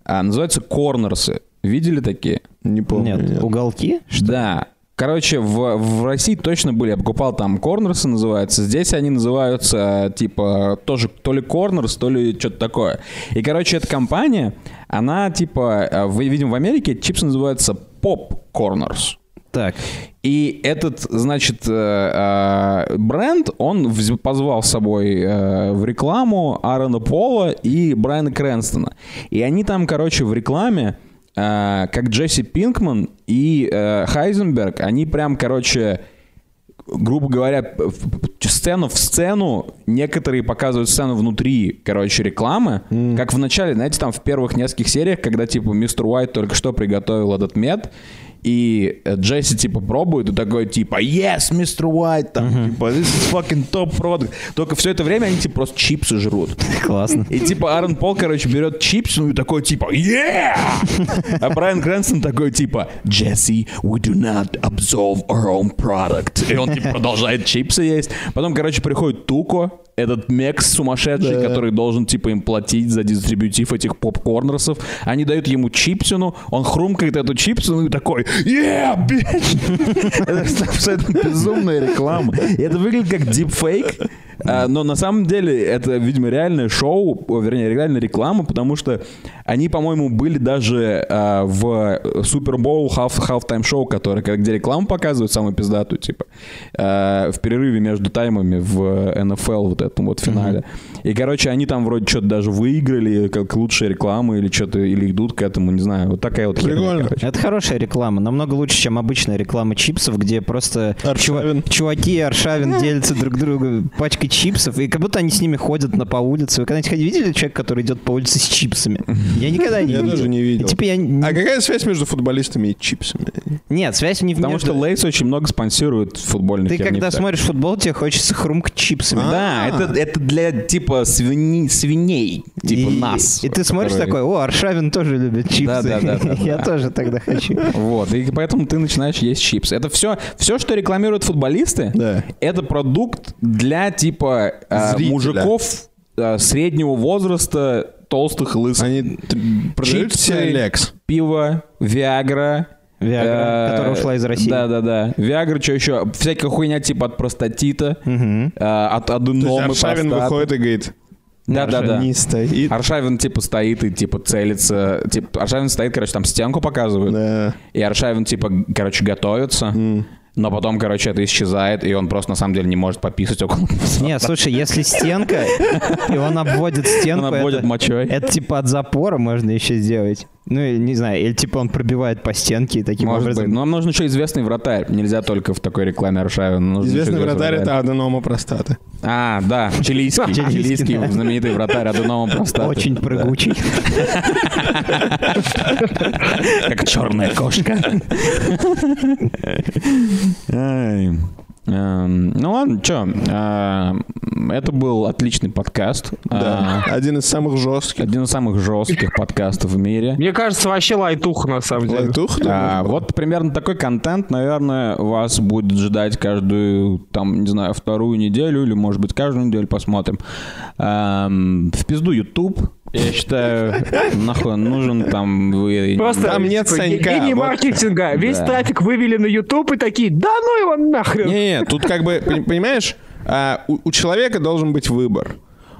А, 0.06 0.22
называются 0.24 0.62
корнерсы. 0.62 1.42
Видели 1.62 2.02
такие? 2.02 2.42
Не 2.64 2.82
помню. 2.82 3.18
Нет, 3.18 3.30
нет. 3.30 3.44
уголки? 3.44 4.02
Да. 4.22 4.68
Короче, 4.96 5.40
в, 5.40 5.78
в 5.78 6.06
России 6.06 6.36
точно 6.36 6.72
были. 6.72 6.92
Я 6.92 6.98
покупал 6.98 7.36
там 7.36 7.58
корнерсы 7.58 8.08
называются. 8.08 8.64
Здесь 8.64 8.94
они 8.94 9.10
называются 9.10 10.14
типа 10.16 10.80
тоже 10.86 11.08
то 11.08 11.34
ли 11.34 11.42
корнерс, 11.42 11.96
то 11.98 12.10
ли 12.10 12.38
что-то 12.38 12.58
такое. 12.58 13.00
И, 13.32 13.42
короче, 13.42 13.78
эта 13.78 13.88
компания, 13.88 14.54
она 14.88 15.32
типа, 15.32 15.88
э, 15.92 16.06
вы 16.06 16.28
видим 16.28 16.52
в 16.52 16.56
Америке, 16.56 16.96
чипсы 16.96 17.26
называются 17.26 17.74
поп 17.74 18.52
корнерс. 18.52 19.18
Так, 19.50 19.76
И 20.24 20.62
этот, 20.64 21.02
значит, 21.02 21.68
э, 21.68 22.88
э, 22.90 22.98
бренд, 22.98 23.50
он 23.58 23.92
позвал 24.22 24.62
с 24.62 24.70
собой 24.70 25.26
в 25.74 25.86
рекламу 25.86 26.60
Аарона 26.64 27.00
Пола 27.00 27.50
и 27.50 27.96
Брайана 27.96 28.32
Крэнстона. 28.32 28.96
И 29.32 29.42
они 29.42 29.64
там, 29.64 29.86
короче, 29.88 30.24
в 30.24 30.34
рекламе, 30.34 30.98
как 31.36 32.10
Джесси 32.10 32.44
Пинкман 32.44 33.10
и 33.26 33.68
э, 33.72 34.06
Хайзенберг, 34.08 34.82
они 34.82 35.06
прям, 35.06 35.36
короче, 35.36 36.02
грубо 36.86 37.28
говоря, 37.28 37.76
сцену 38.40 38.88
в 38.88 38.98
сцену, 38.98 39.74
некоторые 39.88 40.44
показывают 40.44 40.90
сцену 40.90 41.16
внутри, 41.16 41.82
короче, 41.84 42.24
рекламы, 42.24 42.82
как 43.18 43.34
в 43.34 43.38
начале, 43.38 43.74
знаете, 43.74 44.00
там 44.00 44.12
в 44.12 44.22
первых 44.22 44.56
нескольких 44.56 44.90
сериях, 44.90 45.22
когда, 45.22 45.48
типа, 45.48 45.72
мистер 45.72 46.06
Уайт 46.06 46.34
только 46.34 46.56
что 46.56 46.74
приготовил 46.74 47.34
этот 47.34 47.56
мед, 47.56 47.92
и 48.44 49.02
э, 49.06 49.16
Джесси, 49.16 49.56
типа, 49.56 49.80
пробует, 49.80 50.30
и 50.30 50.34
такой, 50.34 50.66
типа, 50.66 51.02
yes, 51.02 51.54
мистер 51.54 51.88
Уайт, 51.88 52.34
там, 52.34 52.72
типа, 52.72 52.92
this 52.92 53.04
is 53.04 53.32
fucking 53.32 53.66
top 53.72 53.96
product. 53.98 54.32
Только 54.56 54.76
все 54.76 54.92
это 54.92 55.04
время 55.04 55.28
они, 55.28 55.38
типа, 55.38 55.56
просто 55.56 55.78
чипсы 55.80 56.20
жрут. 56.20 56.50
классно. 56.86 57.26
И 57.30 57.40
типа 57.40 57.76
Аарон 57.76 57.96
Пол, 57.96 58.16
короче, 58.16 58.50
берет 58.50 58.80
чипсы, 58.80 59.22
ну 59.22 59.30
и 59.30 59.34
такой 59.34 59.62
типа 59.62 59.94
«Yeah!» 59.94 60.58
А 61.40 61.50
Брайан 61.50 61.82
Крэнстон 61.82 62.22
такой 62.22 62.52
типа 62.52 62.90
«Jesse, 63.06 63.68
we 63.82 64.00
do 64.00 64.14
not 64.14 64.60
absolve 64.62 65.26
our 65.28 65.46
own 65.48 65.76
product». 65.76 66.52
И 66.52 66.58
он 66.58 66.74
типа 66.74 66.92
продолжает 66.92 67.46
чипсы 67.46 67.84
есть. 67.84 68.12
Потом, 68.34 68.54
короче, 68.54 68.82
приходит 68.82 69.26
Туко, 69.26 69.72
этот 69.96 70.30
мекс 70.30 70.72
сумасшедший, 70.72 71.36
который 71.42 71.72
должен 71.72 72.06
типа 72.06 72.30
им 72.30 72.42
платить 72.42 72.90
за 72.90 73.04
дистрибьютив 73.04 73.72
этих 73.74 73.98
попкорнерсов. 73.98 74.78
Они 75.04 75.24
дают 75.26 75.48
ему 75.48 75.70
чипсину, 75.70 76.36
он 76.50 76.64
хрумкает 76.64 77.16
эту 77.16 77.36
чипсину 77.36 77.86
и 77.86 77.90
такой 77.90 78.24
«Yeah, 78.46 79.08
bitch!» 79.08 80.24
Это 80.28 80.64
абсолютно 80.70 81.20
безумная 81.24 81.80
реклама. 81.88 82.34
Это 82.58 82.78
выглядит 82.78 83.10
как 83.10 83.30
дипфейк, 83.30 83.96
а, 84.46 84.68
но 84.68 84.84
на 84.84 84.96
самом 84.96 85.26
деле 85.26 85.64
это, 85.64 85.98
видимо, 85.98 86.30
реальное 86.30 86.70
шоу, 86.70 87.24
вернее, 87.42 87.70
реальная 87.70 88.02
реклама, 88.02 88.44
потому 88.46 88.76
что 88.76 89.02
они, 89.46 89.70
по-моему, 89.70 90.10
были 90.10 90.38
даже 90.40 91.06
а, 91.10 91.44
в 91.46 92.24
Супербоул 92.24 92.92
half, 92.96 93.14
halftime 93.20 93.64
шоу, 93.64 93.86
которое, 93.86 94.22
когда- 94.22 94.42
где 94.42 94.54
рекламу 94.54 94.88
показывают, 94.88 95.32
самую 95.32 95.54
пиздатую, 95.54 96.00
типа, 96.00 96.26
а, 96.78 97.32
в 97.32 97.40
перерыве 97.42 97.80
между 97.80 98.10
таймами 98.10 98.60
в 98.60 99.24
НФЛ, 99.24 99.68
вот 99.70 99.83
этом 99.86 100.06
вот 100.08 100.20
финале. 100.20 100.64
И, 101.04 101.14
короче, 101.14 101.50
они 101.50 101.66
там 101.66 101.84
вроде 101.86 102.06
что-то 102.08 102.28
даже 102.28 102.50
выиграли, 102.52 103.28
как 103.28 103.56
лучшая 103.56 103.90
реклама 103.90 104.38
или 104.38 104.50
что-то, 104.52 104.80
или 104.80 105.12
идут 105.12 105.34
к 105.34 105.42
этому, 105.42 105.72
не 105.72 105.82
знаю. 105.82 106.12
Вот 106.12 106.22
такая 106.22 106.48
вот 106.48 106.60
херня, 106.60 106.76
Прикольно. 106.76 107.04
короче. 107.04 107.28
Это 107.28 107.40
хорошая 107.40 107.78
реклама, 107.78 108.22
намного 108.22 108.54
лучше, 108.54 108.78
чем 108.78 108.98
обычная 108.98 109.36
реклама 109.36 109.76
чипсов, 109.76 110.18
где 110.18 110.42
просто 110.42 110.96
чува- 111.04 111.68
чуваки 111.70 112.16
и 112.16 112.20
Аршавин 112.20 112.80
делятся 112.80 113.16
друг 113.16 113.38
другу 113.38 113.84
пачкой 113.98 114.30
чипсов, 114.30 114.78
и 114.80 114.88
как 114.88 115.02
будто 115.02 115.20
они 115.20 115.30
с 115.30 115.42
ними 115.42 115.58
ходят 115.58 115.96
на 115.96 116.06
по 116.06 116.18
улице. 116.18 116.62
Вы 116.62 116.66
когда-нибудь 116.68 116.92
видели 117.00 117.32
человека, 117.34 117.62
который 117.64 117.84
идет 117.84 118.02
по 118.02 118.12
улице 118.12 118.40
с 118.40 118.48
чипсами? 118.48 119.00
Я 119.40 119.50
никогда 119.52 119.82
не 119.82 119.92
Я 119.94 120.02
видел. 120.02 120.12
тоже 120.16 120.30
не 120.30 120.42
видел. 120.42 120.68
Типа 120.68 120.84
я... 120.84 120.94
А 120.94 121.34
какая 121.34 121.60
связь 121.60 121.86
между 121.86 122.06
футболистами 122.06 122.70
и 122.70 122.78
чипсами? 122.80 123.26
Нет, 123.70 123.96
связь 123.96 124.22
не 124.22 124.34
в 124.34 124.38
Потому 124.38 124.54
между- 124.54 124.68
что 124.68 124.80
Лейс 124.80 125.04
очень 125.04 125.26
много 125.26 125.48
спонсирует 125.48 126.18
футбольных 126.18 126.70
Ты 126.70 126.78
когда 126.78 127.12
смотришь 127.12 127.42
футбол, 127.42 127.76
тебе 127.78 127.94
хочется 127.94 128.34
хрумкать 128.34 128.76
чипсами. 128.76 129.20
Да, 129.20 129.68
это, 129.68 129.94
это 129.94 130.20
для 130.20 130.52
типа 130.52 130.93
свини- 131.02 131.68
свиней, 131.70 132.44
типа 132.62 132.90
и, 132.90 133.00
нас. 133.00 133.44
И 133.44 133.50
ты 133.50 133.64
смотришь 133.64 133.94
которые- 133.94 134.06
такой, 134.08 134.22
о, 134.22 134.38
Аршавин 134.42 134.92
тоже 134.92 135.18
любит 135.18 135.50
чипсы. 135.50 135.66
Да-да-да-да-да. 135.66 136.34
Я 136.44 136.58
тоже 136.60 136.92
тогда 136.92 137.20
хочу. 137.20 137.60
Вот, 137.74 138.14
и 138.14 138.32
поэтому 138.32 138.66
ты 138.66 138.78
начинаешь 138.78 139.18
есть 139.18 139.42
чипсы. 139.42 139.76
Это 139.76 139.90
все, 139.90 140.18
все, 140.38 140.58
что 140.60 140.76
рекламируют 140.76 141.24
футболисты, 141.24 141.92
Да. 141.94 142.24
это 142.40 142.64
продукт 142.64 143.36
для 143.42 143.92
типа 143.92 144.54
э, 144.70 144.98
мужиков 145.00 145.64
э, 146.18 146.38
среднего 146.38 146.96
возраста, 146.96 147.90
толстых 148.08 148.56
лысых. 148.56 148.84
Они 148.86 149.18
продают 149.76 150.12
Чипсы. 150.12 150.18
себе 150.28 150.50
Лекс. 150.52 150.94
Пиво, 151.08 151.64
Виагра. 151.80 152.68
Виагра, 153.04 153.68
которая 153.72 153.94
ушла 153.94 154.16
из 154.16 154.26
России. 154.26 154.50
Да-да-да. 154.50 155.14
Виагра, 155.18 155.62
что 155.62 155.74
еще? 155.74 156.06
Всякая 156.14 156.50
хуйня 156.50 156.80
типа 156.80 157.08
от 157.08 157.18
простатита, 157.18 157.98
э, 158.06 158.50
от 158.58 159.10
аденомы 159.10 159.64
Аршавин 159.66 160.10
выходит 160.10 160.52
и 160.54 160.58
говорит, 160.58 160.94
Да-да-да. 161.48 161.98
не 161.98 162.14
стоит. 162.14 162.72
Аршавин 162.72 163.18
типа 163.18 163.42
стоит 163.42 163.84
и 163.84 163.92
типа 163.92 164.20
целится. 164.20 165.04
Типа, 165.12 165.42
Аршавин 165.42 165.70
стоит, 165.70 165.94
короче, 165.94 166.14
там 166.14 166.24
стенку 166.24 166.62
показывает. 166.62 167.14
Да. 167.14 167.54
И 167.74 167.82
Аршавин, 167.82 168.26
типа, 168.26 168.50
короче, 168.74 169.04
готовится. 169.04 169.74
Но 170.36 170.50
потом, 170.50 170.80
короче, 170.80 171.12
это 171.12 171.24
исчезает, 171.24 171.84
и 171.84 171.94
он 171.94 172.08
просто 172.08 172.32
на 172.32 172.36
самом 172.36 172.56
деле 172.56 172.68
не 172.68 172.76
может 172.76 173.02
пописать 173.02 173.40
около 173.44 173.68
Не, 174.02 174.18
слушай, 174.20 174.52
если 174.52 174.82
стенка, 174.82 175.44
и 176.10 176.18
он 176.18 176.36
обводит 176.40 176.88
стенку, 176.88 177.28
Он 177.28 177.36
обводит 177.36 177.60
это, 177.60 177.68
мочой. 177.68 178.08
это 178.08 178.32
типа 178.32 178.58
от 178.58 178.68
запора 178.68 179.20
можно 179.20 179.52
еще 179.52 179.76
сделать. 179.76 180.26
Ну, 180.46 180.60
не 180.78 180.94
знаю, 180.96 181.22
или 181.22 181.32
типа 181.32 181.60
он 181.60 181.70
пробивает 181.70 182.22
по 182.22 182.34
стенке 182.34 182.80
и 182.80 182.84
таким 182.84 183.08
Может 183.08 183.24
образом... 183.24 183.46
быть. 183.46 183.54
Но 183.54 183.62
нам 183.62 183.72
нужен 183.72 183.92
еще 183.92 184.06
известный 184.08 184.44
вратарь. 184.44 184.88
Нельзя 184.90 185.22
только 185.22 185.54
в 185.54 185.62
такой 185.62 185.86
рекламе 185.86 186.20
Аршавина. 186.20 186.60
Нужен 186.60 186.92
еще 186.92 187.04
Известный 187.04 187.22
вратарь— 187.22 187.56
это 187.62 187.80
аденома 187.80 188.20
простаты. 188.20 188.78
А, 189.02 189.40
да, 189.42 189.72
чилийский. 189.82 190.34
Чилийский, 190.52 190.98
знаменитый 191.08 191.54
вратарь 191.54 191.88
аденома 191.88 192.30
простаты. 192.30 192.68
Очень 192.68 192.98
прыгучий. 192.98 193.54
Как 196.68 196.88
черная 196.88 197.34
кошка. 197.34 197.80
Эм, 201.66 202.32
Ну 202.32 202.52
ладно, 202.52 202.80
что, 202.84 203.08
это 204.52 204.72
был 204.72 205.06
отличный 205.06 205.50
подкаст. 205.50 206.12
Да. 206.26 206.84
А, 206.88 206.94
Один 206.94 207.18
из 207.18 207.26
самых 207.26 207.58
жестких. 207.58 208.04
Один 208.04 208.24
из 208.24 208.30
самых 208.30 208.60
жестких 208.60 209.14
подкастов 209.16 209.72
в 209.72 209.78
мире. 209.78 210.16
Мне 210.18 210.34
кажется, 210.34 210.68
вообще 210.70 210.96
лайтуха, 210.96 211.48
на 211.48 211.62
самом 211.62 211.88
деле. 211.88 212.08
Лайтух? 212.08 212.40
А, 212.46 212.84
вот 212.84 213.16
примерно 213.16 213.52
такой 213.52 213.76
контент, 213.76 214.30
наверное, 214.30 214.98
вас 214.98 215.40
будет 215.40 215.72
ждать 215.78 216.18
каждую, 216.18 217.00
там, 217.12 217.42
не 217.44 217.48
знаю, 217.50 217.74
вторую 217.74 218.18
неделю 218.20 218.64
или, 218.64 218.74
может 218.74 219.00
быть, 219.02 219.14
каждую 219.14 219.46
неделю 219.48 219.68
посмотрим. 219.68 220.18
Ам, 220.78 221.72
в 221.72 221.86
пизду 221.86 222.12
YouTube. 222.12 222.60
Я 222.94 223.12
считаю, 223.12 223.74
нахуй 224.14 224.56
нужен 224.56 225.06
там 225.06 225.52
вы... 225.52 225.96
Просто 225.98 226.24
Там 226.24 226.44
нет 226.44 226.66
такой 226.68 226.78
Санька, 226.78 227.10
гений 227.10 227.34
вот. 227.34 227.46
маркетинга. 227.48 228.16
Весь 228.16 228.38
Да. 228.38 228.46
трафик 228.46 228.82
вывели 228.84 229.18
на 229.18 229.26
YouTube 229.26 229.72
и 229.74 229.78
такие, 229.78 230.12
да 230.12 230.30
ну 230.42 230.62
его 230.62 230.76
нахрен. 230.78 231.28
Не-не, 231.28 231.66
тут 231.66 231.82
как 231.84 232.04
бы, 232.04 232.22
пон- 232.24 232.44
понимаешь, 232.44 232.96
а, 233.26 233.64
у, 233.68 233.80
у 233.84 233.92
человека 233.92 234.40
должен 234.40 234.74
быть 234.74 234.90
выбор. 234.90 235.36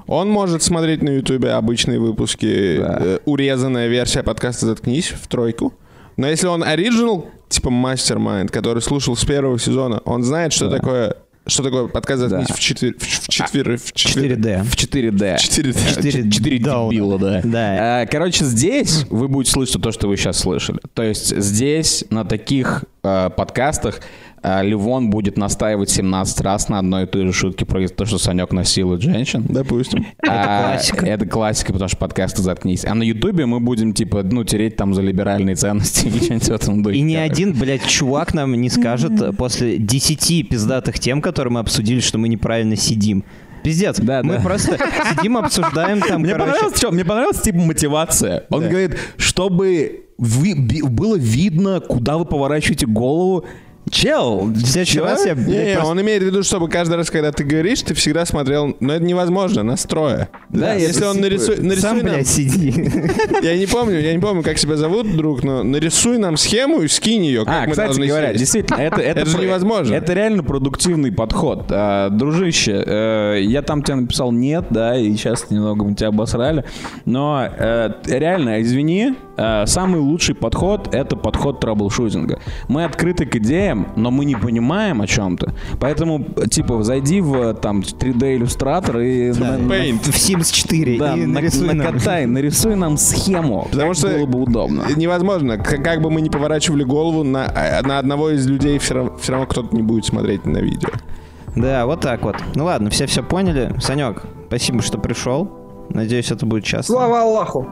Он 0.08 0.28
может 0.28 0.62
смотреть 0.62 1.02
на 1.02 1.10
Ютубе 1.10 1.52
обычные 1.52 1.98
выпуски, 2.00 2.78
э, 2.78 3.18
урезанная 3.24 3.86
версия 3.88 4.22
подкаста 4.22 4.66
«Заткнись» 4.66 5.08
в 5.10 5.26
тройку. 5.28 5.72
Но 6.16 6.28
если 6.28 6.46
он 6.48 6.62
оригинал, 6.62 7.26
типа 7.48 7.70
мастер-майнд, 7.70 8.50
который 8.50 8.82
слушал 8.82 9.16
с 9.16 9.24
первого 9.24 9.58
сезона, 9.58 10.00
он 10.04 10.22
знает, 10.24 10.52
что 10.52 10.68
такое 10.68 11.16
что 11.46 11.62
такое 11.62 11.86
подкаст 11.88 12.20
«Заткнись» 12.20 12.48
Да. 12.48 12.54
в, 12.54 12.58
четвер, 12.60 12.94
в, 12.98 13.02
в, 13.02 13.28
четвер, 13.28 13.76
в 13.78 13.92
четвер- 13.92 14.36
4D. 14.36 14.62
В 14.64 14.74
4D. 14.76 15.36
4D. 15.36 15.38
Четыре 15.38 16.30
Четыре 16.30 16.58
дауна. 16.58 16.90
дебила, 16.90 17.18
да. 17.18 17.40
Да. 17.44 18.00
А, 18.02 18.06
Короче, 18.06 18.44
здесь 18.44 19.04
вы 19.10 19.28
будете 19.28 19.52
слышать 19.52 19.82
то, 19.82 19.92
что 19.92 20.08
вы 20.08 20.16
сейчас 20.16 20.38
слышали. 20.38 20.78
То 20.94 21.02
есть 21.02 21.36
здесь, 21.36 22.04
на 22.10 22.24
таких 22.24 22.84
э, 23.02 23.30
подкастах, 23.36 24.00
Ливон 24.44 25.08
будет 25.08 25.38
настаивать 25.38 25.88
17 25.88 26.40
раз 26.42 26.68
на 26.68 26.78
одной 26.78 27.04
и 27.04 27.06
той 27.06 27.26
же 27.26 27.32
шутке 27.32 27.64
про 27.64 27.88
то, 27.88 28.04
что 28.04 28.18
Санек 28.18 28.52
насилует 28.52 29.00
женщин. 29.00 29.44
Допустим. 29.48 30.06
А, 30.28 30.72
классика. 30.72 31.06
Это 31.06 31.26
классика, 31.26 31.72
потому 31.72 31.88
что 31.88 31.96
подкасты 31.96 32.42
заткнись. 32.42 32.84
А 32.84 32.94
на 32.94 33.02
Ютубе 33.02 33.46
мы 33.46 33.60
будем, 33.60 33.94
типа, 33.94 34.22
ну, 34.22 34.44
тереть 34.44 34.76
там 34.76 34.92
за 34.92 35.00
либеральные 35.00 35.56
ценности 35.56 36.06
или 36.08 36.18
что-нибудь 36.18 36.48
в 36.48 36.52
этом 36.52 36.82
духе. 36.82 36.98
И 36.98 37.00
ни 37.00 37.14
один, 37.14 37.54
блядь, 37.54 37.86
чувак 37.86 38.34
нам 38.34 38.52
не 38.54 38.68
скажет 38.68 39.36
после 39.38 39.78
10 39.78 40.48
пиздатых 40.48 40.98
тем, 40.98 41.22
которые 41.22 41.54
мы 41.54 41.60
обсудили, 41.60 42.00
что 42.00 42.18
мы 42.18 42.28
неправильно 42.28 42.76
сидим. 42.76 43.24
Пиздец. 43.62 43.98
Да, 43.98 44.22
мы 44.22 44.36
да. 44.36 44.42
просто 44.42 44.78
сидим, 45.16 45.38
обсуждаем 45.38 46.02
там, 46.02 46.20
Мне 46.20 46.32
короче... 46.32 46.50
понравилось, 46.50 46.76
что? 46.76 46.90
Мне 46.90 47.04
понравилась 47.04 47.40
типа 47.40 47.58
мотивация. 47.60 48.44
Он 48.50 48.68
говорит, 48.68 48.98
чтобы 49.16 50.04
вы- 50.18 50.54
би- 50.54 50.82
было 50.82 51.16
видно, 51.16 51.80
куда 51.80 52.18
вы 52.18 52.26
поворачиваете 52.26 52.86
голову, 52.86 53.46
Чел, 53.90 54.40
в 54.46 54.58
следующий 54.66 54.94
Чё? 54.98 55.04
раз 55.04 55.26
я... 55.26 55.34
Не, 55.34 55.44
блядь, 55.44 55.66
не, 55.66 55.72
просто- 55.74 55.90
он 55.90 56.00
имеет 56.00 56.22
в 56.22 56.26
виду, 56.26 56.42
чтобы 56.42 56.68
каждый 56.68 56.96
раз, 56.96 57.10
когда 57.10 57.32
ты 57.32 57.44
говоришь, 57.44 57.82
ты 57.82 57.94
всегда 57.94 58.24
смотрел... 58.24 58.74
Но 58.80 58.94
это 58.94 59.04
невозможно, 59.04 59.62
настроя. 59.62 60.28
Да, 60.48 60.72
если 60.74 60.98
это 61.02 61.10
он 61.10 61.20
нарисует... 61.20 61.58
Сам, 61.58 61.68
нарисуй 61.68 61.90
нам- 61.90 62.00
блядь, 62.02 62.26
сиди. 62.26 62.72
Я 63.42 63.56
не 63.58 63.66
помню, 63.66 64.00
я 64.00 64.12
не 64.14 64.18
помню, 64.20 64.42
как 64.42 64.58
себя 64.58 64.76
зовут, 64.76 65.14
друг, 65.16 65.42
но 65.44 65.62
нарисуй 65.62 66.18
нам 66.18 66.36
схему 66.36 66.80
и 66.82 66.88
скинь 66.88 67.24
ее, 67.24 67.44
как 67.44 67.54
А, 67.54 67.60
мы 67.66 67.70
кстати 67.72 67.86
должны 67.88 68.06
говоря, 68.06 68.28
сесть. 68.28 68.38
действительно, 68.40 68.78
это, 68.78 69.00
это, 69.00 69.20
Это 69.20 69.30
же 69.30 69.38
невозможно. 69.38 69.94
Это 69.94 70.12
реально 70.14 70.42
продуктивный 70.42 71.12
подход. 71.12 71.66
А, 71.70 72.08
дружище, 72.10 72.82
э, 72.86 73.40
я 73.42 73.62
там 73.62 73.82
тебе 73.82 73.96
написал 73.96 74.32
нет, 74.32 74.66
да, 74.70 74.96
и 74.96 75.12
сейчас 75.12 75.50
немного 75.50 75.84
мы 75.84 75.94
тебя 75.94 76.08
обосрали. 76.08 76.64
Но 77.04 77.46
э, 77.46 77.90
реально, 78.06 78.62
извини, 78.62 79.14
э, 79.36 79.66
самый 79.66 80.00
лучший 80.00 80.34
подход— 80.34 80.88
это 80.94 81.16
подход 81.16 81.60
траблшутинга. 81.60 82.40
Мы 82.68 82.84
открыты 82.84 83.26
к 83.26 83.36
идеям, 83.36 83.73
но 83.96 84.10
мы 84.10 84.24
не 84.24 84.36
понимаем 84.36 85.00
о 85.02 85.06
чем-то. 85.06 85.52
Поэтому, 85.80 86.24
типа, 86.50 86.82
зайди 86.82 87.20
в 87.20 87.54
там 87.54 87.80
3D-иллюстратор 87.80 89.00
и... 89.00 89.32
на- 89.32 89.58
на- 89.58 89.72
Paint. 89.72 90.02
В 90.10 90.16
Sims 90.16 90.52
4 90.52 90.98
Да, 90.98 91.14
и 91.16 91.20
на- 91.26 91.34
нарисуй 91.34 91.68
нам. 91.74 91.78
накатай, 91.78 92.26
нарисуй 92.26 92.74
нам 92.76 92.96
схему. 92.96 93.66
Потому 93.70 93.88
как 93.90 93.96
что 93.98 94.08
было 94.08 94.26
бы 94.26 94.42
удобно. 94.42 94.84
невозможно. 94.96 95.58
Как, 95.58 95.82
как 95.82 96.00
бы 96.00 96.10
мы 96.10 96.20
ни 96.20 96.28
поворачивали 96.28 96.84
голову, 96.84 97.22
на, 97.24 97.44
э, 97.46 97.82
на 97.82 97.98
одного 97.98 98.30
из 98.30 98.46
людей 98.46 98.78
все 98.78 98.94
равно, 98.94 99.16
все 99.18 99.32
равно 99.32 99.46
кто-то 99.46 99.74
не 99.74 99.82
будет 99.82 100.04
смотреть 100.04 100.44
на 100.46 100.58
видео. 100.58 100.90
Да, 101.56 101.86
вот 101.86 102.00
так 102.00 102.22
вот. 102.22 102.36
Ну 102.54 102.64
ладно, 102.64 102.90
все 102.90 103.06
все 103.06 103.22
поняли. 103.22 103.74
Санек, 103.80 104.22
спасибо, 104.48 104.82
что 104.82 104.98
пришел. 104.98 105.50
Надеюсь, 105.90 106.30
это 106.32 106.46
будет 106.46 106.64
часто. 106.64 106.92
Слава 106.92 107.20
Аллаху! 107.22 107.68